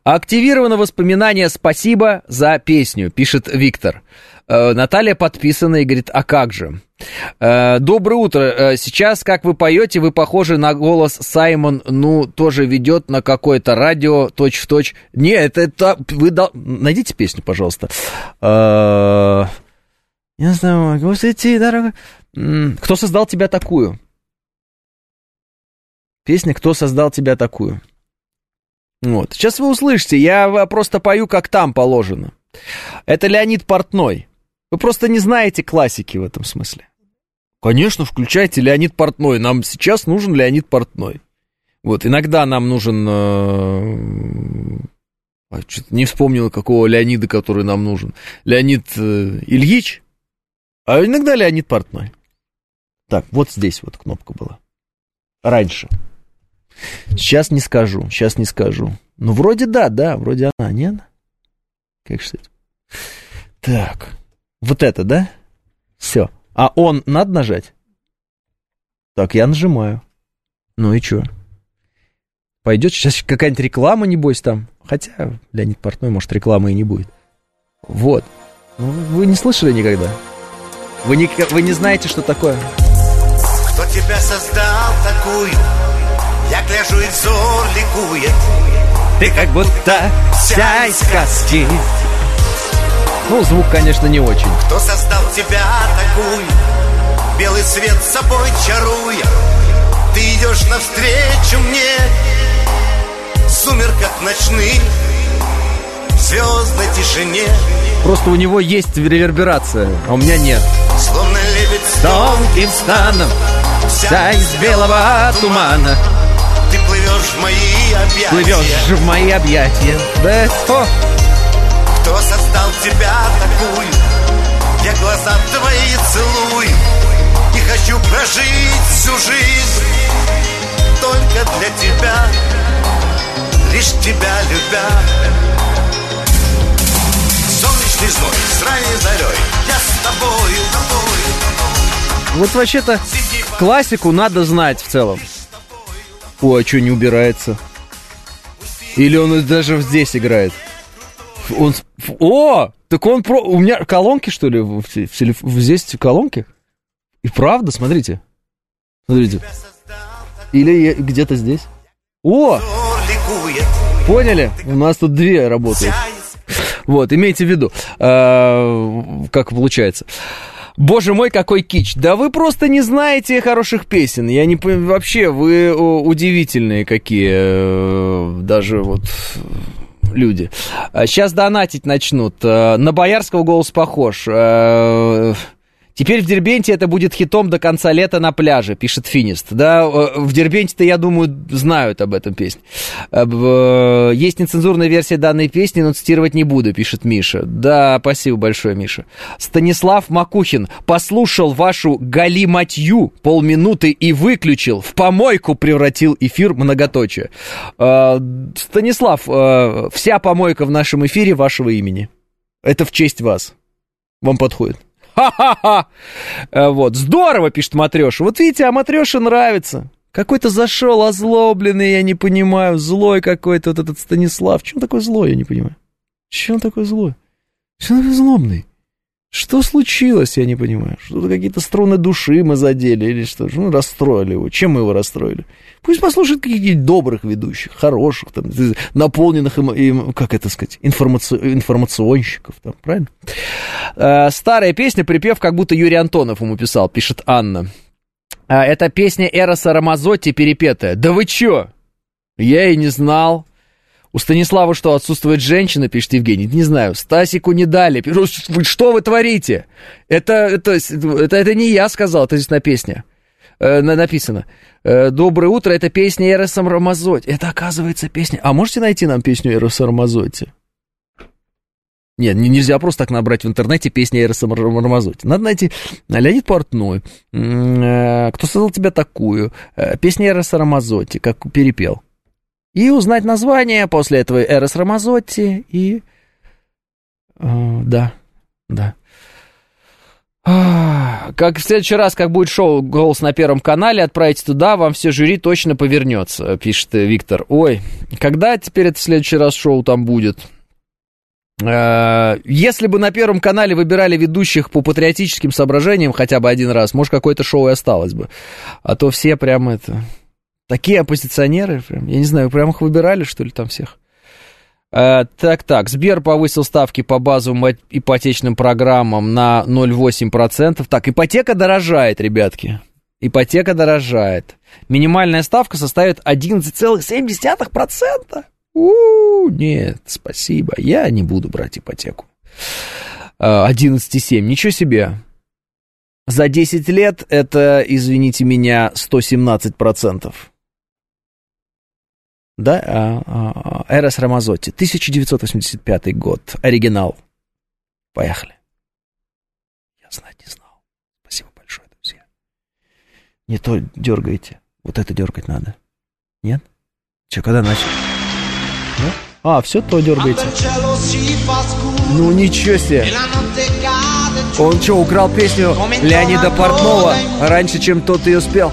Активировано 0.04 0.78
воспоминание 0.78 1.50
«Спасибо 1.50 2.22
за 2.28 2.60
песню», 2.60 3.10
пишет 3.10 3.48
Виктор. 3.52 4.04
Э, 4.48 4.74
Наталья 4.74 5.16
подписана 5.16 5.78
и 5.78 5.86
говорит, 5.86 6.12
а 6.14 6.22
как 6.24 6.54
же? 6.54 6.82
Э, 7.40 7.80
Доброе 7.80 8.16
утро. 8.18 8.76
Сейчас, 8.78 9.24
как 9.24 9.44
вы 9.44 9.56
поете, 9.56 10.00
вы 10.00 10.12
похожи 10.12 10.58
на 10.60 10.76
голос 10.76 11.18
Саймон, 11.20 11.82
ну, 11.84 12.26
тоже 12.28 12.68
ведет 12.68 13.10
на 13.10 13.24
какое-то 13.24 13.74
радио, 13.74 14.30
точь-в-точь. 14.30 14.94
Не, 15.14 15.32
это, 15.32 15.62
это 15.62 15.98
вы 16.10 16.30
дол- 16.30 16.52
найдите 16.54 17.16
песню, 17.16 17.42
пожалуйста. 17.42 17.90
Э, 18.40 19.46
Я 20.38 20.54
знаю, 20.54 20.80
могу 20.94 21.14
идти, 21.16 21.58
дорога. 21.58 21.94
Кто 22.36 22.96
создал 22.96 23.26
тебя 23.26 23.48
такую? 23.48 24.00
Песня 26.24 26.54
«Кто 26.54 26.76
создал 26.76 27.10
тебя 27.10 27.36
такую?» 27.36 27.82
Вот. 29.02 29.34
Сейчас 29.34 29.60
вы 29.60 29.70
услышите, 29.70 30.18
я 30.18 30.66
просто 30.68 31.00
пою, 31.00 31.28
как 31.28 31.48
там 31.48 31.74
положено. 31.74 32.34
Это 33.06 33.28
Леонид 33.28 33.66
Портной. 33.66 34.28
Вы 34.72 34.78
просто 34.78 35.08
не 35.08 35.20
знаете 35.20 35.64
классики 35.64 36.18
в 36.18 36.24
этом 36.24 36.44
смысле. 36.44 36.88
Конечно, 37.62 38.06
включайте 38.06 38.62
Леонид 38.62 38.96
Портной. 38.96 39.40
Нам 39.40 39.64
сейчас 39.64 40.08
нужен 40.08 40.34
Леонид 40.34 40.68
Портной. 40.68 41.22
Вот, 41.84 42.06
иногда 42.06 42.46
нам 42.46 42.70
нужен... 42.70 43.08
э, 43.08 44.80
а, 45.50 45.62
что-то 45.68 45.94
не 45.96 46.06
вспомнил, 46.06 46.52
какого 46.52 46.86
Леонида, 46.86 47.28
который 47.28 47.64
нам 47.64 47.84
нужен. 47.84 48.14
Леонид 48.46 48.86
э, 48.98 49.42
Ильич, 49.48 50.04
а 50.86 51.04
иногда 51.04 51.36
Леонид 51.36 51.68
Портной. 51.68 52.12
Так, 53.10 53.26
вот 53.32 53.52
здесь 53.52 53.82
вот 53.84 53.98
кнопка 53.98 54.34
была. 54.34 54.60
Раньше. 55.44 55.90
Сейчас 57.10 57.52
не 57.52 57.60
скажу, 57.60 58.10
сейчас 58.10 58.38
не 58.38 58.46
скажу. 58.46 58.92
Ну, 59.18 59.34
вроде 59.34 59.66
да, 59.66 59.90
да, 59.90 60.18
вроде 60.18 60.52
она, 60.58 60.72
нет? 60.72 60.96
Как 62.06 62.22
же? 62.22 62.40
Так, 63.60 64.10
вот 64.62 64.84
это, 64.84 65.04
да? 65.04 65.30
Все. 65.98 66.30
А 66.54 66.72
он 66.76 67.04
надо 67.06 67.32
нажать? 67.32 67.74
Так, 69.16 69.36
я 69.36 69.48
нажимаю. 69.48 70.02
Ну 70.78 70.94
и 70.94 71.02
что? 71.02 71.24
Пойдет 72.64 72.94
сейчас 72.94 73.24
какая-нибудь 73.24 73.60
реклама, 73.60 74.08
небось, 74.08 74.42
там. 74.42 74.68
Хотя 74.84 75.40
Леонид 75.52 75.80
Портной, 75.80 76.12
может, 76.12 76.32
рекламы 76.32 76.72
и 76.72 76.76
не 76.76 76.84
будет. 76.84 77.08
Вот. 77.88 78.24
Ну, 78.78 78.92
вы 78.92 79.26
не 79.26 79.36
слышали 79.36 79.72
никогда? 79.72 80.10
Вы 81.06 81.18
не, 81.18 81.30
вы 81.52 81.62
не 81.62 81.74
знаете, 81.74 82.08
что 82.08 82.22
такое? 82.22 82.56
Кто 83.74 83.86
тебя 83.86 84.18
создал 84.20 84.94
такую? 85.04 85.50
Я 86.52 86.62
гляжу 86.64 87.00
и 87.00 87.08
взор 87.08 87.66
ликует 87.74 88.34
Ты 89.22 89.32
как 89.32 89.48
будто 89.52 90.12
вся 90.34 90.86
из 90.86 91.00
сказки. 91.00 91.66
Ну, 93.30 93.42
звук, 93.44 93.66
конечно, 93.72 94.08
не 94.08 94.20
очень. 94.20 94.52
Кто 94.66 94.78
создал 94.78 95.24
тебя 95.34 95.64
такую? 95.98 96.46
Белый 97.40 97.64
свет 97.64 97.98
собой 98.04 98.50
чаруя 98.68 99.24
Ты 100.14 100.20
идешь 100.36 100.68
навстречу 100.68 101.58
мне 101.70 101.96
В 103.46 103.50
сумерках 103.50 104.12
ночных 104.22 104.82
В 106.10 106.20
звездной 106.20 106.88
тишине 106.94 107.48
Просто 108.04 108.30
у 108.30 108.36
него 108.36 108.60
есть 108.60 108.98
реверберация, 108.98 109.88
а 110.10 110.14
у 110.14 110.18
меня 110.18 110.38
нет. 110.38 110.62
Словно 111.00 111.38
лебедь 111.56 111.86
с 111.88 112.02
Тонким 112.02 112.70
станом, 112.70 113.30
вся 113.88 114.32
из 114.32 114.54
белого 114.56 115.32
тумана, 115.40 115.96
в 117.22 117.42
мои 117.42 117.94
объятия. 117.94 118.30
Плывешь 118.30 119.00
в 119.00 119.06
мои 119.06 119.32
объятия. 119.32 120.00
Да, 120.24 120.46
о, 120.70 120.86
Кто 122.02 122.18
создал 122.18 122.70
тебя 122.84 123.14
такую? 123.40 123.88
Я 124.84 124.94
глаза 125.02 125.32
твои 125.54 125.98
целую. 126.12 126.70
И 127.56 127.60
хочу 127.70 128.00
прожить 128.10 128.82
всю 128.90 129.12
жизнь. 129.18 129.86
Только 131.00 131.52
для 131.60 131.70
тебя. 131.78 132.28
Лишь 133.74 133.92
тебя 134.02 134.42
любя. 134.50 134.90
Солнечный 137.62 138.10
зной 138.10 138.36
с 138.60 138.64
ранней 138.64 138.98
зарей. 139.02 139.38
Я 139.68 139.76
с 139.76 140.04
тобою, 140.04 140.58
тобою 140.72 141.22
вот 142.36 142.54
вообще-то 142.54 143.00
классику 143.60 144.12
надо 144.12 144.46
знать 144.46 144.82
в 144.82 144.88
целом. 144.88 145.20
Ой, 146.42 146.62
а 146.64 146.68
что 146.68 146.80
не 146.82 146.92
убирается? 146.92 147.58
Или 148.96 149.18
он 149.18 149.46
даже 149.46 149.82
здесь 149.82 150.16
играет? 150.16 150.54
Он... 151.58 151.74
О! 152.20 152.72
Так 152.88 153.06
он 153.06 153.24
про... 153.24 153.42
У 153.42 153.60
меня 153.60 153.84
колонки, 153.86 154.30
что 154.30 154.50
ли, 154.50 154.60
в, 154.60 154.84
те- 154.84 155.06
в 155.06 155.12
телеф- 155.16 155.42
в- 155.42 155.60
здесь 155.60 155.86
колонки? 156.00 156.46
И 157.24 157.30
правда, 157.30 157.72
смотрите. 157.72 158.22
Смотрите. 159.06 159.42
Или 160.52 160.94
где-то 160.94 161.36
здесь. 161.36 161.62
О! 162.24 162.60
Поняли? 164.08 164.52
У 164.66 164.76
нас 164.76 164.98
тут 164.98 165.14
две 165.14 165.48
работают. 165.48 165.94
Вот, 166.86 167.14
имейте 167.14 167.46
в 167.46 167.50
виду, 167.50 167.72
э, 168.00 169.28
как 169.32 169.50
получается. 169.52 170.06
Боже 170.78 171.14
мой, 171.14 171.30
какой 171.30 171.62
кич. 171.62 171.96
Да 171.96 172.16
вы 172.16 172.32
просто 172.32 172.68
не 172.68 172.82
знаете 172.82 173.42
хороших 173.42 173.86
песен. 173.86 174.28
Я 174.28 174.46
не 174.46 174.56
вообще, 174.56 175.30
вы 175.30 175.74
удивительные 175.74 176.86
какие, 176.86 177.30
э, 177.32 178.40
даже 178.42 178.82
вот 178.84 179.02
э, 179.02 179.40
люди. 180.14 180.50
Сейчас 180.94 181.34
донатить 181.34 181.86
начнут. 181.86 182.36
Э, 182.44 182.78
На 182.78 182.92
Боярского 182.92 183.44
голос 183.44 183.72
похож. 183.72 184.28
Теперь 185.94 186.22
в 186.22 186.26
Дербенте 186.26 186.74
это 186.74 186.88
будет 186.88 187.14
хитом 187.14 187.50
до 187.50 187.60
конца 187.60 187.92
лета 187.92 188.20
на 188.20 188.32
пляже, 188.32 188.76
пишет 188.76 189.08
Финист. 189.08 189.48
Да, 189.52 189.84
э, 189.84 190.20
в 190.20 190.32
Дербенте-то, 190.34 190.84
я 190.84 190.98
думаю, 190.98 191.46
знают 191.50 192.02
об 192.02 192.14
этом 192.14 192.34
песне. 192.34 192.62
Э, 193.12 194.12
Есть 194.14 194.40
нецензурная 194.40 194.88
версия 194.88 195.18
данной 195.18 195.50
песни, 195.50 195.82
но 195.82 195.94
цитировать 195.94 196.34
не 196.34 196.44
буду, 196.44 196.74
пишет 196.74 197.06
Миша. 197.06 197.44
Да, 197.46 197.98
спасибо 198.00 198.38
большое, 198.38 198.76
Миша. 198.76 199.06
Станислав 199.38 200.10
Макухин 200.10 200.68
послушал 200.86 201.54
вашу 201.54 201.98
галиматью 202.00 203.14
полминуты 203.22 203.92
и 203.92 204.14
выключил, 204.14 204.82
в 204.82 204.94
помойку 204.94 205.56
превратил 205.56 206.16
эфир 206.20 206.54
многоточие. 206.54 207.30
Э, 207.78 208.20
Станислав, 208.56 209.22
вся 209.94 210.20
помойка 210.20 210.66
в 210.66 210.72
нашем 210.72 211.06
эфире 211.06 211.34
вашего 211.36 211.70
имени. 211.70 212.10
Это 212.64 212.86
в 212.86 212.92
честь 212.92 213.22
вас. 213.22 213.54
Вам 214.22 214.38
подходит. 214.38 214.78
Ха-ха-ха! 215.16 215.88
Э, 216.52 216.70
Вот, 216.70 216.96
здорово, 216.96 217.52
пишет 217.52 217.74
Матреша. 217.74 218.24
Вот 218.24 218.40
видите, 218.40 218.66
а 218.66 218.72
Матреше 218.72 219.20
нравится. 219.20 219.90
Какой-то 220.12 220.50
зашел 220.50 221.04
озлобленный, 221.04 221.92
я 221.92 222.02
не 222.02 222.16
понимаю, 222.16 222.78
злой 222.78 223.22
какой-то 223.22 223.70
вот 223.70 223.80
этот 223.80 224.00
Станислав. 224.00 224.62
Чем 224.64 224.82
такой 224.82 225.02
злой, 225.02 225.30
я 225.30 225.36
не 225.36 225.46
понимаю. 225.46 225.76
Чем 226.30 226.60
такой 226.60 226.86
злой? 226.86 227.16
Чем 227.80 227.98
такой 227.98 228.14
злобный? 228.14 228.66
Что 229.34 229.62
случилось, 229.62 230.38
я 230.38 230.46
не 230.46 230.58
понимаю. 230.58 230.98
Что-то 231.02 231.30
какие-то 231.30 231.62
струны 231.62 231.96
души 231.96 232.44
мы 232.44 232.58
задели 232.58 233.06
или 233.06 233.24
что? 233.24 233.48
Ну, 233.54 233.72
расстроили 233.72 234.34
его. 234.34 234.50
Чем 234.50 234.72
мы 234.72 234.82
его 234.82 234.92
расстроили? 234.92 235.46
Пусть 235.82 236.02
послушает 236.02 236.42
каких-нибудь 236.42 236.84
добрых 236.84 237.24
ведущих, 237.24 237.72
хороших, 237.74 238.34
там, 238.34 238.46
наполненных 238.94 239.58
им, 239.58 239.72
им, 239.72 240.12
как 240.12 240.34
это 240.34 240.50
сказать, 240.50 240.80
информаци- 240.82 241.40
информационщиков, 241.42 242.56
там, 242.62 242.74
правильно? 242.82 243.08
Э, 243.96 244.30
старая 244.32 244.74
песня, 244.74 245.06
припев, 245.06 245.40
как 245.40 245.56
будто 245.56 245.76
Юрий 245.76 245.96
Антонов 245.96 246.42
ему 246.42 246.58
писал, 246.58 246.90
пишет 246.90 247.22
Анна. 247.26 247.68
А, 248.50 248.66
это 248.66 248.90
песня 248.90 249.30
Эроса 249.32 249.72
Рамазотти 249.72 250.34
перепетая. 250.34 250.96
Да 250.96 251.14
вы 251.14 251.24
чё? 251.24 251.70
Я 252.38 252.70
и 252.70 252.76
не 252.76 252.88
знал. 252.88 253.46
У 254.14 254.20
Станислава 254.20 254.74
что, 254.74 254.94
отсутствует 254.94 255.40
женщина, 255.42 255.88
пишет 255.88 256.14
Евгений? 256.14 256.46
Не 256.46 256.64
знаю. 256.64 256.96
Стасику 256.96 257.54
не 257.54 257.66
дали. 257.66 258.04
Что 258.64 258.92
вы 258.92 259.02
творите? 259.02 259.68
Это, 260.10 260.34
это, 260.34 260.72
это, 260.74 261.36
это 261.38 261.56
не 261.56 261.70
я 261.72 261.88
сказал, 261.88 262.26
это 262.26 262.36
здесь 262.36 262.50
на 262.50 262.60
песне. 262.60 263.04
э, 263.60 263.82
написано. 263.82 264.46
Э, 264.84 265.12
Доброе 265.12 265.48
утро, 265.48 265.72
это 265.72 265.90
песня 265.90 266.28
Эроса 266.30 266.62
Рамазотти. 266.62 267.30
Это, 267.30 267.48
оказывается, 267.50 268.10
песня... 268.10 268.40
А 268.44 268.52
можете 268.52 268.82
найти 268.82 269.08
нам 269.08 269.22
песню 269.22 269.54
Эроса 269.54 269.86
Рамазотти? 269.86 270.52
Нет, 272.18 272.36
нельзя 272.36 272.78
просто 272.80 273.04
так 273.06 273.12
набрать 273.12 273.46
в 273.46 273.48
интернете 273.48 273.90
песни 273.90 274.20
Эроса 274.22 274.46
Рамазотти. 274.46 275.26
Надо 275.26 275.44
найти 275.46 275.72
Леонид 276.10 276.46
Портной. 276.46 277.02
Э, 277.32 278.32
Кто 278.34 278.46
создал 278.46 278.72
тебя 278.72 278.92
такую? 278.92 279.54
Э, 279.78 279.96
песня 279.98 280.28
Эроса 280.28 280.58
Рамазотти, 280.58 281.20
как 281.20 281.38
перепел. 281.54 282.02
И 282.74 282.90
узнать 282.90 283.26
название 283.26 283.88
после 283.88 284.20
этого 284.20 284.42
Эрос 284.42 284.76
Рамазотти 284.76 285.66
и... 285.70 286.04
Э, 287.40 287.82
да, 287.84 288.14
да. 288.70 288.96
Как 290.44 291.58
в 291.58 291.62
следующий 291.62 291.96
раз, 291.96 292.16
как 292.16 292.32
будет 292.32 292.50
шоу 292.50 292.82
«Голос 292.82 293.22
на 293.22 293.32
Первом 293.32 293.60
канале», 293.60 294.04
отправите 294.04 294.44
туда, 294.44 294.76
вам 294.76 294.94
все 294.94 295.12
жюри 295.12 295.38
точно 295.38 295.76
повернется, 295.76 296.58
пишет 296.58 296.90
Виктор. 296.94 297.46
Ой, 297.48 297.82
когда 298.20 298.58
теперь 298.58 298.88
это 298.88 298.98
в 298.98 299.02
следующий 299.02 299.38
раз 299.38 299.54
шоу 299.54 299.84
там 299.84 300.06
будет? 300.06 300.40
Э, 301.64 302.38
если 302.44 302.88
бы 302.88 302.98
на 302.98 303.12
Первом 303.12 303.40
канале 303.40 303.76
выбирали 303.76 304.18
ведущих 304.18 304.72
по 304.72 304.82
патриотическим 304.82 305.52
соображениям 305.52 306.12
хотя 306.12 306.40
бы 306.40 306.50
один 306.50 306.72
раз, 306.72 306.94
может, 306.94 307.12
какое-то 307.12 307.44
шоу 307.44 307.68
и 307.68 307.72
осталось 307.72 308.14
бы. 308.14 308.30
А 308.82 308.96
то 308.96 309.12
все 309.12 309.36
прям 309.36 309.70
это... 309.70 310.02
Такие 310.72 311.02
оппозиционеры, 311.02 311.82
прям, 311.82 312.08
я 312.08 312.20
не 312.20 312.24
знаю, 312.24 312.50
прям 312.50 312.70
их 312.70 312.80
выбирали, 312.80 313.26
что 313.26 313.44
ли, 313.44 313.50
там 313.50 313.68
всех? 313.68 313.98
Uh, 314.96 315.28
так, 315.36 315.64
так, 315.64 315.90
Сбер 315.90 316.22
повысил 316.22 316.64
ставки 316.64 317.02
по 317.02 317.20
базовым 317.20 317.76
ипотечным 317.90 318.56
программам 318.56 319.34
на 319.34 319.66
0,8%. 319.68 320.86
Так, 320.88 321.10
ипотека 321.10 321.56
дорожает, 321.56 322.22
ребятки. 322.22 322.80
Ипотека 323.20 323.74
дорожает. 323.74 324.56
Минимальная 324.88 325.44
ставка 325.44 325.76
составит 325.76 326.20
11,7%. 326.20 328.46
У, 328.74 329.50
нет, 329.50 329.98
спасибо, 330.06 330.72
я 330.78 331.10
не 331.10 331.24
буду 331.24 331.50
брать 331.50 331.80
ипотеку. 331.80 332.28
Uh, 333.42 333.70
11,7, 333.70 334.40
ничего 334.40 334.72
себе. 334.72 335.18
За 336.28 336.48
10 336.48 336.88
лет 336.88 337.26
это, 337.28 337.84
извините 337.86 338.46
меня, 338.46 338.94
117% 338.96 340.34
да, 342.58 342.80
а, 342.86 343.22
а, 343.26 343.86
Эрос 343.98 344.20
Рамазотти, 344.20 344.72
1985 344.72 346.18
год, 346.18 346.56
оригинал. 346.62 347.18
Поехали. 348.14 348.56
Я 350.02 350.10
знать 350.12 350.38
не 350.46 350.52
знал. 350.52 350.82
Спасибо 351.22 351.50
большое, 351.56 351.88
друзья. 351.90 352.26
Не 353.48 353.58
то 353.58 353.80
дергаете. 353.96 354.60
Вот 354.84 355.00
это 355.00 355.14
дергать 355.14 355.48
надо. 355.48 355.76
Нет? 356.44 356.62
Че, 357.30 357.42
когда 357.42 357.62
начал? 357.62 357.88
Нет? 359.00 359.14
А, 359.44 359.62
все 359.62 359.82
то 359.82 360.00
дергаете. 360.00 360.46
Ну 362.12 362.32
ничего 362.32 362.78
себе. 362.78 363.08
Он 364.60 364.80
что, 364.82 364.96
украл 364.96 365.30
песню 365.34 365.76
Леонида 366.04 366.52
Портнова 366.52 367.16
раньше, 367.42 367.80
чем 367.80 368.02
тот 368.02 368.26
ее 368.28 368.42
спел? 368.42 368.72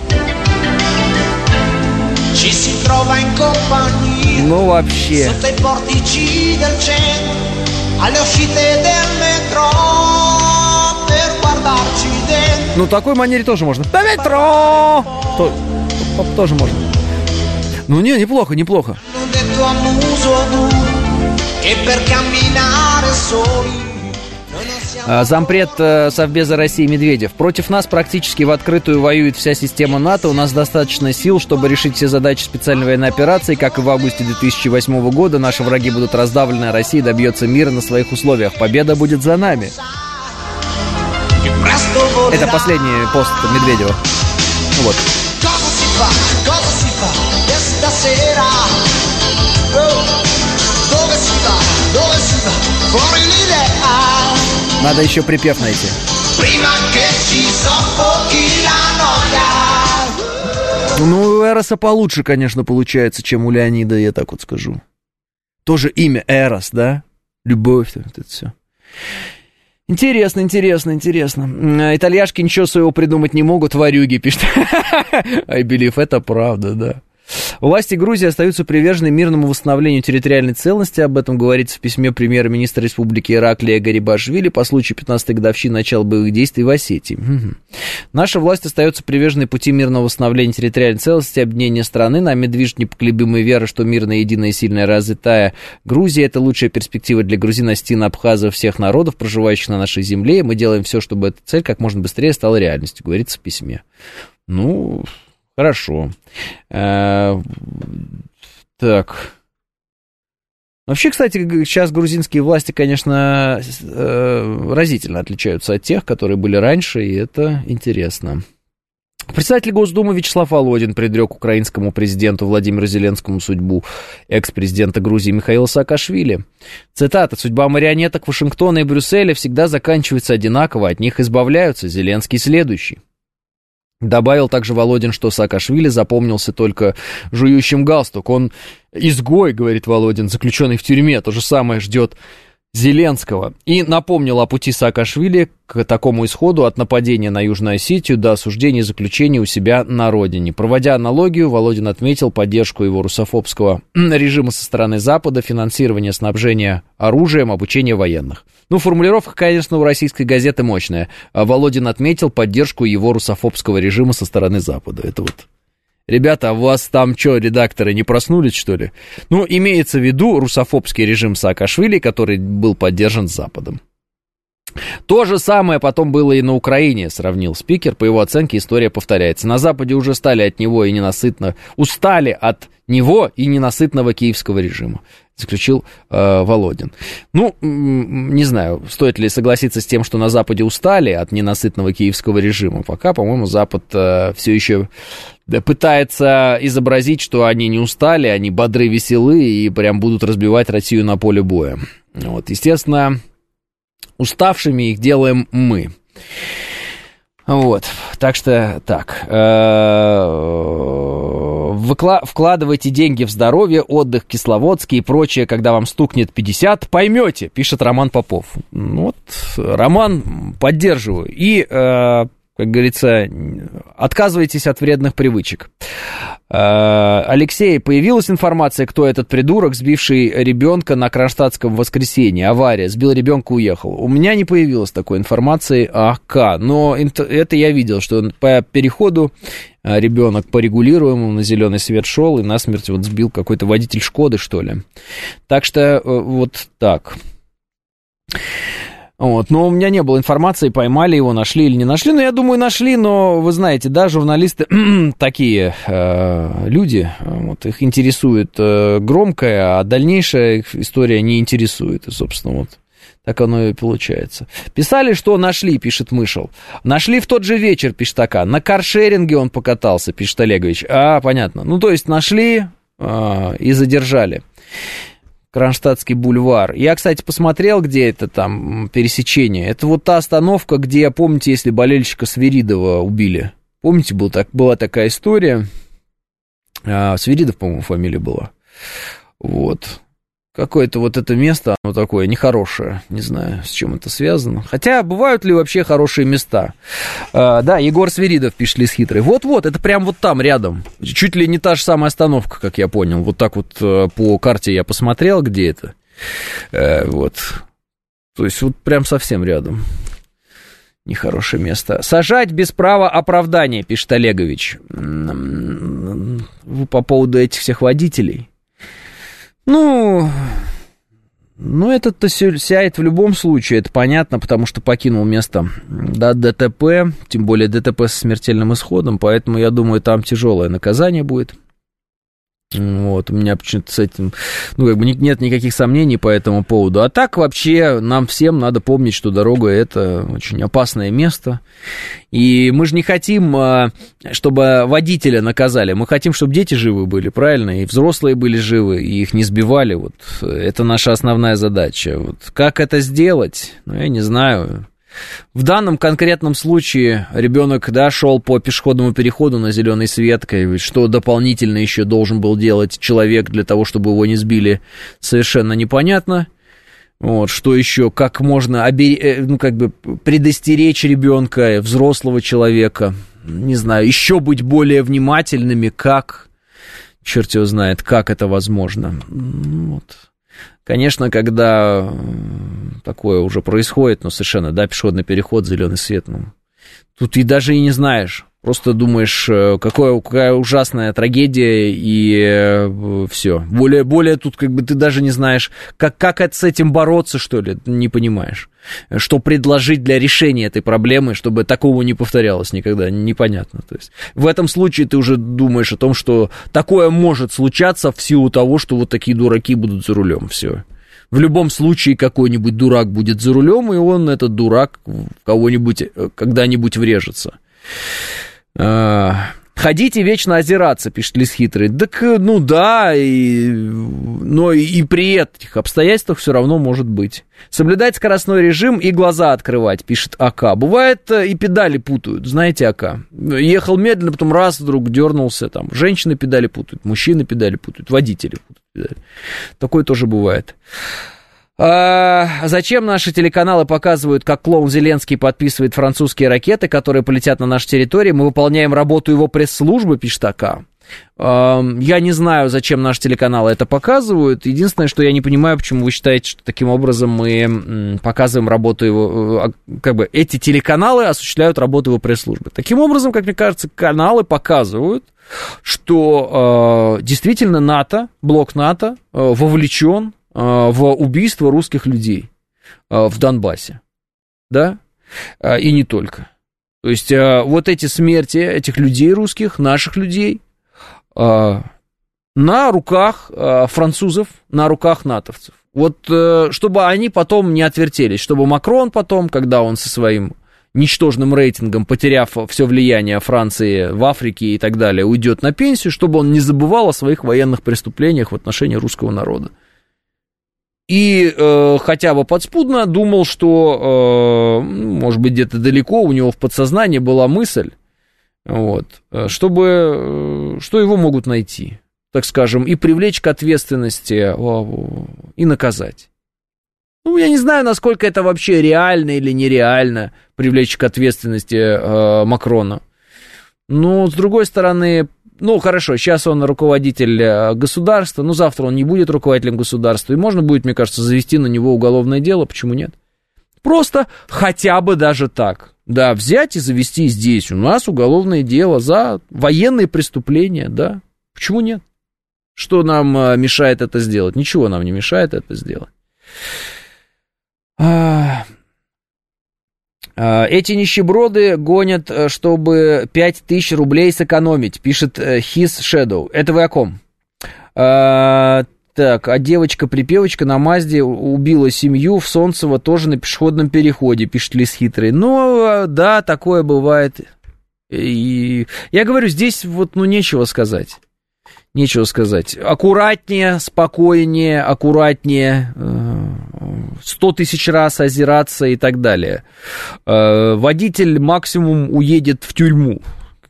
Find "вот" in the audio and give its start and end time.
44.83-44.97, 64.33-64.41, 67.95-68.19, 165.23-165.49, 202.15-202.51, 207.47-207.85, 219.05-219.17, 242.91-243.05, 246.03-246.67, 249.19-249.51, 257.21-257.67, 262.59-262.79, 279.87-280.05, 289.41-290.01, 290.99-291.17, 300.05-300.17, 303.23-303.37, 303.55-303.77, 307.07-307.37, 308.61-308.75, 332.75-333.31, 349.95-350.13, 352.19-352.51, 367.21-367.51, 379.27-380.28, 408.97-409.09, 477.31-477.89, 485.95-486.31, 508.67-509.07, 569.85-570.15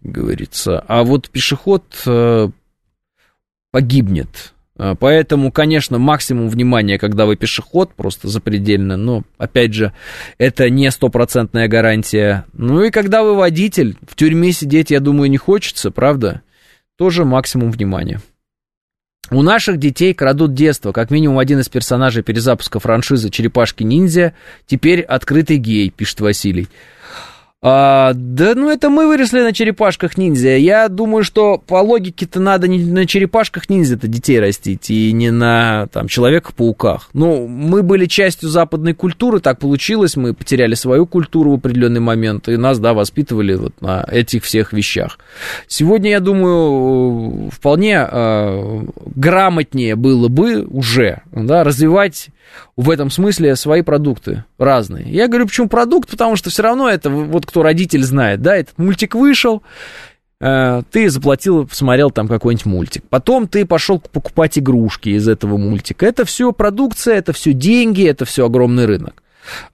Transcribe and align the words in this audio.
как 0.03 0.13
говорится, 0.13 0.85
а 0.89 1.05
вот 1.05 1.31
пешеход 1.31 1.85
э, 2.05 2.51
погибнет. 3.71 4.53
Поэтому, 4.77 5.51
конечно, 5.51 5.99
максимум 5.99 6.51
внимания, 6.51 6.99
когда 6.99 7.25
вы 7.25 7.35
пешеход, 7.35 7.95
просто 7.95 8.29
запредельно, 8.29 8.99
но, 8.99 9.23
опять 9.39 9.73
же, 9.73 9.95
это 10.37 10.69
не 10.69 10.91
стопроцентная 10.91 11.67
гарантия. 11.67 12.45
Ну 12.53 12.83
и 12.83 12.91
когда 12.91 13.23
вы 13.23 13.35
водитель, 13.35 13.97
в 14.07 14.15
тюрьме 14.17 14.53
сидеть, 14.53 14.91
я 14.91 15.01
думаю, 15.01 15.31
не 15.31 15.39
хочется, 15.39 15.91
правда? 15.91 16.43
Тоже 16.99 17.25
максимум 17.25 17.71
внимания. 17.71 18.21
У 19.31 19.43
наших 19.43 19.79
детей 19.79 20.15
крадут 20.15 20.55
детство. 20.55 20.91
Как 20.93 21.11
минимум 21.11 21.39
один 21.39 21.61
из 21.61 21.69
персонажей 21.69 22.23
перезапуска 22.23 22.81
франшизы 22.81 23.31
«Черепашки-ниндзя» 23.31 24.35
теперь 24.67 25.03
открытый 25.03 25.59
гей, 25.59 25.91
пишет 25.91 26.21
Василий. 26.21 26.67
А, 27.61 28.13
да, 28.15 28.55
ну 28.55 28.71
это 28.71 28.89
мы 28.89 29.09
выросли 29.09 29.41
на 29.41 29.53
черепашках 29.53 30.17
ниндзя. 30.17 30.57
Я 30.57 30.89
думаю, 30.89 31.25
что 31.25 31.59
по 31.59 31.83
логике-то 31.83 32.39
надо 32.39 32.69
не 32.69 32.85
на 32.85 33.05
черепашках 33.05 33.69
ниндзя-то 33.69 34.07
детей 34.07 34.39
растить, 34.39 34.91
и 34.91 35.11
не 35.11 35.33
на 35.33 35.89
там 35.89 36.07
человеках-пауках. 36.07 37.11
Ну, 37.15 37.49
мы 37.49 37.83
были 37.83 38.07
частью 38.07 38.49
западной 38.49 38.95
культуры, 38.95 39.41
так 39.41 39.59
получилось, 39.59 40.15
мы 40.15 40.35
потеряли 40.35 40.75
свою 40.75 41.05
культуру 41.07 41.51
в 41.51 41.55
определенный 41.55 42.01
момент, 42.01 42.49
и 42.49 42.57
нас, 42.57 42.79
да, 42.79 42.95
воспитывали 42.95 43.55
вот 43.55 43.81
на 43.81 44.07
этих 44.09 44.45
всех 44.45 44.73
вещах. 44.73 45.19
Сегодня, 45.67 46.11
я 46.11 46.21
думаю, 46.21 47.51
вполне 47.51 48.07
э, 48.09 48.83
грамотнее 49.17 49.97
было 49.97 50.29
бы 50.29 50.65
уже, 50.65 51.23
да, 51.33 51.65
развивать 51.65 52.29
в 52.77 52.91
этом 52.91 53.11
смысле 53.11 53.57
свои 53.57 53.83
продукты 53.83 54.45
разные. 54.59 55.11
Я 55.11 55.29
говорю, 55.29 55.47
почему 55.47 55.69
продукт, 55.69 56.09
потому 56.09 56.37
что 56.37 56.51
все 56.51 56.63
равно 56.63 56.89
это, 56.89 57.11
вот 57.11 57.47
кто 57.49 57.63
родитель 57.63 58.05
знает, 58.05 58.43
да, 58.43 58.57
этот 58.57 58.77
мультик 58.79 59.15
вышел, 59.15 59.63
э, 60.41 60.83
ты 60.91 61.09
заплатил, 61.09 61.67
посмотрел 61.67 62.11
там 62.11 62.29
какой-нибудь 62.29 62.67
мультик. 62.67 63.05
Потом 63.09 63.49
ты 63.49 63.65
пошел 63.65 63.99
покупать 63.99 64.59
игрушки 64.59 65.09
из 65.09 65.27
этого 65.27 65.57
мультика. 65.57 66.05
Это 66.07 66.25
все 66.25 66.53
продукция, 66.53 67.17
это 67.17 67.33
все 67.33 67.53
деньги, 67.53 68.07
это 68.07 68.25
все 68.27 68.45
огромный 68.47 68.85
рынок. 68.85 69.23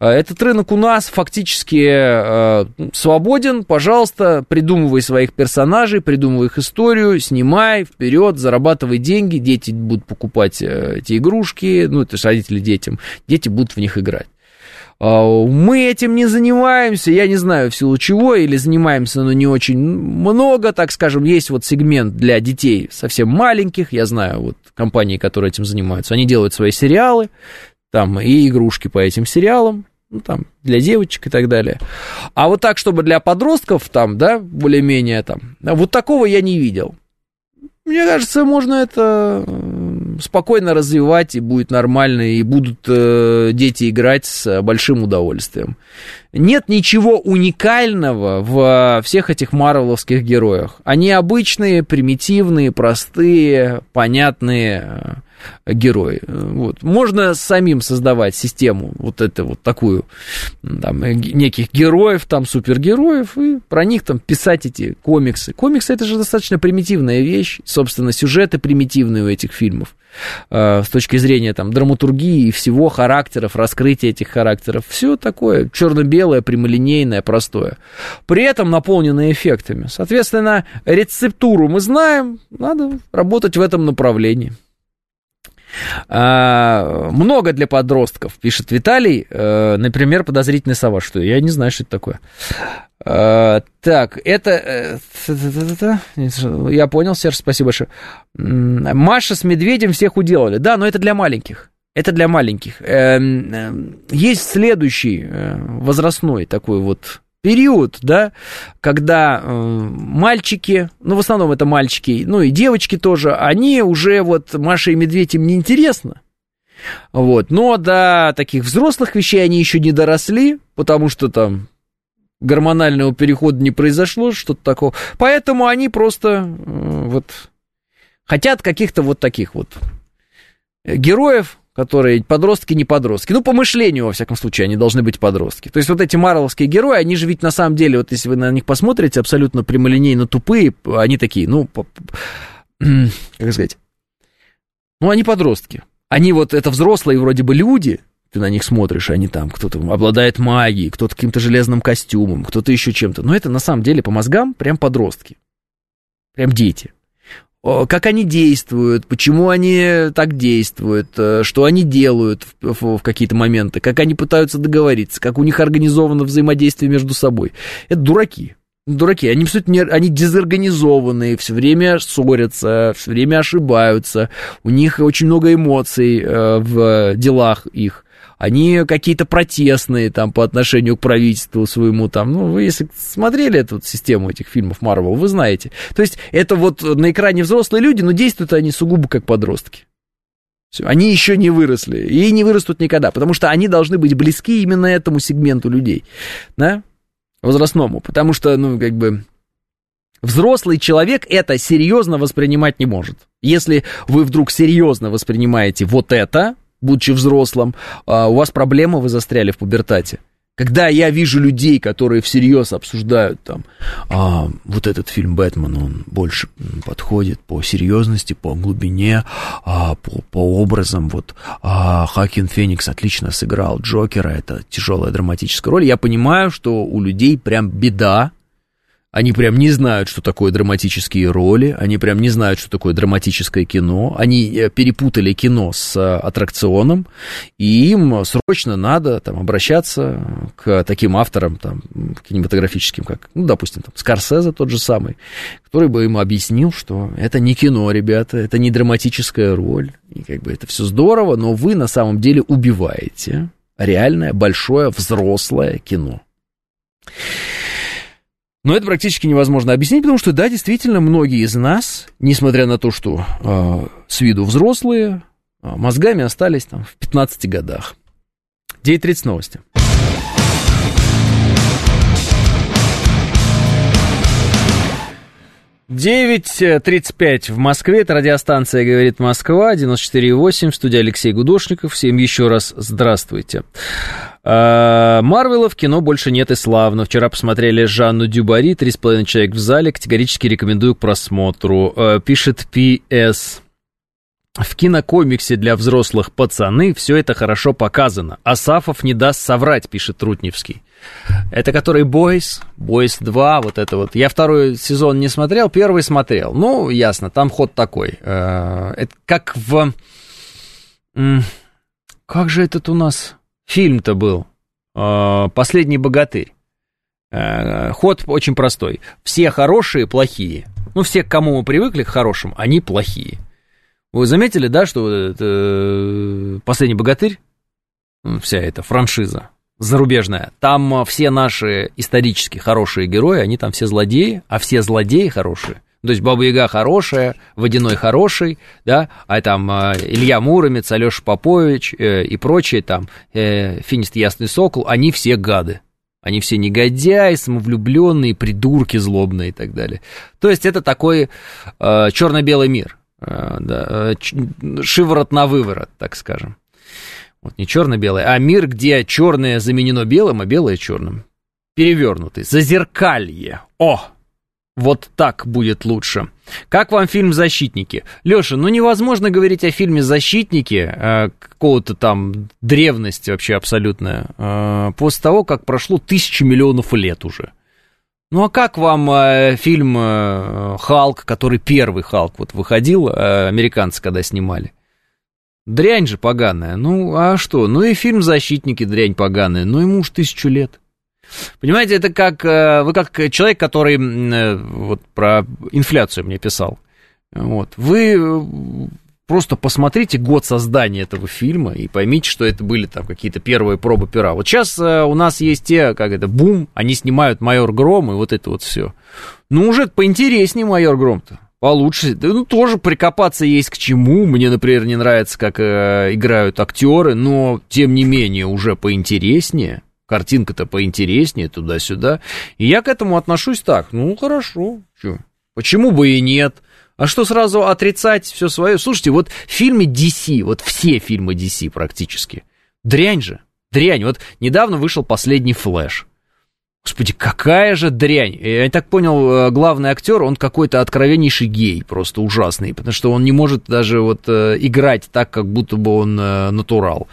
Э, 0.01 0.09
этот 0.09 0.41
рынок 0.43 0.73
у 0.73 0.77
нас 0.77 1.07
фактически 1.07 1.85
э, 1.89 2.67
свободен. 2.93 3.65
Пожалуйста, 3.65 4.45
придумывай 4.47 5.03
своих 5.03 5.33
персонажей, 5.33 6.01
придумывай 6.01 6.47
их 6.47 6.59
историю, 6.59 7.19
снимай 7.21 7.85
вперед, 7.85 8.39
зарабатывай 8.39 8.99
деньги. 8.99 9.39
Дети 9.39 9.71
будут 9.73 10.05
покупать 10.05 10.63
э, 10.63 10.99
эти 10.99 11.17
игрушки, 11.19 11.87
ну, 11.89 12.03
это 12.03 12.17
же 12.17 12.29
родители 12.29 12.61
детям. 12.61 12.99
Дети 13.27 13.49
будут 13.49 13.73
в 13.73 13.77
них 13.79 13.99
играть. 13.99 14.27
Мы 15.01 15.87
этим 15.91 16.15
не 16.15 16.27
занимаемся, 16.27 17.11
я 17.11 17.27
не 17.27 17.37
знаю 17.37 17.71
в 17.71 17.77
силу 17.77 17.99
чего, 17.99 18.35
или 18.37 18.57
занимаемся, 18.57 19.23
но 19.23 19.33
не 19.33 19.47
очень 19.47 19.79
много, 19.79 20.73
так 20.73 20.93
скажем. 20.93 21.25
Есть 21.25 21.51
вот 21.51 21.65
сегмент 21.65 22.17
для 22.17 22.41
детей 22.41 22.89
совсем 22.91 23.29
маленьких, 23.29 23.93
я 23.93 24.07
знаю 24.07 24.41
вот 24.41 24.57
компании, 24.75 25.19
которые 25.19 25.49
этим 25.49 25.65
занимаются. 25.65 26.15
Они 26.15 26.27
делают 26.27 26.55
свои 26.55 26.71
сериалы, 26.71 27.29
там 27.93 28.21
и 28.21 28.49
игрушки 28.49 28.89
по 28.89 28.99
этим 28.99 29.27
сериалам, 29.27 29.85
ну, 30.11 30.21
там, 30.21 30.47
для 30.63 30.81
девочек 30.81 31.27
и 31.27 31.31
так 31.31 31.49
далее. 31.49 31.81
А 32.35 32.49
вот 32.49 32.61
так, 32.61 32.79
чтобы 32.79 33.03
для 33.03 33.21
подростков, 33.21 33.89
там, 33.89 34.17
да, 34.17 34.39
более-менее 34.39 35.23
там, 35.23 35.57
вот 35.61 35.91
такого 35.91 36.25
я 36.25 36.41
не 36.41 36.59
видел. 36.59 36.95
Мне 37.85 38.07
кажется, 38.07 38.45
можно 38.45 38.75
это 38.75 39.45
спокойно 40.21 40.75
развивать, 40.75 41.35
и 41.35 41.41
будет 41.41 41.71
нормально, 41.71 42.23
и 42.23 42.43
будут 42.43 42.81
э, 42.89 43.51
дети 43.53 43.91
играть 43.91 44.25
с 44.25 44.63
большим 44.63 45.03
удовольствием. 45.03 45.77
Нет 46.33 46.65
ничего 46.69 47.19
уникального 47.19 48.41
в 48.43 49.03
всех 49.05 49.31
этих 49.31 49.53
марвеловских 49.53 50.23
героях. 50.23 50.81
Они 50.85 51.11
обычные, 51.11 51.83
примитивные, 51.83 52.73
простые, 52.73 53.81
понятные 53.93 55.23
герои. 55.67 56.21
Вот. 56.27 56.83
Можно 56.83 57.35
самим 57.35 57.81
создавать 57.81 58.35
систему 58.35 58.93
вот 58.97 59.21
эту 59.21 59.47
вот 59.47 59.61
такую, 59.61 60.05
там, 60.63 61.03
э, 61.03 61.15
неких 61.15 61.73
героев, 61.73 62.27
там, 62.27 62.47
супергероев, 62.47 63.37
и 63.39 63.59
про 63.69 63.85
них 63.85 64.03
там 64.03 64.19
писать 64.19 64.67
эти 64.67 64.97
комиксы. 65.03 65.53
Комиксы 65.53 65.93
это 65.93 66.05
же 66.05 66.17
достаточно 66.17 66.59
примитивная 66.59 67.21
вещь, 67.21 67.61
собственно, 67.65 68.13
сюжеты 68.13 68.59
примитивные 68.59 69.25
у 69.25 69.29
этих 69.29 69.53
фильмов 69.53 69.95
э, 70.51 70.83
с 70.85 70.89
точки 70.89 71.17
зрения 71.17 71.55
там 71.55 71.73
драматургии 71.73 72.49
и 72.49 72.51
всего 72.51 72.89
характеров, 72.89 73.57
раскрытия 73.57 74.11
этих 74.11 74.29
характеров. 74.29 74.85
Все 74.89 75.17
такое 75.17 75.69
черно-белое, 75.73 76.43
прямолинейное, 76.43 77.23
простое. 77.23 77.79
При 78.27 78.45
этом 78.45 78.71
наполненное 78.71 79.33
эффектами. 79.33 79.87
Соответственно, 79.89 80.65
рецептуру 80.85 81.69
мы 81.69 81.81
знаем, 81.81 82.39
надо 82.51 82.99
работать 83.13 83.57
в 83.57 83.61
этом 83.61 83.85
направлении. 83.85 84.53
А, 86.09 87.11
много 87.11 87.53
для 87.53 87.67
подростков, 87.67 88.35
пишет 88.35 88.71
Виталий. 88.71 89.27
А, 89.31 89.77
например, 89.77 90.25
подозрительная 90.25 90.75
сова. 90.75 91.01
Что? 91.01 91.21
Я 91.21 91.41
не 91.41 91.51
знаю, 91.51 91.71
что 91.71 91.85
это 91.85 91.91
такое. 91.91 92.21
А, 93.05 93.63
так, 93.81 94.19
это... 94.25 94.51
Э, 94.51 94.99
я 96.71 96.87
понял, 96.87 97.15
Серж, 97.15 97.37
спасибо 97.37 97.67
большое. 97.69 97.89
Маша 98.37 99.35
с 99.35 99.45
медведем 99.45 99.93
всех 99.93 100.17
уделали. 100.17 100.59
Да, 100.59 100.77
но 100.77 100.87
это 100.87 100.99
для 100.99 101.15
маленьких. 101.15 101.71
Это 101.95 102.11
для 102.11 102.27
маленьких. 102.27 102.81
Эм, 102.81 103.55
эм, 103.55 103.99
есть 104.11 104.51
следующий 104.51 105.25
э, 105.29 105.57
возрастной 105.59 106.45
такой 106.45 106.81
вот 106.81 107.21
период, 107.45 107.99
да, 108.01 108.33
когда 108.81 109.39
э, 109.39 109.53
мальчики, 109.53 110.89
ну, 111.01 111.15
в 111.15 111.19
основном 111.19 111.53
это 111.53 111.67
мальчики, 111.67 112.25
ну, 112.27 112.41
и 112.41 112.51
девочки 112.51 112.97
тоже, 112.97 113.35
они 113.35 113.83
уже 113.83 114.23
вот 114.23 114.55
Маша 114.55 114.93
и 114.93 114.95
Медведь 114.95 115.35
им 115.35 115.47
не 115.47 115.55
интересно, 115.55 116.23
Вот. 117.13 117.51
Но 117.51 117.77
до 117.77 118.33
таких 118.35 118.65
взрослых 118.65 119.15
вещей 119.15 119.45
они 119.45 119.59
еще 119.59 119.79
не 119.79 119.93
доросли, 119.93 120.59
потому 120.75 121.11
что 121.11 121.29
там 121.29 121.69
гормонального 122.41 123.15
перехода 123.15 123.63
не 123.63 123.71
произошло, 123.71 124.33
что-то 124.33 124.65
такого. 124.65 124.95
Поэтому 125.19 125.67
они 125.67 125.91
просто 125.91 126.29
э, 126.29 126.45
вот 126.47 127.27
хотят 128.25 128.63
каких-то 128.63 129.03
вот 129.03 129.21
таких 129.21 129.55
вот 129.55 129.69
героев, 130.87 131.59
которые 131.75 132.23
подростки, 132.23 132.73
не 132.73 132.85
подростки. 132.85 133.33
Ну, 133.33 133.43
по 133.43 133.53
мышлению, 133.53 134.07
во 134.07 134.13
всяком 134.13 134.37
случае, 134.37 134.67
они 134.67 134.77
должны 134.77 135.03
быть 135.03 135.19
подростки. 135.19 135.69
То 135.69 135.79
есть 135.79 135.89
вот 135.89 136.01
эти 136.01 136.15
марвеловские 136.15 136.69
герои, 136.69 136.99
они 136.99 137.17
же 137.17 137.27
ведь 137.27 137.43
на 137.43 137.51
самом 137.51 137.75
деле, 137.75 137.99
вот 137.99 138.13
если 138.13 138.29
вы 138.29 138.37
на 138.37 138.51
них 138.53 138.65
посмотрите, 138.65 139.19
абсолютно 139.19 139.65
прямолинейно 139.65 140.29
тупые, 140.29 140.73
они 140.85 141.19
такие, 141.19 141.49
ну, 141.49 141.69
как 142.79 143.53
сказать, 143.53 143.77
ну, 145.01 145.11
они 145.11 145.25
подростки. 145.25 145.83
Они 146.09 146.33
вот, 146.33 146.55
это 146.55 146.71
взрослые 146.71 147.19
вроде 147.19 147.43
бы 147.43 147.57
люди, 147.57 148.01
ты 148.31 148.39
на 148.39 148.51
них 148.51 148.63
смотришь, 148.63 149.11
они 149.11 149.27
там, 149.27 149.51
кто-то 149.51 149.81
обладает 149.93 150.39
магией, 150.39 150.91
кто-то 150.91 151.17
каким-то 151.17 151.41
железным 151.41 151.81
костюмом, 151.81 152.45
кто-то 152.45 152.71
еще 152.71 152.93
чем-то. 152.93 153.23
Но 153.23 153.35
это 153.35 153.51
на 153.51 153.59
самом 153.59 153.83
деле 153.83 154.01
по 154.01 154.13
мозгам 154.13 154.55
прям 154.55 154.77
подростки. 154.77 155.39
Прям 156.35 156.53
дети 156.53 156.93
как 157.65 158.05
они 158.05 158.25
действуют, 158.25 159.07
почему 159.07 159.49
они 159.49 160.11
так 160.15 160.37
действуют, 160.37 161.09
э, 161.17 161.43
что 161.45 161.65
они 161.65 161.83
делают 161.83 162.43
в, 162.61 162.75
в, 162.75 162.99
в 162.99 163.03
какие-то 163.03 163.35
моменты, 163.35 163.81
как 163.81 164.01
они 164.01 164.15
пытаются 164.15 164.59
договориться, 164.59 165.19
как 165.19 165.39
у 165.39 165.45
них 165.45 165.61
организовано 165.61 166.25
взаимодействие 166.25 166.91
между 166.91 167.15
собой. 167.15 167.53
Это 167.89 168.01
дураки. 168.01 168.57
Дураки, 168.87 169.29
они 169.29 169.47
все 169.47 169.63
не, 169.67 169.81
они 169.81 170.11
дезорганизованные, 170.11 171.39
все 171.39 171.55
время 171.55 171.99
ссорятся, 172.01 172.93
все 172.95 173.13
время 173.13 173.39
ошибаются, 173.39 174.29
у 174.63 174.69
них 174.69 174.99
очень 174.99 175.27
много 175.27 175.55
эмоций 175.55 176.21
э, 176.21 176.59
в 176.59 177.15
делах 177.17 177.67
их 177.73 178.04
они 178.45 178.85
какие-то 178.87 179.25
протестные 179.25 180.11
там 180.11 180.31
по 180.31 180.45
отношению 180.45 180.97
к 180.97 181.01
правительству 181.01 181.67
своему 181.67 182.09
там, 182.09 182.33
ну, 182.33 182.53
вы 182.53 182.65
если 182.65 182.89
смотрели 182.95 183.59
эту 183.59 183.81
систему 183.83 184.29
этих 184.29 184.49
фильмов 184.49 184.83
Марвел, 184.83 185.15
вы 185.15 185.29
знаете. 185.29 185.73
То 185.97 186.03
есть 186.03 186.19
это 186.31 186.55
вот 186.55 186.83
на 186.83 187.11
экране 187.11 187.43
взрослые 187.43 187.83
люди, 187.83 188.03
но 188.03 188.13
действуют 188.13 188.53
они 188.53 188.71
сугубо 188.71 189.09
как 189.09 189.25
подростки. 189.25 189.87
Они 190.83 191.11
еще 191.11 191.37
не 191.37 191.49
выросли 191.51 192.07
и 192.07 192.31
не 192.33 192.45
вырастут 192.45 192.81
никогда, 192.81 193.11
потому 193.11 193.33
что 193.33 193.49
они 193.49 193.67
должны 193.67 193.97
быть 193.97 194.13
близки 194.15 194.63
именно 194.63 194.87
этому 194.87 195.21
сегменту 195.21 195.71
людей, 195.71 196.05
да, 196.57 196.83
возрастному, 197.43 198.01
потому 198.01 198.33
что, 198.33 198.57
ну, 198.57 198.79
как 198.79 198.93
бы, 198.93 199.25
Взрослый 200.25 200.79
человек 200.79 201.27
это 201.29 201.59
серьезно 201.59 202.17
воспринимать 202.17 202.79
не 202.79 202.87
может. 202.87 203.19
Если 203.43 203.85
вы 204.09 204.25
вдруг 204.25 204.51
серьезно 204.51 205.11
воспринимаете 205.11 205.85
вот 205.85 206.13
это, 206.13 206.57
будучи 206.85 207.11
взрослым, 207.11 207.75
а, 208.07 208.29
у 208.29 208.35
вас 208.35 208.51
проблемы, 208.51 209.01
вы 209.01 209.09
застряли 209.09 209.51
в 209.51 209.59
пубертате. 209.59 210.19
Когда 210.57 210.87
я 210.87 211.11
вижу 211.11 211.41
людей, 211.41 211.81
которые 211.81 212.23
всерьез 212.23 212.73
обсуждают 212.73 213.41
там, 213.43 213.65
а, 214.09 214.49
вот 214.65 214.87
этот 214.87 215.09
фильм 215.09 215.35
«Бэтмен», 215.35 215.77
он 215.77 216.05
больше 216.07 216.47
подходит 216.87 217.41
по 217.41 217.61
серьезности, 217.61 218.35
по 218.35 218.55
глубине, 218.55 219.25
а, 219.65 219.97
по, 219.97 220.23
по 220.31 220.61
образам, 220.61 221.09
вот 221.09 221.35
а, 221.61 222.07
Хакин 222.07 222.47
Феникс 222.47 222.89
отлично 222.89 223.33
сыграл 223.33 223.81
Джокера, 223.81 224.29
это 224.29 224.63
тяжелая 224.71 225.11
драматическая 225.11 225.73
роль, 225.73 225.87
я 225.87 225.97
понимаю, 225.97 226.53
что 226.53 226.85
у 226.85 227.01
людей 227.01 227.37
прям 227.37 227.69
беда, 227.69 228.31
они 229.15 229.33
прям 229.33 229.57
не 229.57 229.71
знают, 229.71 230.09
что 230.09 230.21
такое 230.21 230.51
драматические 230.51 231.31
роли, 231.31 231.75
они 231.79 231.99
прям 231.99 232.19
не 232.19 232.31
знают, 232.31 232.59
что 232.59 232.69
такое 232.69 232.95
драматическое 232.95 233.65
кино, 233.65 234.17
они 234.19 234.53
э, 234.53 234.71
перепутали 234.71 235.33
кино 235.33 235.71
с 235.71 235.95
э, 235.97 236.17
аттракционом, 236.17 237.07
и 237.57 237.91
им 237.91 238.25
срочно 238.25 238.75
надо 238.75 239.21
там 239.21 239.39
обращаться 239.39 240.21
к 240.57 240.83
таким 240.83 241.17
авторам 241.17 241.59
там, 241.59 241.83
кинематографическим, 242.29 243.05
как, 243.05 243.31
ну, 243.35 243.47
допустим, 243.47 243.83
там, 243.83 243.93
Скорсезе 243.95 244.51
тот 244.51 244.69
же 244.69 244.81
самый, 244.81 245.17
который 245.63 245.89
бы 245.89 246.05
им 246.07 246.19
объяснил, 246.19 246.73
что 246.73 247.13
это 247.17 247.39
не 247.39 247.55
кино, 247.55 247.93
ребята, 247.93 248.39
это 248.39 248.59
не 248.59 248.73
драматическая 248.73 249.55
роль, 249.55 249.93
и 250.13 250.25
как 250.25 250.43
бы 250.43 250.53
это 250.53 250.67
все 250.67 250.83
здорово, 250.83 251.37
но 251.37 251.53
вы 251.53 251.77
на 251.77 251.87
самом 251.87 252.21
деле 252.21 252.43
убиваете 252.43 253.49
реальное, 253.79 254.33
большое, 254.33 254.89
взрослое 254.89 255.79
кино. 255.79 256.21
Но 258.65 258.75
это 258.75 258.87
практически 258.87 259.27
невозможно 259.27 259.75
объяснить, 259.75 260.03
потому 260.03 260.17
что, 260.17 260.33
да, 260.33 260.49
действительно, 260.49 261.01
многие 261.01 261.45
из 261.45 261.55
нас, 261.55 262.07
несмотря 262.19 262.65
на 262.65 262.79
то, 262.79 262.91
что 262.91 263.25
э, 263.41 263.87
с 264.09 264.23
виду 264.23 264.45
взрослые, 264.45 265.23
э, 265.63 265.69
мозгами 265.77 266.25
остались 266.25 266.65
там 266.65 266.85
в 266.85 266.97
15 266.97 267.47
годах. 267.49 267.95
9.30 268.83 269.21
новости. 269.25 269.61
9.35 275.91 277.53
в 277.53 277.59
Москве, 277.59 278.01
это 278.01 278.15
радиостанция 278.15 278.87
«Говорит 278.87 279.19
Москва», 279.19 279.75
94.8, 279.75 280.71
в 280.71 280.75
студии 280.75 280.99
Алексей 280.99 281.35
Гудошников. 281.35 281.93
Всем 281.93 282.17
еще 282.17 282.49
раз 282.49 282.73
здравствуйте. 282.75 283.63
А, 284.45 285.23
Марвела 285.23 285.69
в 285.69 285.75
кино 285.75 286.01
больше 286.03 286.31
нет 286.31 286.51
и 286.51 286.55
славно. 286.55 287.07
Вчера 287.07 287.31
посмотрели 287.31 287.85
Жанну 287.85 288.27
Дюбари, 288.27 288.75
«Три 288.75 288.91
с 288.91 288.97
половиной 288.97 289.25
человек 289.25 289.55
в 289.55 289.59
зале», 289.59 289.91
категорически 289.91 290.47
рекомендую 290.47 290.95
к 290.95 290.99
просмотру. 290.99 291.93
А, 291.97 292.21
пишет 292.21 292.67
П.С. 292.71 293.63
В 294.55 294.77
кинокомиксе 294.77 295.57
для 295.57 295.75
взрослых 295.75 296.31
пацаны 296.31 296.95
все 296.95 297.17
это 297.17 297.35
хорошо 297.35 297.73
показано. 297.73 298.39
Асафов 298.45 299.03
не 299.03 299.13
даст 299.13 299.41
соврать, 299.41 299.89
пишет 299.89 300.19
Трутневский. 300.19 300.83
Это 301.51 301.73
который 301.73 302.05
Бойс, 302.05 302.63
Бойс 302.77 303.19
2, 303.19 303.61
вот 303.63 303.79
это 303.79 303.97
вот. 303.97 304.15
Я 304.15 304.29
второй 304.29 304.77
сезон 304.77 305.19
не 305.19 305.29
смотрел, 305.29 305.71
первый 305.71 306.05
смотрел. 306.05 306.55
Ну, 306.55 306.89
ясно, 306.89 307.31
там 307.31 307.51
ход 307.51 307.75
такой. 307.75 308.19
Э, 308.21 308.95
это 308.97 309.15
как 309.27 309.57
в... 309.57 309.93
Как 312.27 312.49
же 312.49 312.63
этот 312.63 312.89
у 312.89 312.95
нас 312.95 313.37
фильм-то 313.67 314.15
был? 314.15 314.47
Э, 314.95 315.49
«Последний 315.55 315.99
богатырь». 315.99 316.53
Э, 317.31 317.91
ход 317.93 318.25
очень 318.27 318.55
простой. 318.55 319.01
Все 319.23 319.51
хорошие 319.51 320.07
плохие. 320.07 320.67
Ну, 320.95 321.03
все, 321.03 321.23
к 321.25 321.29
кому 321.29 321.57
мы 321.57 321.65
привыкли, 321.65 322.03
к 322.03 322.09
хорошим, 322.09 322.55
они 322.57 322.81
плохие. 322.81 323.39
Вы 324.13 324.27
заметили, 324.27 324.69
да, 324.69 324.87
что 324.87 325.11
это 325.11 326.61
«Последний 326.65 326.95
богатырь», 326.95 327.41
вся 328.41 328.59
эта 328.59 328.83
франшиза, 328.83 329.51
зарубежная, 329.79 330.53
там 330.61 331.05
все 331.05 331.31
наши 331.31 331.91
исторически 331.97 332.59
хорошие 332.59 333.09
герои, 333.09 333.41
они 333.41 333.57
там 333.57 333.73
все 333.73 333.87
злодеи, 333.87 334.43
а 334.47 334.59
все 334.59 334.83
злодеи 334.83 335.29
хорошие. 335.29 335.83
То 336.05 336.11
есть 336.11 336.21
Баба 336.21 336.45
Яга 336.45 336.69
хорошая, 336.69 337.35
Водяной 337.57 337.97
хороший, 337.97 338.59
да, 338.85 339.09
а 339.27 339.41
там 339.41 339.71
э, 339.71 339.95
Илья 340.03 340.39
Муромец, 340.41 340.93
Алеша 340.93 341.23
Попович 341.25 341.95
э, 341.99 342.25
и 342.25 342.37
прочие 342.37 342.83
там, 342.83 343.09
э, 343.33 343.81
Финист 343.81 344.15
Ясный 344.15 344.49
Сокол, 344.49 344.87
они 344.87 345.11
все 345.13 345.37
гады. 345.37 345.81
Они 346.21 346.41
все 346.41 346.59
негодяи, 346.59 347.35
самовлюбленные, 347.35 348.35
придурки 348.35 348.99
злобные 348.99 349.49
и 349.51 349.53
так 349.53 349.73
далее. 349.75 350.03
То 350.41 350.51
есть 350.51 350.67
это 350.67 350.83
такой 350.83 351.31
э, 351.79 352.11
черно-белый 352.13 352.69
мир, 352.69 352.99
э, 353.21 353.57
да, 353.61 354.13
э, 354.13 354.83
шиворот 354.83 355.33
на 355.33 355.47
выворот, 355.47 355.89
так 355.99 356.17
скажем. 356.17 356.57
Вот 357.43 357.57
не 357.57 357.67
черно-белое, 357.67 358.27
а 358.27 358.39
мир, 358.39 358.67
где 358.67 359.05
черное 359.05 359.59
заменено 359.59 360.05
белым, 360.05 360.43
а 360.43 360.45
белое 360.47 360.77
черным. 360.77 361.25
Перевернутый. 361.75 362.45
Зазеркалье. 362.45 363.63
О! 363.79 364.14
Вот 364.77 365.09
так 365.15 365.47
будет 365.47 365.85
лучше. 365.85 366.31
Как 366.69 366.91
вам 366.91 367.07
фильм 367.07 367.33
«Защитники»? 367.33 368.03
Леша, 368.25 368.57
ну 368.57 368.69
невозможно 368.69 369.31
говорить 369.31 369.63
о 369.63 369.71
фильме 369.71 370.03
«Защитники» 370.03 370.93
э, 370.93 371.31
какого-то 371.39 371.95
там 371.95 372.51
древности 372.61 373.31
вообще 373.31 373.55
абсолютная, 373.55 374.27
э, 374.37 374.91
после 374.97 375.23
того, 375.23 375.45
как 375.45 375.65
прошло 375.65 375.99
тысячи 375.99 376.43
миллионов 376.43 376.93
лет 376.93 377.25
уже. 377.25 377.53
Ну 378.33 378.43
а 378.43 378.51
как 378.51 378.77
вам 378.77 379.09
э, 379.13 379.57
фильм 379.57 379.97
э, 379.97 380.77
«Халк», 380.81 381.25
который 381.25 381.61
первый 381.61 382.03
«Халк» 382.03 382.35
вот 382.39 382.53
выходил, 382.53 383.09
э, 383.09 383.47
американцы 383.47 384.03
когда 384.03 384.25
снимали? 384.25 384.73
Дрянь 385.67 386.09
же 386.09 386.19
поганая. 386.19 386.77
Ну, 386.77 387.15
а 387.15 387.37
что? 387.37 387.69
Ну 387.69 387.83
и 387.83 387.95
фильм 387.95 388.23
«Защитники» 388.23 388.85
дрянь 388.85 389.15
поганая. 389.15 389.65
Ну 389.65 389.79
ему 389.79 390.01
уж 390.01 390.11
тысячу 390.11 390.49
лет. 390.49 390.81
Понимаете, 391.61 391.97
это 391.97 392.13
как... 392.13 392.45
Э, 392.45 392.83
вы 392.83 392.93
как 392.93 393.31
человек, 393.31 393.59
который 393.59 393.97
э, 393.97 394.57
вот 394.57 395.01
про 395.15 395.47
инфляцию 395.73 396.25
мне 396.25 396.39
писал. 396.39 396.79
Вот. 397.33 397.75
Вы 397.77 398.17
э, 398.17 398.89
просто 399.27 399.57
посмотрите 399.57 400.19
год 400.19 400.45
создания 400.45 401.03
этого 401.03 401.27
фильма 401.27 401.73
и 401.73 401.89
поймите, 401.89 402.29
что 402.29 402.45
это 402.45 402.63
были 402.65 402.87
там 402.87 403.07
какие-то 403.07 403.41
первые 403.41 403.79
пробы 403.79 404.07
пера. 404.07 404.35
Вот 404.35 404.47
сейчас 404.47 404.79
у 404.79 405.15
нас 405.15 405.41
есть 405.41 405.65
те, 405.65 405.95
как 405.95 406.13
это, 406.13 406.29
бум, 406.29 406.69
они 406.75 406.95
снимают 406.95 407.41
«Майор 407.41 407.73
Гром» 407.73 408.11
и 408.11 408.15
вот 408.15 408.33
это 408.33 408.51
вот 408.51 408.63
все. 408.63 408.95
Ну, 409.51 409.69
уже 409.69 409.87
поинтереснее 409.87 410.67
«Майор 410.67 410.97
Гром»-то 410.97 411.39
Получше. 411.65 412.15
Ну, 412.21 412.45
тоже 412.45 412.77
прикопаться 412.77 413.47
есть 413.47 413.71
к 413.71 413.79
чему. 413.79 414.27
Мне, 414.27 414.51
например, 414.51 414.85
не 414.85 414.97
нравится, 414.97 415.39
как 415.39 415.59
э, 415.59 416.11
играют 416.13 416.61
актеры, 416.61 417.15
но, 417.15 417.63
тем 417.71 417.95
не 417.95 418.05
менее, 418.05 418.45
уже 418.45 418.77
поинтереснее. 418.77 419.81
Картинка-то 420.07 420.67
поинтереснее, 420.67 421.49
туда-сюда. 421.49 422.21
И 422.59 422.67
я 422.67 422.83
к 422.83 422.89
этому 422.89 423.17
отношусь 423.17 423.61
так. 423.61 423.93
Ну, 423.93 424.15
хорошо. 424.17 424.81
Чё? 425.01 425.19
Почему 425.55 425.93
бы 425.93 426.11
и 426.11 426.21
нет? 426.21 426.57
А 426.97 427.07
что 427.07 427.25
сразу 427.25 427.67
отрицать 427.67 428.25
все 428.25 428.49
свое? 428.49 428.79
Слушайте, 428.79 429.11
вот 429.11 429.29
в 429.29 429.51
фильме 429.51 429.87
DC, 429.87 430.43
вот 430.45 430.61
все 430.61 430.99
фильмы 430.99 431.35
DC 431.35 431.71
практически, 431.71 432.45
дрянь 432.85 433.23
же, 433.23 433.41
дрянь. 433.73 434.05
Вот 434.05 434.21
недавно 434.41 434.77
вышел 434.77 435.03
последний 435.05 435.55
Flash. 435.55 436.07
Господи, 436.85 437.15
какая 437.15 437.77
же 437.77 437.91
дрянь. 437.91 438.37
Я 438.37 438.69
так 438.69 438.89
понял, 438.89 439.33
э, 439.33 439.51
главный 439.51 439.89
актер, 439.89 440.23
он 440.23 440.37
какой-то 440.37 440.83
откровеннейший 440.83 441.47
гей, 441.47 441.83
просто 441.83 442.21
ужасный, 442.21 442.75
потому 442.75 442.93
что 442.93 443.11
он 443.11 443.25
не 443.25 443.33
может 443.33 443.65
даже 443.65 444.01
вот 444.03 444.25
э, 444.27 444.59
играть 444.61 445.09
так, 445.11 445.31
как 445.31 445.47
будто 445.47 445.77
бы 445.77 445.97
он 445.97 446.21
э, 446.21 446.51
натурал. 446.51 447.09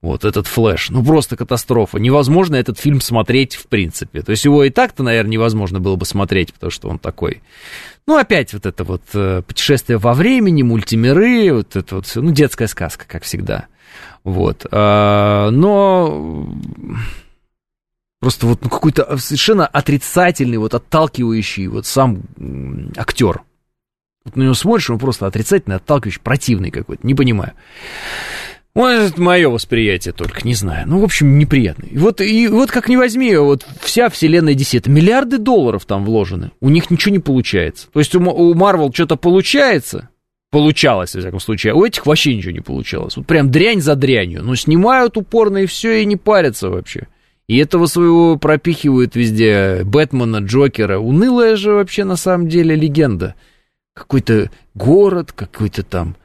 Вот 0.00 0.24
этот 0.24 0.46
Flash. 0.46 0.90
Ну, 0.90 1.04
просто 1.04 1.36
катастрофа. 1.36 1.98
Невозможно 1.98 2.54
этот 2.54 2.78
фильм 2.78 3.00
смотреть 3.00 3.56
в 3.56 3.66
принципе. 3.66 4.22
То 4.22 4.30
есть 4.30 4.44
его 4.44 4.62
и 4.62 4.70
так-то, 4.70 5.02
наверное, 5.02 5.32
невозможно 5.32 5.80
было 5.80 5.96
бы 5.96 6.06
смотреть, 6.06 6.54
потому 6.54 6.70
что 6.70 6.88
он 6.88 6.98
такой. 6.98 7.42
Ну, 8.06 8.16
опять 8.16 8.52
вот 8.52 8.64
это 8.64 8.84
вот 8.84 9.02
путешествие 9.44 9.98
во 9.98 10.14
времени, 10.14 10.62
мультимиры, 10.62 11.52
вот 11.52 11.74
это 11.74 11.96
вот 11.96 12.06
все. 12.06 12.22
Ну, 12.22 12.30
детская 12.30 12.68
сказка, 12.68 13.06
как 13.08 13.24
всегда. 13.24 13.66
Вот. 14.22 14.66
А, 14.70 15.50
но 15.50 16.46
Просто 18.20 18.46
вот 18.46 18.62
ну, 18.62 18.68
какой-то 18.68 19.16
совершенно 19.16 19.66
отрицательный, 19.66 20.58
вот 20.58 20.74
отталкивающий 20.74 21.68
вот 21.68 21.86
сам 21.86 22.22
актер. 22.96 23.42
Вот 24.24 24.34
на 24.34 24.42
него 24.42 24.54
смотришь, 24.54 24.90
он 24.90 24.98
просто 24.98 25.26
отрицательный, 25.26 25.76
отталкивающий, 25.76 26.20
противный 26.20 26.70
какой-то, 26.70 27.06
не 27.06 27.14
понимаю. 27.14 27.52
Вот 28.74 28.90
это 28.90 29.20
мое 29.20 29.48
восприятие 29.48 30.12
только, 30.12 30.46
не 30.46 30.54
знаю. 30.54 30.86
Ну, 30.86 31.00
в 31.00 31.04
общем, 31.04 31.38
неприятный. 31.38 31.90
Вот, 31.96 32.20
и 32.20 32.46
вот 32.48 32.70
как 32.70 32.88
не 32.88 32.96
возьми, 32.96 33.34
вот 33.36 33.66
вся 33.80 34.08
вселенная 34.08 34.54
DC, 34.54 34.78
это 34.78 34.90
миллиарды 34.90 35.38
долларов 35.38 35.84
там 35.84 36.04
вложены. 36.04 36.52
У 36.60 36.68
них 36.68 36.90
ничего 36.90 37.12
не 37.12 37.18
получается. 37.18 37.88
То 37.92 37.98
есть 37.98 38.14
у 38.14 38.54
Марвел 38.54 38.92
что-то 38.92 39.16
получается, 39.16 40.10
получалось, 40.50 41.14
во 41.14 41.20
всяком 41.20 41.40
случае, 41.40 41.72
а 41.72 41.76
у 41.76 41.84
этих 41.84 42.06
вообще 42.06 42.36
ничего 42.36 42.52
не 42.52 42.60
получалось. 42.60 43.16
Вот 43.16 43.26
прям 43.26 43.50
дрянь 43.50 43.80
за 43.80 43.96
дрянью. 43.96 44.44
Но 44.44 44.54
снимают 44.54 45.16
упорно 45.16 45.58
и 45.58 45.66
все, 45.66 46.02
и 46.02 46.04
не 46.04 46.16
парятся 46.16 46.70
вообще. 46.70 47.08
И 47.48 47.56
этого 47.56 47.86
своего 47.86 48.36
пропихивают 48.36 49.16
везде. 49.16 49.82
Бэтмена, 49.84 50.38
Джокера. 50.38 50.98
Унылая 50.98 51.56
же 51.56 51.72
вообще 51.72 52.04
на 52.04 52.16
самом 52.16 52.48
деле 52.48 52.76
легенда. 52.76 53.34
Какой-то 53.94 54.50
город, 54.74 55.32
какой-то 55.32 55.82
там 55.82 56.16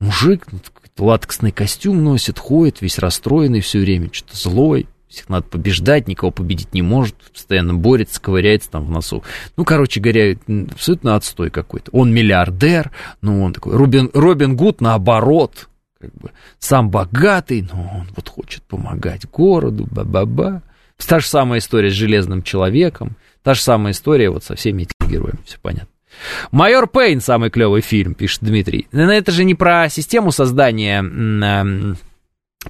мужик, 0.00 0.46
ну, 0.50 0.58
латексный 0.98 1.52
костюм 1.52 2.02
носит, 2.02 2.38
ходит, 2.38 2.80
весь 2.80 2.98
расстроенный 2.98 3.60
все 3.60 3.80
время, 3.80 4.10
что-то 4.12 4.36
злой. 4.36 4.86
Всех 5.08 5.28
надо 5.28 5.44
побеждать, 5.44 6.08
никого 6.08 6.30
победить 6.30 6.72
не 6.72 6.80
может, 6.80 7.14
постоянно 7.16 7.74
борется, 7.74 8.18
ковыряется 8.18 8.70
там 8.70 8.86
в 8.86 8.90
носу. 8.90 9.22
Ну, 9.58 9.64
короче 9.66 10.00
говоря, 10.00 10.38
абсолютно 10.70 11.16
отстой 11.16 11.50
какой-то. 11.50 11.90
Он 11.92 12.14
миллиардер, 12.14 12.90
ну, 13.20 13.42
он 13.42 13.52
такой, 13.52 13.76
Робин, 13.76 14.10
Робин 14.14 14.56
Гуд 14.56 14.80
наоборот, 14.80 15.68
как 16.00 16.14
бы 16.14 16.30
сам 16.58 16.90
богатый, 16.90 17.68
но 17.70 17.92
он 18.00 18.08
вот 18.16 18.28
хочет 18.30 18.62
помогать 18.62 19.28
городу, 19.30 19.86
ба-ба-ба. 19.90 20.62
Та 20.96 21.20
же 21.20 21.26
самая 21.26 21.58
история 21.58 21.90
с 21.90 21.94
Железным 21.94 22.42
Человеком, 22.42 23.16
та 23.42 23.52
же 23.52 23.60
самая 23.60 23.92
история 23.92 24.30
вот 24.30 24.44
со 24.44 24.54
всеми 24.54 24.84
этими 24.84 25.10
героями, 25.10 25.40
все 25.44 25.58
понятно. 25.60 25.91
«Майор 26.50 26.86
Пейн»— 26.86 27.20
самый 27.22 27.50
клевый 27.50 27.80
фильм, 27.80 28.14
пишет 28.14 28.40
Дмитрий. 28.42 28.86
Но 28.92 29.12
это 29.12 29.32
же 29.32 29.44
не 29.44 29.54
про 29.54 29.88
систему 29.88 30.32
создания 30.32 31.02
э, 31.02 31.94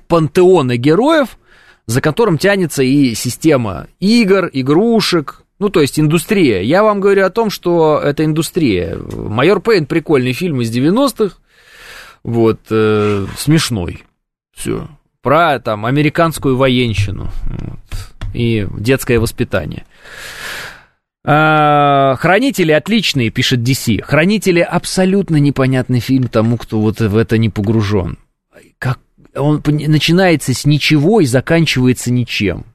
пантеона 0.08 0.76
героев, 0.76 1.38
за 1.86 2.00
которым 2.00 2.38
тянется 2.38 2.82
и 2.82 3.14
система 3.14 3.86
игр, 4.00 4.48
игрушек, 4.52 5.42
ну, 5.58 5.68
то 5.68 5.80
есть 5.80 6.00
индустрия. 6.00 6.60
Я 6.62 6.82
вам 6.82 7.00
говорю 7.00 7.24
о 7.24 7.30
том, 7.30 7.48
что 7.48 8.00
это 8.02 8.24
индустрия. 8.24 8.98
«Майор 8.98 9.60
Пейн»— 9.60 9.86
прикольный 9.86 10.32
фильм 10.32 10.60
из 10.60 10.76
90-х, 10.76 11.36
вот, 12.24 12.60
э, 12.70 13.26
смешной. 13.36 14.02
Все. 14.56 14.88
Про 15.22 15.60
там 15.60 15.86
американскую 15.86 16.56
военщину 16.56 17.30
вот, 17.44 17.78
и 18.34 18.66
детское 18.76 19.20
воспитание. 19.20 19.86
А, 21.24 22.16
Хранители 22.16 22.72
отличные, 22.72 23.30
пишет 23.30 23.60
DC. 23.60 24.02
Хранители 24.02 24.60
абсолютно 24.60 25.36
непонятный 25.36 26.00
фильм 26.00 26.28
тому, 26.28 26.56
кто 26.56 26.80
вот 26.80 27.00
в 27.00 27.16
это 27.16 27.38
не 27.38 27.48
погружен. 27.48 28.18
Как 28.78 28.98
он 29.34 29.62
начинается 29.64 30.52
с 30.52 30.64
ничего 30.64 31.20
и 31.20 31.26
заканчивается 31.26 32.12
ничем. 32.12 32.66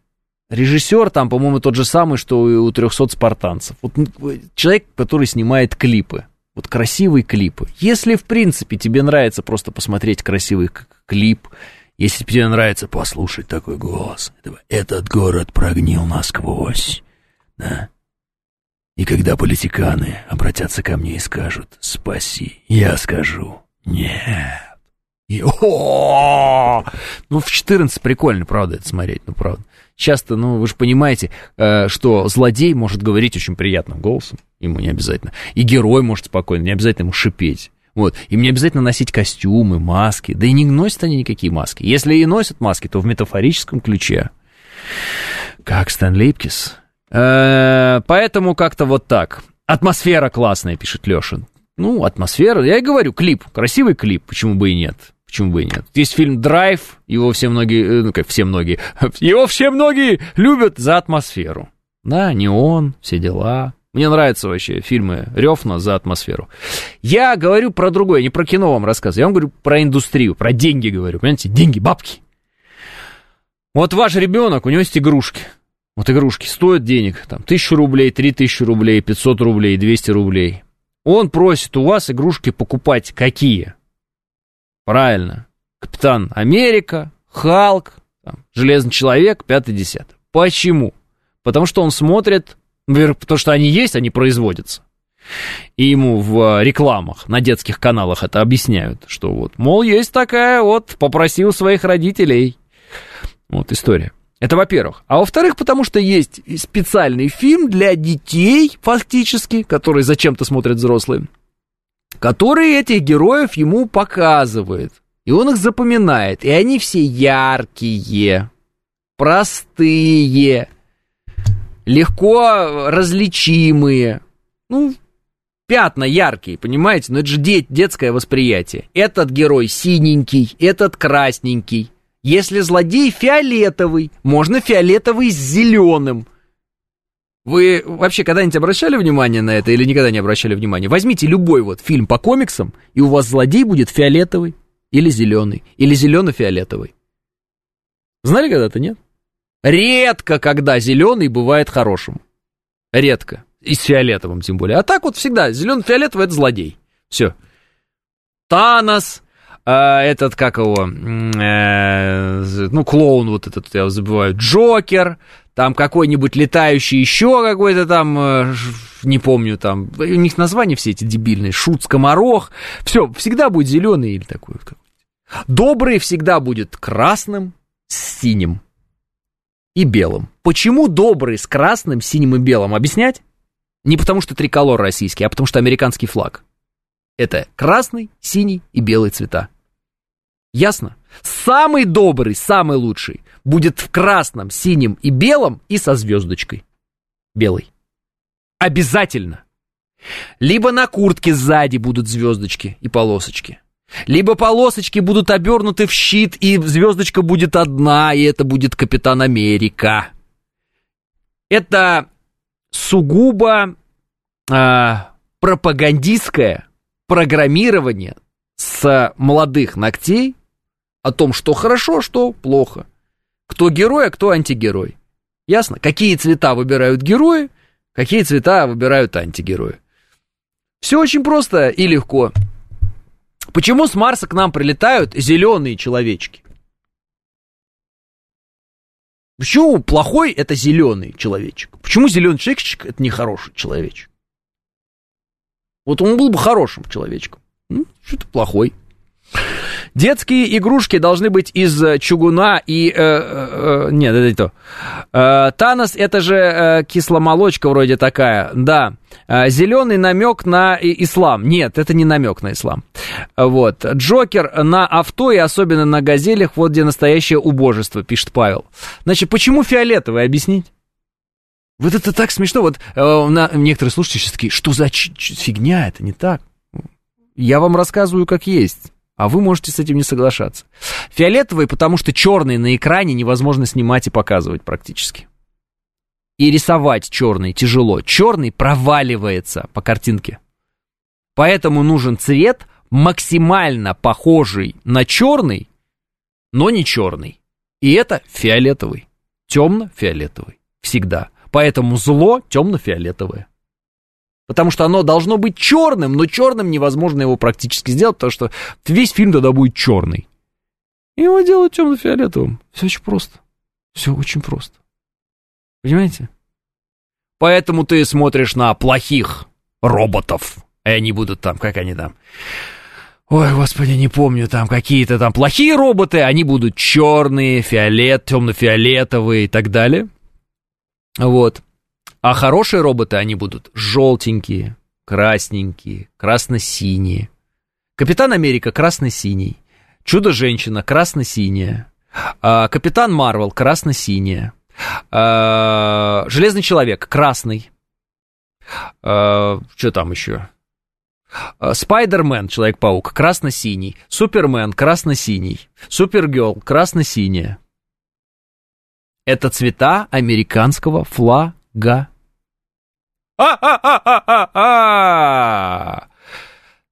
Режиссер 0.49 1.09
там, 1.09 1.29
по-моему, 1.29 1.59
тот 1.59 1.75
же 1.75 1.83
самый, 1.83 2.17
что 2.17 2.49
и 2.49 2.55
у 2.55 2.71
300 2.71 3.09
спартанцев. 3.09 3.75
Вот 3.81 3.93
человек, 4.55 4.85
который 4.95 5.27
снимает 5.27 5.75
клипы 5.75 6.25
вот 6.57 6.67
красивые 6.67 7.21
клипы. 7.21 7.67
Если, 7.77 8.15
в 8.15 8.23
принципе, 8.23 8.77
тебе 8.77 9.03
нравится 9.03 9.43
просто 9.43 9.71
посмотреть 9.71 10.23
красивый 10.23 10.71
клип, 11.05 11.47
если 11.99 12.23
тебе 12.23 12.47
нравится 12.47 12.87
послушать 12.87 13.47
такой 13.47 13.77
голос, 13.77 14.33
этот 14.67 15.07
город 15.07 15.53
прогнил 15.53 16.03
насквозь, 16.05 17.03
да? 17.57 17.89
И 18.97 19.05
когда 19.05 19.37
политиканы 19.37 20.17
обратятся 20.27 20.81
ко 20.81 20.97
мне 20.97 21.15
и 21.15 21.19
скажут 21.19 21.77
«спаси», 21.79 22.63
я 22.67 22.97
скажу 22.97 23.61
«нет». 23.85 24.67
И 25.29 25.43
о 25.43 26.83
Ну, 27.29 27.39
в 27.39 27.51
14 27.51 28.01
прикольно, 28.01 28.45
правда, 28.45 28.77
это 28.77 28.87
смотреть, 28.87 29.21
ну, 29.27 29.33
правда. 29.33 29.61
Часто, 29.95 30.35
ну, 30.35 30.57
вы 30.57 30.67
же 30.67 30.75
понимаете, 30.75 31.29
э, 31.57 31.87
что 31.89 32.27
злодей 32.27 32.73
может 32.73 33.03
говорить 33.03 33.35
очень 33.35 33.55
приятным 33.55 33.99
голосом, 33.99 34.39
ему 34.59 34.79
не 34.79 34.89
обязательно. 34.89 35.31
И 35.53 35.61
герой 35.61 36.01
может 36.01 36.25
спокойно, 36.25 36.63
не 36.63 36.71
обязательно 36.71 37.05
ему 37.05 37.13
шипеть. 37.13 37.71
Вот. 37.93 38.15
Им 38.29 38.41
не 38.41 38.49
обязательно 38.49 38.81
носить 38.81 39.11
костюмы, 39.11 39.79
маски. 39.79 40.33
Да 40.33 40.47
и 40.47 40.51
не 40.53 40.65
носят 40.65 41.03
они 41.03 41.17
никакие 41.17 41.51
маски. 41.51 41.83
Если 41.83 42.15
и 42.15 42.25
носят 42.25 42.61
маски, 42.61 42.87
то 42.87 42.99
в 42.99 43.05
метафорическом 43.05 43.79
ключе. 43.79 44.29
Как 45.63 45.89
Стэн 45.89 46.13
Липкис. 46.13 46.77
Э, 47.11 48.01
поэтому 48.05 48.55
как-то 48.55 48.85
вот 48.85 49.07
так. 49.07 49.43
Атмосфера 49.65 50.29
классная, 50.29 50.77
пишет 50.77 51.07
Лешин. 51.07 51.45
Ну, 51.77 52.03
атмосфера. 52.03 52.63
Я 52.63 52.77
и 52.77 52.81
говорю, 52.81 53.13
клип. 53.13 53.43
Красивый 53.53 53.95
клип, 53.95 54.23
почему 54.25 54.55
бы 54.55 54.71
и 54.71 54.75
нет. 54.75 54.95
Почему 55.25 55.51
бы 55.51 55.63
и 55.63 55.65
нет? 55.65 55.85
Есть 55.93 56.13
фильм 56.13 56.41
«Драйв», 56.41 56.99
его 57.05 57.31
все 57.34 57.49
многие, 57.49 57.84
э, 57.84 58.01
ну 58.01 58.13
как 58.13 58.27
все 58.27 58.45
многие, 58.45 58.79
его 59.19 59.45
все 59.45 59.69
многие 59.69 60.19
любят 60.38 60.77
за 60.77 60.97
атмосферу. 60.97 61.69
Да, 62.03 62.31
не 62.34 62.47
он, 62.47 62.95
все 63.01 63.19
дела. 63.19 63.73
Мне 63.93 64.09
нравятся 64.09 64.47
вообще 64.47 64.79
фильмы 64.79 65.27
Рёфна 65.35 65.79
за 65.79 65.95
атмосферу. 65.95 66.49
Я 67.01 67.35
говорю 67.35 67.71
про 67.71 67.89
другое, 67.89 68.21
не 68.21 68.29
про 68.29 68.45
кино 68.45 68.71
вам 68.71 68.85
рассказываю. 68.85 69.21
Я 69.21 69.25
вам 69.25 69.34
говорю 69.34 69.51
про 69.63 69.81
индустрию, 69.81 70.35
про 70.35 70.53
деньги 70.53 70.89
говорю. 70.89 71.19
Понимаете, 71.19 71.49
деньги, 71.49 71.79
бабки. 71.79 72.21
Вот 73.73 73.93
ваш 73.93 74.15
ребенок, 74.15 74.65
у 74.65 74.69
него 74.69 74.79
есть 74.79 74.97
игрушки. 74.97 75.41
Вот 75.97 76.07
игрушки 76.11 76.45
стоят 76.45 76.83
денег, 76.83 77.25
там, 77.27 77.41
тысячу 77.41 77.75
рублей, 77.75 78.11
три 78.11 78.31
тысячи 78.31 78.61
рублей, 78.61 79.01
500 79.01 79.41
рублей, 79.41 79.77
200 79.77 80.11
рублей. 80.11 80.63
Он 81.03 81.31
просит 81.31 81.75
у 81.75 81.85
вас 81.85 82.11
игрушки 82.11 82.51
покупать 82.51 83.11
какие? 83.13 83.73
Правильно. 84.85 85.47
Капитан 85.79 86.31
Америка, 86.35 87.11
Халк, 87.27 87.95
там, 88.23 88.45
Железный 88.53 88.91
Человек, 88.91 89.43
5-10. 89.47 90.05
Почему? 90.31 90.93
Потому 91.41 91.65
что 91.65 91.81
он 91.81 91.89
смотрит, 91.89 92.57
потому 92.85 93.39
что 93.39 93.51
они 93.51 93.67
есть, 93.67 93.95
они 93.95 94.11
производятся. 94.11 94.83
И 95.77 95.89
ему 95.89 96.21
в 96.21 96.61
рекламах 96.61 97.27
на 97.27 97.41
детских 97.41 97.79
каналах 97.79 98.21
это 98.21 98.41
объясняют, 98.41 99.05
что 99.07 99.33
вот, 99.33 99.57
мол, 99.57 99.81
есть 99.81 100.13
такая 100.13 100.61
вот, 100.61 100.95
попросил 100.99 101.51
своих 101.53 101.83
родителей. 101.83 102.55
Вот 103.49 103.71
история. 103.71 104.11
Это 104.39 104.55
во-первых. 104.55 105.03
А 105.07 105.18
во-вторых, 105.18 105.55
потому 105.55 105.84
что 105.84 105.99
есть 105.99 106.41
специальный 106.59 107.27
фильм 107.27 107.69
для 107.69 107.95
детей, 107.95 108.77
фактически, 108.81 109.64
который 109.64 110.03
зачем-то 110.03 110.45
смотрят 110.45 110.77
взрослые 110.77 111.27
который 112.19 112.76
этих 112.76 113.01
героев 113.01 113.53
ему 113.53 113.88
показывает. 113.88 114.91
И 115.26 115.31
он 115.31 115.49
их 115.49 115.57
запоминает. 115.57 116.43
И 116.43 116.49
они 116.49 116.80
все 116.80 117.03
яркие, 117.03 118.49
простые, 119.18 120.69
легко 121.85 122.89
различимые. 122.89 124.22
Ну, 124.69 124.95
пятна 125.68 126.05
яркие, 126.05 126.57
понимаете? 126.57 127.11
Но 127.11 127.19
это 127.19 127.27
же 127.27 127.38
дет, 127.38 127.65
детское 127.69 128.11
восприятие. 128.11 128.89
Этот 128.93 129.30
герой 129.30 129.68
синенький, 129.68 130.55
этот 130.59 130.95
красненький. 130.95 131.91
Если 132.23 132.60
злодей 132.60 133.11
фиолетовый, 133.11 134.11
можно 134.23 134.60
фиолетовый 134.60 135.31
с 135.31 135.35
зеленым. 135.35 136.27
Вы 137.45 137.81
вообще 137.85 138.26
когда-нибудь 138.26 138.57
обращали 138.57 138.98
внимание 138.98 139.41
на 139.41 139.52
это 139.52 139.72
или 139.72 139.85
никогда 139.85 140.11
не 140.11 140.18
обращали 140.18 140.53
внимания? 140.53 140.89
Возьмите 140.89 141.27
любой 141.27 141.61
вот 141.61 141.80
фильм 141.80 142.06
по 142.06 142.18
комиксам, 142.18 142.73
и 142.94 142.99
у 142.99 143.07
вас 143.07 143.27
злодей 143.27 143.64
будет 143.64 143.89
фиолетовый 143.89 144.56
или 144.91 145.10
зеленый, 145.10 145.64
или 145.77 145.94
зелено-фиолетовый. 145.94 146.94
Знали 148.23 148.49
когда-то, 148.49 148.80
нет? 148.80 148.98
Редко, 149.64 150.39
когда 150.39 150.80
зеленый 150.80 151.30
бывает 151.30 151.69
хорошим. 151.69 152.19
Редко. 152.91 153.45
И 153.61 153.73
с 153.73 153.81
фиолетовым 153.81 154.41
тем 154.41 154.57
более. 154.57 154.77
А 154.77 154.84
так 154.84 155.03
вот 155.03 155.15
всегда 155.15 155.52
зеленый-фиолетовый 155.52 156.26
это 156.26 156.35
злодей. 156.35 156.77
Все. 157.10 157.35
Танос, 158.49 159.23
э, 159.68 159.72
этот, 159.72 160.35
как 160.35 160.57
его, 160.57 160.88
э, 160.88 162.68
ну, 162.72 162.85
клоун 162.85 163.30
вот 163.30 163.48
этот, 163.48 163.68
я 163.73 163.89
забываю, 163.89 164.35
Джокер, 164.35 165.18
там 165.53 165.73
какой-нибудь 165.73 166.35
летающий 166.35 166.99
еще 166.99 167.44
какой-то 167.44 167.85
там, 167.85 168.18
э, 168.18 168.56
не 169.03 169.19
помню, 169.19 169.57
там, 169.57 169.91
у 169.98 170.03
них 170.03 170.38
названия 170.38 170.76
все 170.76 170.91
эти 170.91 171.03
дебильные, 171.03 171.52
Шут, 171.52 171.84
Скоморох, 171.84 172.52
все, 172.84 173.11
всегда 173.14 173.49
будет 173.49 173.68
зеленый 173.68 174.11
или 174.11 174.23
такой. 174.23 174.56
Добрый 175.48 175.99
всегда 175.99 176.39
будет 176.39 176.77
красным, 176.77 177.53
синим 177.89 178.61
и 179.76 179.84
белым. 179.84 180.30
Почему 180.44 180.88
добрый 180.88 181.38
с 181.38 181.45
красным, 181.45 181.99
синим 182.02 182.35
и 182.35 182.39
белым? 182.39 182.73
Объяснять? 182.73 183.22
Не 183.84 183.98
потому 183.98 184.22
что 184.22 184.35
триколор 184.35 184.80
российский, 184.80 185.23
а 185.26 185.30
потому 185.30 185.45
что 185.45 185.60
американский 185.60 186.07
флаг. 186.07 186.44
Это 187.18 187.48
красный, 187.56 188.10
синий 188.22 188.61
и 188.73 188.80
белый 188.80 189.10
цвета. 189.10 189.49
Ясно? 190.53 190.95
Самый 191.21 191.85
добрый, 191.85 192.35
самый 192.35 192.77
лучший 192.77 193.21
будет 193.43 193.79
в 193.79 193.89
красном, 193.89 194.49
синем 194.49 194.97
и 195.01 195.09
белом 195.09 195.61
и 195.69 195.77
со 195.77 195.95
звездочкой. 195.95 196.63
Белый. 197.35 197.71
Обязательно. 198.59 199.43
Либо 200.39 200.71
на 200.71 200.87
куртке 200.87 201.33
сзади 201.33 201.77
будут 201.77 202.07
звездочки 202.07 202.77
и 202.81 202.87
полосочки. 202.87 203.59
Либо 204.05 204.35
полосочки 204.35 204.99
будут 204.99 205.31
обернуты 205.31 205.87
в 205.87 205.91
щит, 205.91 206.35
и 206.37 206.57
звездочка 206.57 207.21
будет 207.21 207.55
одна, 207.55 208.13
и 208.13 208.23
это 208.23 208.43
будет 208.43 208.75
Капитан 208.75 209.21
Америка. 209.21 210.09
Это 211.49 212.09
сугубо 212.69 213.75
э, 214.51 214.95
пропагандистское 215.39 216.67
программирование 217.07 218.17
с 218.57 219.13
молодых 219.17 219.77
ногтей 219.77 220.35
о 221.03 221.11
том, 221.11 221.31
что 221.31 221.53
хорошо, 221.53 222.01
что 222.01 222.34
плохо. 222.34 222.85
Кто 223.47 223.69
герой, 223.69 224.07
а 224.07 224.09
кто 224.09 224.31
антигерой. 224.31 224.97
Ясно? 225.47 225.79
Какие 225.79 226.15
цвета 226.17 226.53
выбирают 226.53 227.01
герои, 227.01 227.49
какие 227.93 228.23
цвета 228.23 228.67
выбирают 228.67 229.15
антигерои. 229.15 229.79
Все 230.81 230.99
очень 230.99 231.23
просто 231.23 231.69
и 231.69 231.88
легко. 231.88 232.34
Почему 233.53 233.88
с 233.88 233.95
Марса 233.95 234.27
к 234.27 234.34
нам 234.34 234.51
прилетают 234.51 235.13
зеленые 235.13 235.77
человечки? 235.77 236.43
Почему 239.38 239.81
плохой 239.81 240.31
это 240.31 240.55
зеленый 240.55 241.13
человечек? 241.13 241.77
Почему 241.79 242.07
зеленый 242.09 242.39
человечек 242.39 242.85
это 242.85 243.01
нехороший 243.01 243.53
человечек? 243.53 244.09
Вот 245.85 246.01
он 246.01 246.17
был 246.17 246.29
бы 246.29 246.38
хорошим 246.38 246.84
человечком. 246.85 247.39
Ну, 247.69 247.85
что-то 248.03 248.27
плохой. 248.27 248.73
Детские 249.94 250.56
игрушки 250.57 250.99
должны 250.99 251.30
быть 251.30 251.52
из 251.53 251.81
э, 251.84 251.98
чугуна 251.99 252.61
и... 252.65 252.89
Э, 252.89 252.94
э, 252.95 253.88
э, 253.88 253.91
нет, 253.91 254.14
это 254.14 254.27
не 254.27 254.35
то. 254.35 254.52
Э, 255.11 255.52
Танос 255.57 255.95
это 255.95 256.22
же 256.22 256.35
э, 256.35 256.84
кисломолочка 256.84 257.68
вроде 257.68 257.98
такая, 257.98 258.52
да. 258.53 258.94
Э, 259.27 259.49
зеленый 259.49 259.98
намек 259.98 260.45
на 260.45 260.77
ислам. 260.80 261.49
Нет, 261.49 261.77
это 261.77 261.95
не 261.95 262.06
намек 262.06 262.44
на 262.44 262.52
ислам. 262.52 262.84
Вот. 263.35 263.84
Джокер 263.85 264.64
на 264.64 264.85
авто 264.85 265.31
и 265.31 265.38
особенно 265.38 265.85
на 265.85 266.02
газелях, 266.02 266.52
вот 266.56 266.72
где 266.72 266.84
настоящее 266.84 267.39
убожество, 267.39 268.03
пишет 268.03 268.31
Павел. 268.31 268.65
Значит, 269.03 269.30
почему 269.30 269.64
фиолетовый, 269.64 270.23
объяснить? 270.23 270.68
Вот 271.80 271.95
это 271.95 272.14
так 272.14 272.31
смешно. 272.31 272.61
Вот 272.61 272.80
э, 272.95 273.27
на, 273.30 273.49
некоторые 273.53 273.91
слушатели 273.91 274.19
сейчас 274.19 274.34
такие, 274.34 274.52
что 274.52 274.73
за 274.73 274.89
фигня, 274.89 275.88
это 275.88 276.03
не 276.03 276.11
так. 276.11 276.41
Я 277.38 277.59
вам 277.59 277.76
рассказываю, 277.76 278.26
как 278.26 278.47
есть. 278.47 278.91
А 279.15 279.30
вы 279.30 279.41
можете 279.41 279.72
с 279.72 279.80
этим 279.80 279.95
не 279.95 280.03
соглашаться. 280.03 280.65
Фиолетовый, 281.11 281.68
потому 281.68 281.97
что 281.97 282.11
черный 282.11 282.57
на 282.57 282.76
экране 282.76 283.14
невозможно 283.14 283.65
снимать 283.65 284.07
и 284.07 284.11
показывать 284.11 284.64
практически. 284.64 285.27
И 286.38 286.51
рисовать 286.51 287.09
черный 287.09 287.53
тяжело. 287.53 288.01
Черный 288.01 288.51
проваливается 288.51 289.69
по 289.73 289.81
картинке. 289.81 290.39
Поэтому 291.35 291.84
нужен 291.84 292.18
цвет 292.18 292.68
максимально 292.89 293.93
похожий 293.93 294.76
на 294.84 295.05
черный, 295.05 295.69
но 296.51 296.69
не 296.69 296.84
черный. 296.84 297.39
И 297.81 297.93
это 297.93 298.22
фиолетовый. 298.27 299.07
Темно-фиолетовый. 299.47 300.59
Всегда. 300.81 301.30
Поэтому 301.51 301.97
зло 301.97 302.41
темно-фиолетовое. 302.49 303.47
Потому 304.47 304.71
что 304.71 304.85
оно 304.85 305.03
должно 305.03 305.37
быть 305.37 305.57
черным, 305.57 306.13
но 306.13 306.25
черным 306.25 306.71
невозможно 306.71 307.21
его 307.21 307.35
практически 307.35 307.91
сделать, 307.91 308.15
потому 308.15 308.31
что 308.31 308.51
весь 308.85 309.11
фильм 309.11 309.33
тогда 309.33 309.51
будет 309.51 309.75
черный. 309.75 310.27
И 311.17 311.23
его 311.23 311.41
делают 311.41 311.73
темно-фиолетовым. 311.73 312.61
Все 312.71 312.85
очень 312.85 313.01
просто. 313.01 313.39
Все 313.93 314.13
очень 314.13 314.41
просто. 314.41 314.77
Понимаете? 315.83 316.29
Поэтому 317.39 317.85
ты 317.85 318.03
смотришь 318.05 318.55
на 318.55 318.73
плохих 318.73 319.45
роботов, 319.81 320.57
и 320.85 320.89
они 320.89 321.11
будут 321.11 321.41
там, 321.41 321.57
как 321.57 321.77
они 321.77 321.93
там... 321.93 322.15
Ой, 323.29 323.53
господи, 323.53 323.91
не 323.91 324.07
помню, 324.07 324.47
там 324.47 324.67
какие-то 324.67 325.19
там 325.19 325.33
плохие 325.33 325.75
роботы, 325.75 326.21
они 326.21 326.45
будут 326.45 326.75
черные, 326.75 327.61
фиолет, 327.61 328.23
темно-фиолетовые 328.23 329.45
и 329.45 329.47
так 329.49 329.69
далее. 329.69 330.07
Вот. 331.17 331.61
А 332.22 332.34
хорошие 332.34 332.81
роботы, 332.81 333.15
они 333.15 333.35
будут 333.35 333.69
желтенькие, 333.73 334.76
красненькие, 335.06 336.10
красно-синие. 336.18 337.30
Капитан 337.95 338.34
Америка 338.34 338.72
красно-синий. 338.72 339.57
Чудо-женщина 340.03 340.84
красно-синяя. 340.84 341.91
А, 342.41 342.68
Капитан 342.68 343.14
Марвел 343.14 343.52
красно-синяя. 343.52 344.53
А, 345.11 346.26
Железный 346.27 346.61
человек 346.61 347.07
красный. 347.07 347.72
А, 349.03 349.60
что 349.76 349.91
там 349.91 350.11
еще? 350.11 350.49
А, 351.60 351.73
Спайдермен, 351.73 352.48
Человек-паук, 352.48 353.14
красно-синий. 353.14 353.95
Супермен, 354.07 354.73
красно-синий. 354.73 355.69
Супергерл, 355.89 356.56
красно-синяя. 356.56 357.60
Это 359.26 359.49
цвета 359.49 360.07
американского 360.10 361.03
флага. 361.03 361.53
А-а-а-а-а-а! 363.37 364.57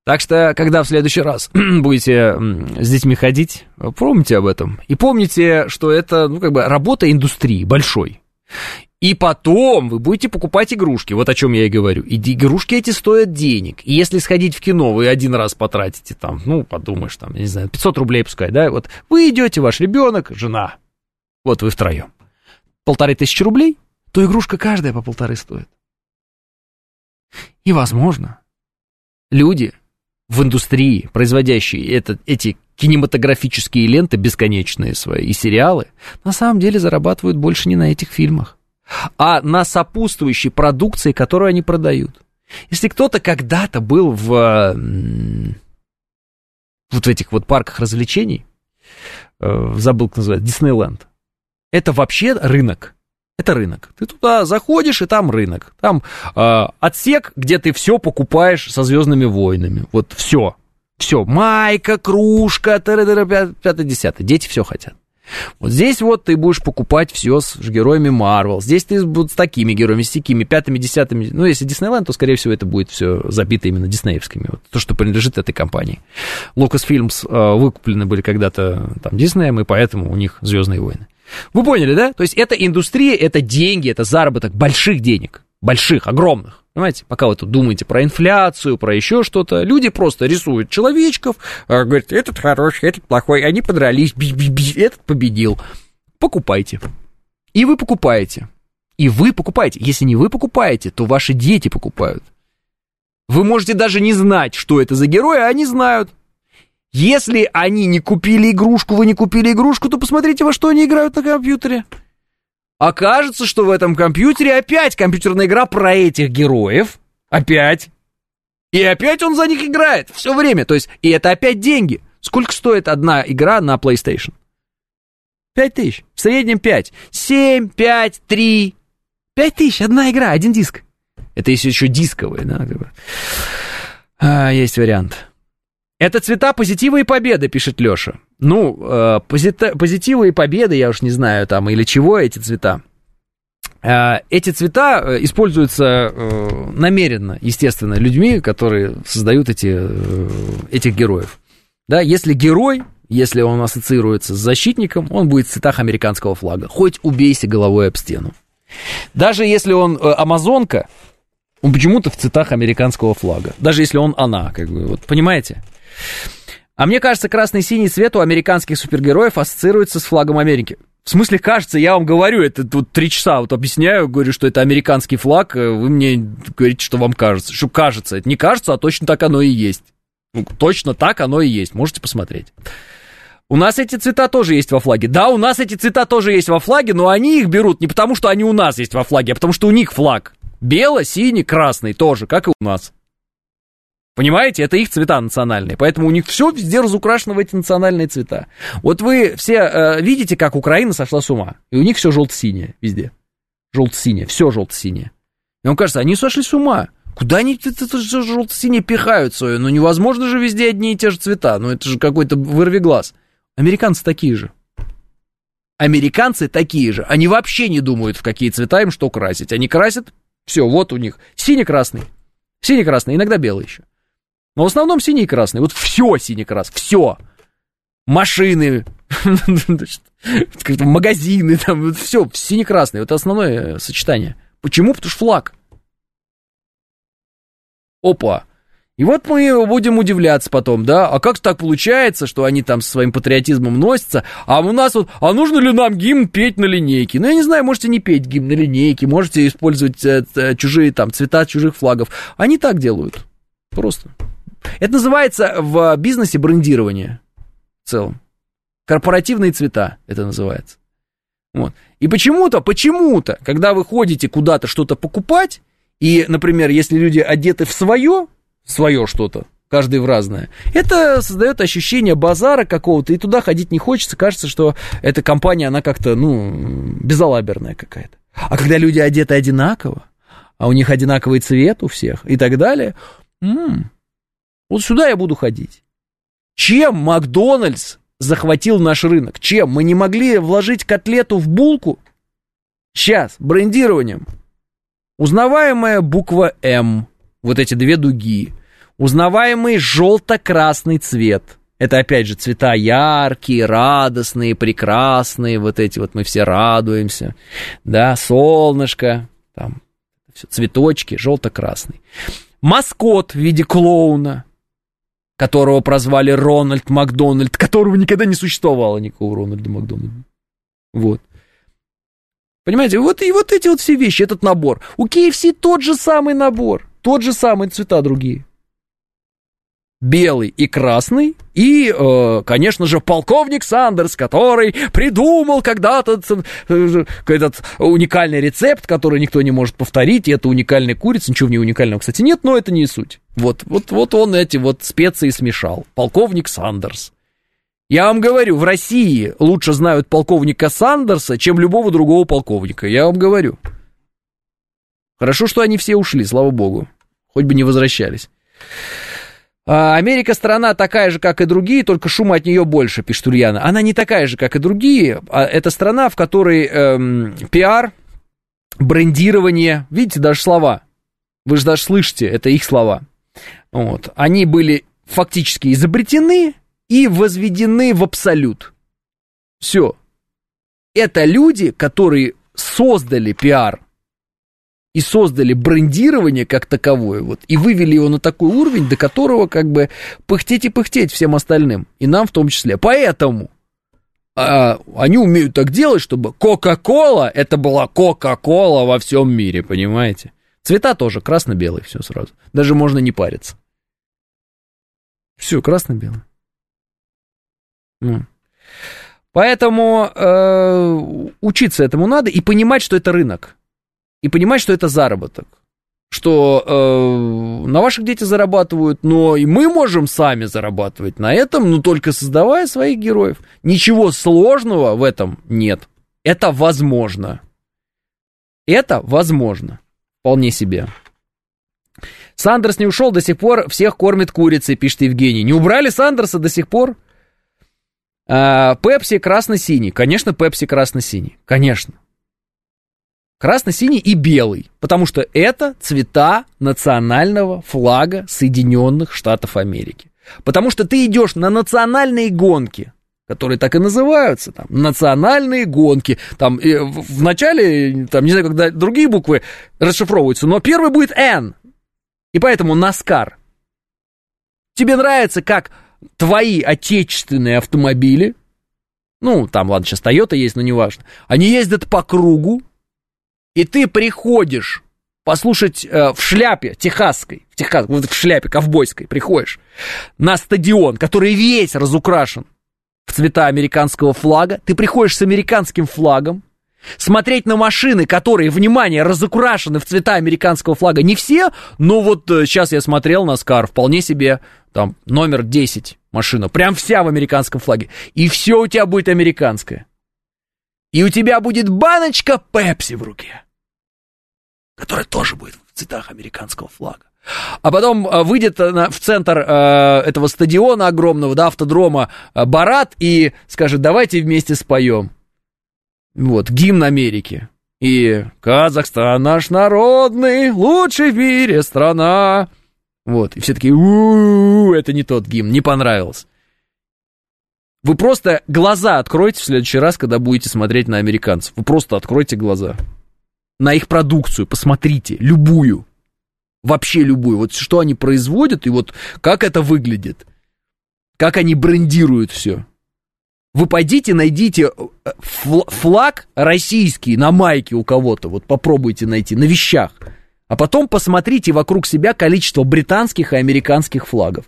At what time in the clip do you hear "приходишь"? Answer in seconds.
473.87-474.83, 479.07-479.59, 484.75-485.17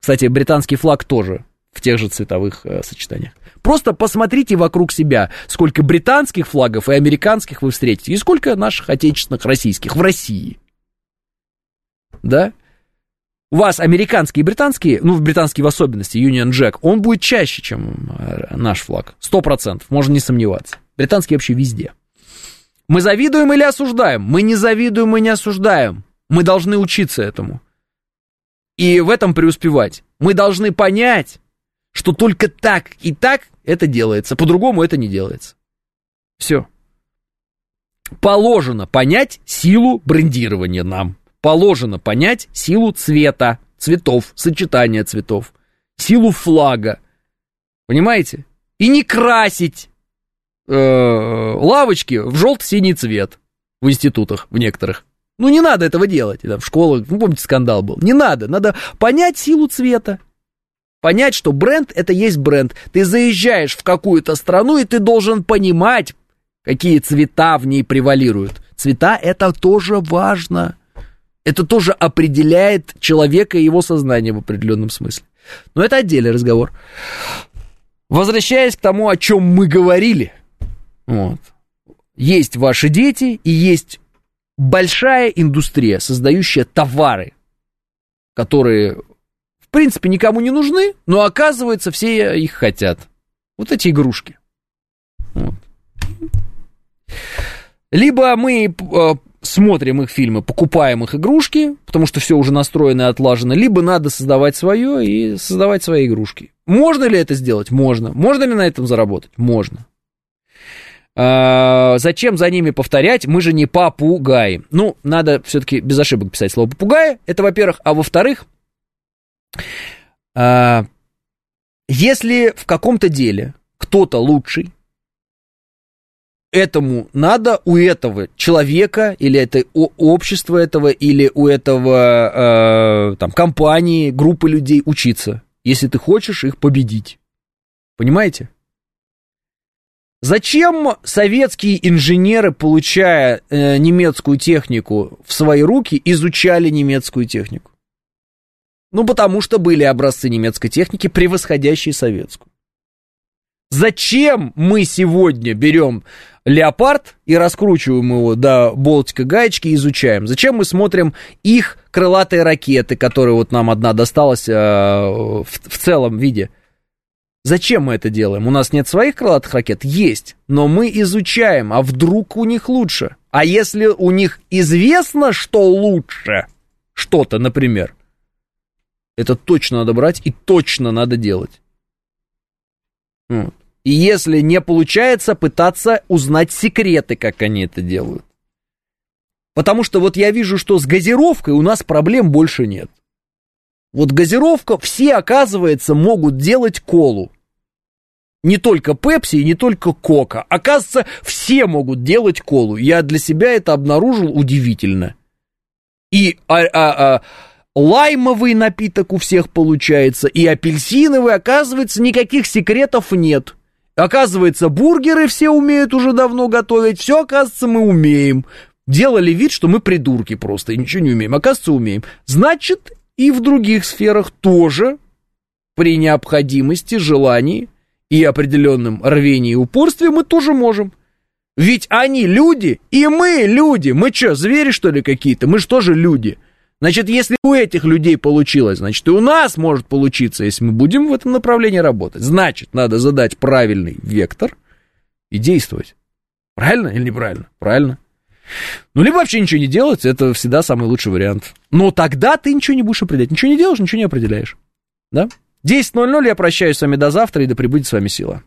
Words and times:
Кстати, 0.00 0.26
британский 0.26 0.76
флаг 0.76 1.04
тоже 1.04 1.44
в 1.72 1.80
тех 1.80 1.98
же 1.98 2.08
цветовых 2.08 2.60
э, 2.64 2.82
сочетаниях. 2.82 3.32
Просто 3.62 3.92
посмотрите 3.92 4.56
вокруг 4.56 4.92
себя, 4.92 5.30
сколько 5.46 5.82
британских 5.82 6.48
флагов 6.48 6.88
и 6.88 6.94
американских 6.94 7.62
вы 7.62 7.70
встретите, 7.70 8.12
и 8.12 8.16
сколько 8.16 8.56
наших 8.56 8.90
отечественных 8.90 9.44
российских 9.44 9.96
в 9.96 10.00
России. 10.00 10.58
Да? 12.22 12.52
У 13.52 13.56
вас 13.56 13.80
американские 13.80 14.42
и 14.42 14.44
британские, 14.44 15.00
ну, 15.02 15.18
британские 15.18 15.64
в 15.64 15.66
особенности, 15.66 16.18
Union 16.18 16.50
Jack, 16.50 16.78
он 16.82 17.02
будет 17.02 17.20
чаще, 17.20 17.62
чем 17.62 18.16
э, 18.18 18.56
наш 18.56 18.80
флаг. 18.80 19.14
Сто 19.18 19.40
процентов, 19.40 19.90
можно 19.90 20.12
не 20.12 20.20
сомневаться. 20.20 20.76
Британский 20.96 21.34
вообще 21.34 21.54
везде. 21.54 21.92
Мы 22.88 23.00
завидуем 23.00 23.52
или 23.52 23.62
осуждаем? 23.62 24.22
Мы 24.22 24.42
не 24.42 24.54
завидуем, 24.54 25.08
мы 25.08 25.20
не 25.20 25.30
осуждаем. 25.30 26.04
Мы 26.28 26.44
должны 26.44 26.78
учиться 26.78 27.22
этому. 27.22 27.60
И 28.76 29.00
в 29.00 29.10
этом 29.10 29.34
преуспевать. 29.34 30.04
Мы 30.20 30.32
должны 30.32 30.72
понять, 30.72 31.39
что 31.92 32.12
только 32.12 32.48
так 32.48 32.92
и 33.00 33.14
так 33.14 33.48
это 33.64 33.86
делается, 33.86 34.36
по-другому 34.36 34.82
это 34.82 34.96
не 34.96 35.08
делается. 35.08 35.56
Все. 36.38 36.66
Положено 38.20 38.86
понять 38.86 39.40
силу 39.44 40.02
брендирования 40.04 40.82
нам. 40.82 41.16
Положено 41.40 41.98
понять 41.98 42.48
силу 42.52 42.92
цвета, 42.92 43.58
цветов, 43.78 44.32
сочетания 44.34 45.04
цветов, 45.04 45.52
силу 45.96 46.32
флага. 46.32 47.00
Понимаете? 47.86 48.44
И 48.78 48.88
не 48.88 49.04
красить 49.04 49.90
э, 50.66 50.74
лавочки 50.74 52.16
в 52.18 52.34
желто-синий 52.34 52.94
цвет 52.94 53.38
в 53.80 53.88
институтах, 53.88 54.48
в 54.50 54.58
некоторых. 54.58 55.06
Ну, 55.38 55.48
не 55.48 55.60
надо 55.60 55.86
этого 55.86 56.06
делать. 56.06 56.40
Там, 56.42 56.60
в 56.60 56.66
школах, 56.66 57.06
ну, 57.08 57.18
помните, 57.18 57.42
скандал 57.42 57.82
был. 57.82 57.98
Не 58.02 58.12
надо. 58.12 58.46
Надо 58.46 58.74
понять 58.98 59.38
силу 59.38 59.68
цвета 59.68 60.18
понять, 61.00 61.34
что 61.34 61.52
бренд 61.52 61.92
это 61.94 62.12
есть 62.12 62.38
бренд. 62.38 62.74
Ты 62.92 63.04
заезжаешь 63.04 63.76
в 63.76 63.82
какую-то 63.82 64.34
страну, 64.34 64.78
и 64.78 64.84
ты 64.84 64.98
должен 64.98 65.44
понимать, 65.44 66.14
какие 66.62 66.98
цвета 66.98 67.58
в 67.58 67.66
ней 67.66 67.84
превалируют. 67.84 68.60
Цвета 68.76 69.16
это 69.16 69.52
тоже 69.52 70.00
важно. 70.00 70.76
Это 71.44 71.66
тоже 71.66 71.92
определяет 71.92 72.94
человека 73.00 73.58
и 73.58 73.64
его 73.64 73.82
сознание 73.82 74.32
в 74.32 74.38
определенном 74.38 74.90
смысле. 74.90 75.24
Но 75.74 75.82
это 75.82 75.96
отдельный 75.96 76.30
разговор. 76.30 76.72
Возвращаясь 78.08 78.76
к 78.76 78.80
тому, 78.80 79.08
о 79.08 79.16
чем 79.16 79.42
мы 79.42 79.66
говорили. 79.66 80.32
Вот. 81.06 81.38
Есть 82.16 82.56
ваши 82.56 82.88
дети 82.88 83.40
и 83.42 83.50
есть 83.50 84.00
большая 84.58 85.28
индустрия, 85.28 86.00
создающая 86.00 86.64
товары, 86.64 87.32
которые 88.34 88.98
в 89.70 89.72
принципе, 89.72 90.08
никому 90.08 90.40
не 90.40 90.50
нужны, 90.50 90.94
но 91.06 91.22
оказывается, 91.22 91.92
все 91.92 92.36
их 92.36 92.54
хотят. 92.54 92.98
Вот 93.56 93.70
эти 93.70 93.88
игрушки. 93.88 94.36
Вот. 95.32 95.54
Либо 97.92 98.34
мы 98.34 98.66
э, 98.66 99.14
смотрим 99.42 100.02
их 100.02 100.10
фильмы, 100.10 100.42
покупаем 100.42 101.04
их 101.04 101.14
игрушки, 101.14 101.76
потому 101.86 102.06
что 102.06 102.18
все 102.18 102.36
уже 102.36 102.52
настроено 102.52 103.02
и 103.02 103.04
отлажено, 103.04 103.54
либо 103.54 103.80
надо 103.80 104.10
создавать 104.10 104.56
свое 104.56 105.06
и 105.06 105.36
создавать 105.36 105.84
свои 105.84 106.08
игрушки. 106.08 106.50
Можно 106.66 107.04
ли 107.04 107.18
это 107.18 107.34
сделать? 107.34 107.70
Можно. 107.70 108.10
Можно 108.12 108.44
ли 108.44 108.54
на 108.54 108.66
этом 108.66 108.88
заработать? 108.88 109.30
Можно. 109.36 109.86
А, 111.16 111.96
зачем 111.98 112.36
за 112.36 112.50
ними 112.50 112.70
повторять? 112.70 113.26
Мы 113.26 113.40
же 113.40 113.52
не 113.52 113.66
попугаи. 113.66 114.62
Ну, 114.72 114.96
надо 115.04 115.40
все-таки 115.44 115.78
без 115.78 115.96
ошибок 115.96 116.32
писать 116.32 116.50
слово 116.50 116.70
попугая. 116.70 117.20
Это, 117.26 117.44
во-первых. 117.44 117.80
А 117.84 117.94
во-вторых, 117.94 118.46
если 121.88 122.54
в 122.56 122.66
каком-то 122.66 123.08
деле 123.08 123.54
кто-то 123.78 124.18
лучший, 124.18 124.70
этому 126.52 127.08
надо 127.12 127.60
у 127.64 127.76
этого 127.76 128.28
человека 128.36 129.16
или 129.18 129.38
это 129.38 129.64
общества 129.72 130.56
этого 130.58 130.88
или 130.88 131.30
у 131.34 131.46
этого 131.46 133.12
э, 133.12 133.16
там 133.16 133.30
компании 133.30 134.10
группы 134.10 134.48
людей 134.48 134.82
учиться, 134.84 135.42
если 135.64 135.88
ты 135.88 135.98
хочешь 135.98 136.44
их 136.44 136.58
победить, 136.58 137.18
понимаете? 137.96 138.48
Зачем 140.22 140.96
советские 141.02 141.88
инженеры, 141.88 142.52
получая 142.52 143.40
э, 143.48 143.78
немецкую 143.78 144.36
технику 144.36 145.18
в 145.24 145.32
свои 145.32 145.62
руки, 145.62 146.00
изучали 146.04 146.68
немецкую 146.68 147.24
технику? 147.24 147.69
Ну, 148.92 149.04
потому 149.04 149.40
что 149.40 149.58
были 149.58 149.84
образцы 149.84 150.28
немецкой 150.28 150.68
техники, 150.68 151.06
превосходящие 151.06 151.92
советскую. 151.92 152.50
Зачем 153.70 154.52
мы 154.56 154.84
сегодня 154.84 155.54
берем 155.54 156.02
леопард 156.44 157.14
и 157.24 157.36
раскручиваем 157.36 158.10
его 158.10 158.34
до 158.34 158.72
болтика 158.74 159.22
гаечки 159.22 159.68
и 159.68 159.74
изучаем? 159.74 160.26
Зачем 160.26 160.56
мы 160.56 160.64
смотрим 160.64 161.14
их 161.44 161.78
крылатые 161.92 162.42
ракеты, 162.42 162.96
которые 162.96 163.34
вот 163.34 163.52
нам 163.52 163.70
одна 163.70 163.92
досталась 163.92 164.48
э, 164.48 164.52
в, 164.52 165.46
в 165.46 165.78
целом 165.78 166.18
виде? 166.18 166.50
Зачем 167.44 167.84
мы 167.84 167.94
это 167.94 168.10
делаем? 168.10 168.48
У 168.48 168.50
нас 168.50 168.72
нет 168.72 168.88
своих 168.88 169.14
крылатых 169.14 169.54
ракет? 169.54 169.84
Есть, 169.84 170.36
но 170.48 170.66
мы 170.66 170.90
изучаем, 170.92 171.72
а 171.72 171.80
вдруг 171.80 172.36
у 172.36 172.44
них 172.44 172.68
лучше? 172.68 173.16
А 173.30 173.44
если 173.44 173.86
у 173.86 174.10
них 174.10 174.40
известно, 174.50 175.32
что 175.32 175.62
лучше, 175.62 176.46
что-то, 176.92 177.38
например, 177.38 177.94
это 179.20 179.36
точно 179.36 179.78
надо 179.78 179.92
брать 179.92 180.22
и 180.24 180.32
точно 180.32 180.92
надо 180.92 181.18
делать. 181.18 181.60
Вот. 183.28 183.54
И 183.84 183.90
если 183.90 184.40
не 184.40 184.62
получается, 184.62 185.34
пытаться 185.34 186.02
узнать 186.08 186.52
секреты, 186.52 187.16
как 187.16 187.42
они 187.42 187.64
это 187.64 187.82
делают. 187.82 188.24
Потому 189.54 189.84
что 189.84 190.00
вот 190.00 190.16
я 190.16 190.30
вижу, 190.30 190.56
что 190.56 190.78
с 190.78 190.86
газировкой 190.86 191.52
у 191.52 191.60
нас 191.60 191.82
проблем 191.82 192.30
больше 192.30 192.66
нет. 192.66 192.90
Вот 193.92 194.10
газировка, 194.10 194.78
все, 194.78 195.16
оказывается, 195.16 195.94
могут 195.94 196.38
делать 196.38 196.80
колу. 196.80 197.30
Не 198.42 198.56
только 198.56 198.94
Пепси 198.94 199.36
и 199.36 199.44
не 199.44 199.54
только 199.54 199.92
Кока. 199.92 200.46
Оказывается, 200.48 201.04
все 201.22 201.66
могут 201.66 202.04
делать 202.04 202.40
колу. 202.40 202.76
Я 202.76 203.02
для 203.02 203.18
себя 203.18 203.52
это 203.52 203.74
обнаружил 203.74 204.34
удивительно. 204.34 205.14
И 206.10 206.38
а, 206.48 206.60
а, 206.60 206.70
а, 206.72 207.22
лаймовый 207.74 208.54
напиток 208.54 209.12
у 209.12 209.18
всех 209.18 209.50
получается, 209.50 210.28
и 210.28 210.46
апельсиновый, 210.46 211.34
оказывается, 211.34 212.02
никаких 212.02 212.46
секретов 212.46 213.12
нет. 213.12 213.54
Оказывается, 213.96 214.68
бургеры 214.68 215.26
все 215.26 215.50
умеют 215.50 215.92
уже 215.94 216.12
давно 216.12 216.48
готовить, 216.48 216.98
все, 216.98 217.22
оказывается, 217.22 217.66
мы 217.66 217.80
умеем. 217.80 218.46
Делали 218.86 219.32
вид, 219.32 219.52
что 219.52 219.68
мы 219.68 219.80
придурки 219.80 220.34
просто 220.34 220.72
и 220.72 220.76
ничего 220.76 221.04
не 221.04 221.12
умеем. 221.12 221.34
Оказывается, 221.34 221.72
умеем. 221.72 222.02
Значит, 222.26 222.92
и 223.16 223.30
в 223.30 223.40
других 223.40 223.84
сферах 223.84 224.30
тоже 224.30 224.98
при 225.76 225.96
необходимости, 225.96 226.96
желании 226.96 227.68
и 228.10 228.24
определенном 228.24 229.00
рвении 229.04 229.52
и 229.52 229.56
упорстве 229.56 230.10
мы 230.10 230.24
тоже 230.24 230.52
можем. 230.52 230.92
Ведь 231.56 231.86
они 231.90 232.26
люди, 232.26 232.80
и 232.90 233.06
мы 233.06 233.44
люди. 233.46 233.90
Мы 233.90 234.12
что, 234.12 234.34
звери, 234.34 234.70
что 234.70 234.90
ли, 234.90 235.02
какие-то? 235.02 235.46
Мы 235.46 235.58
же 235.58 235.68
тоже 235.68 235.94
люди. 235.94 236.38
Значит, 236.80 237.10
если 237.10 237.36
у 237.42 237.52
этих 237.52 237.84
людей 237.84 238.16
получилось, 238.16 238.78
значит, 238.78 239.06
и 239.06 239.10
у 239.10 239.20
нас 239.20 239.58
может 239.58 239.86
получиться, 239.86 240.44
если 240.44 240.64
мы 240.64 240.72
будем 240.72 241.08
в 241.08 241.12
этом 241.12 241.32
направлении 241.32 241.78
работать. 241.78 242.22
Значит, 242.22 242.72
надо 242.72 242.98
задать 242.98 243.36
правильный 243.36 243.98
вектор 244.02 244.56
и 245.30 245.38
действовать. 245.38 245.94
Правильно 246.54 246.88
или 246.88 247.04
неправильно? 247.04 247.48
Правильно. 247.58 247.98
Ну, 248.94 249.02
либо 249.02 249.16
вообще 249.16 249.40
ничего 249.40 249.60
не 249.60 249.66
делать, 249.66 250.04
это 250.04 250.32
всегда 250.32 250.62
самый 250.62 250.86
лучший 250.88 251.12
вариант. 251.12 251.54
Но 251.70 251.90
тогда 251.90 252.36
ты 252.36 252.54
ничего 252.54 252.74
не 252.74 252.82
будешь 252.82 253.02
определять. 253.02 253.30
Ничего 253.30 253.50
не 253.50 253.58
делаешь, 253.58 253.78
ничего 253.78 253.98
не 253.98 254.04
определяешь. 254.04 254.56
Да? 255.12 255.28
10.00, 255.66 256.26
я 256.26 256.34
прощаюсь 256.34 256.78
с 256.78 256.80
вами 256.80 256.96
до 256.96 257.10
завтра, 257.10 257.44
и 257.44 257.46
да 257.46 257.54
пребудет 257.54 257.86
с 257.86 257.92
вами 257.92 258.08
сила. 258.08 258.42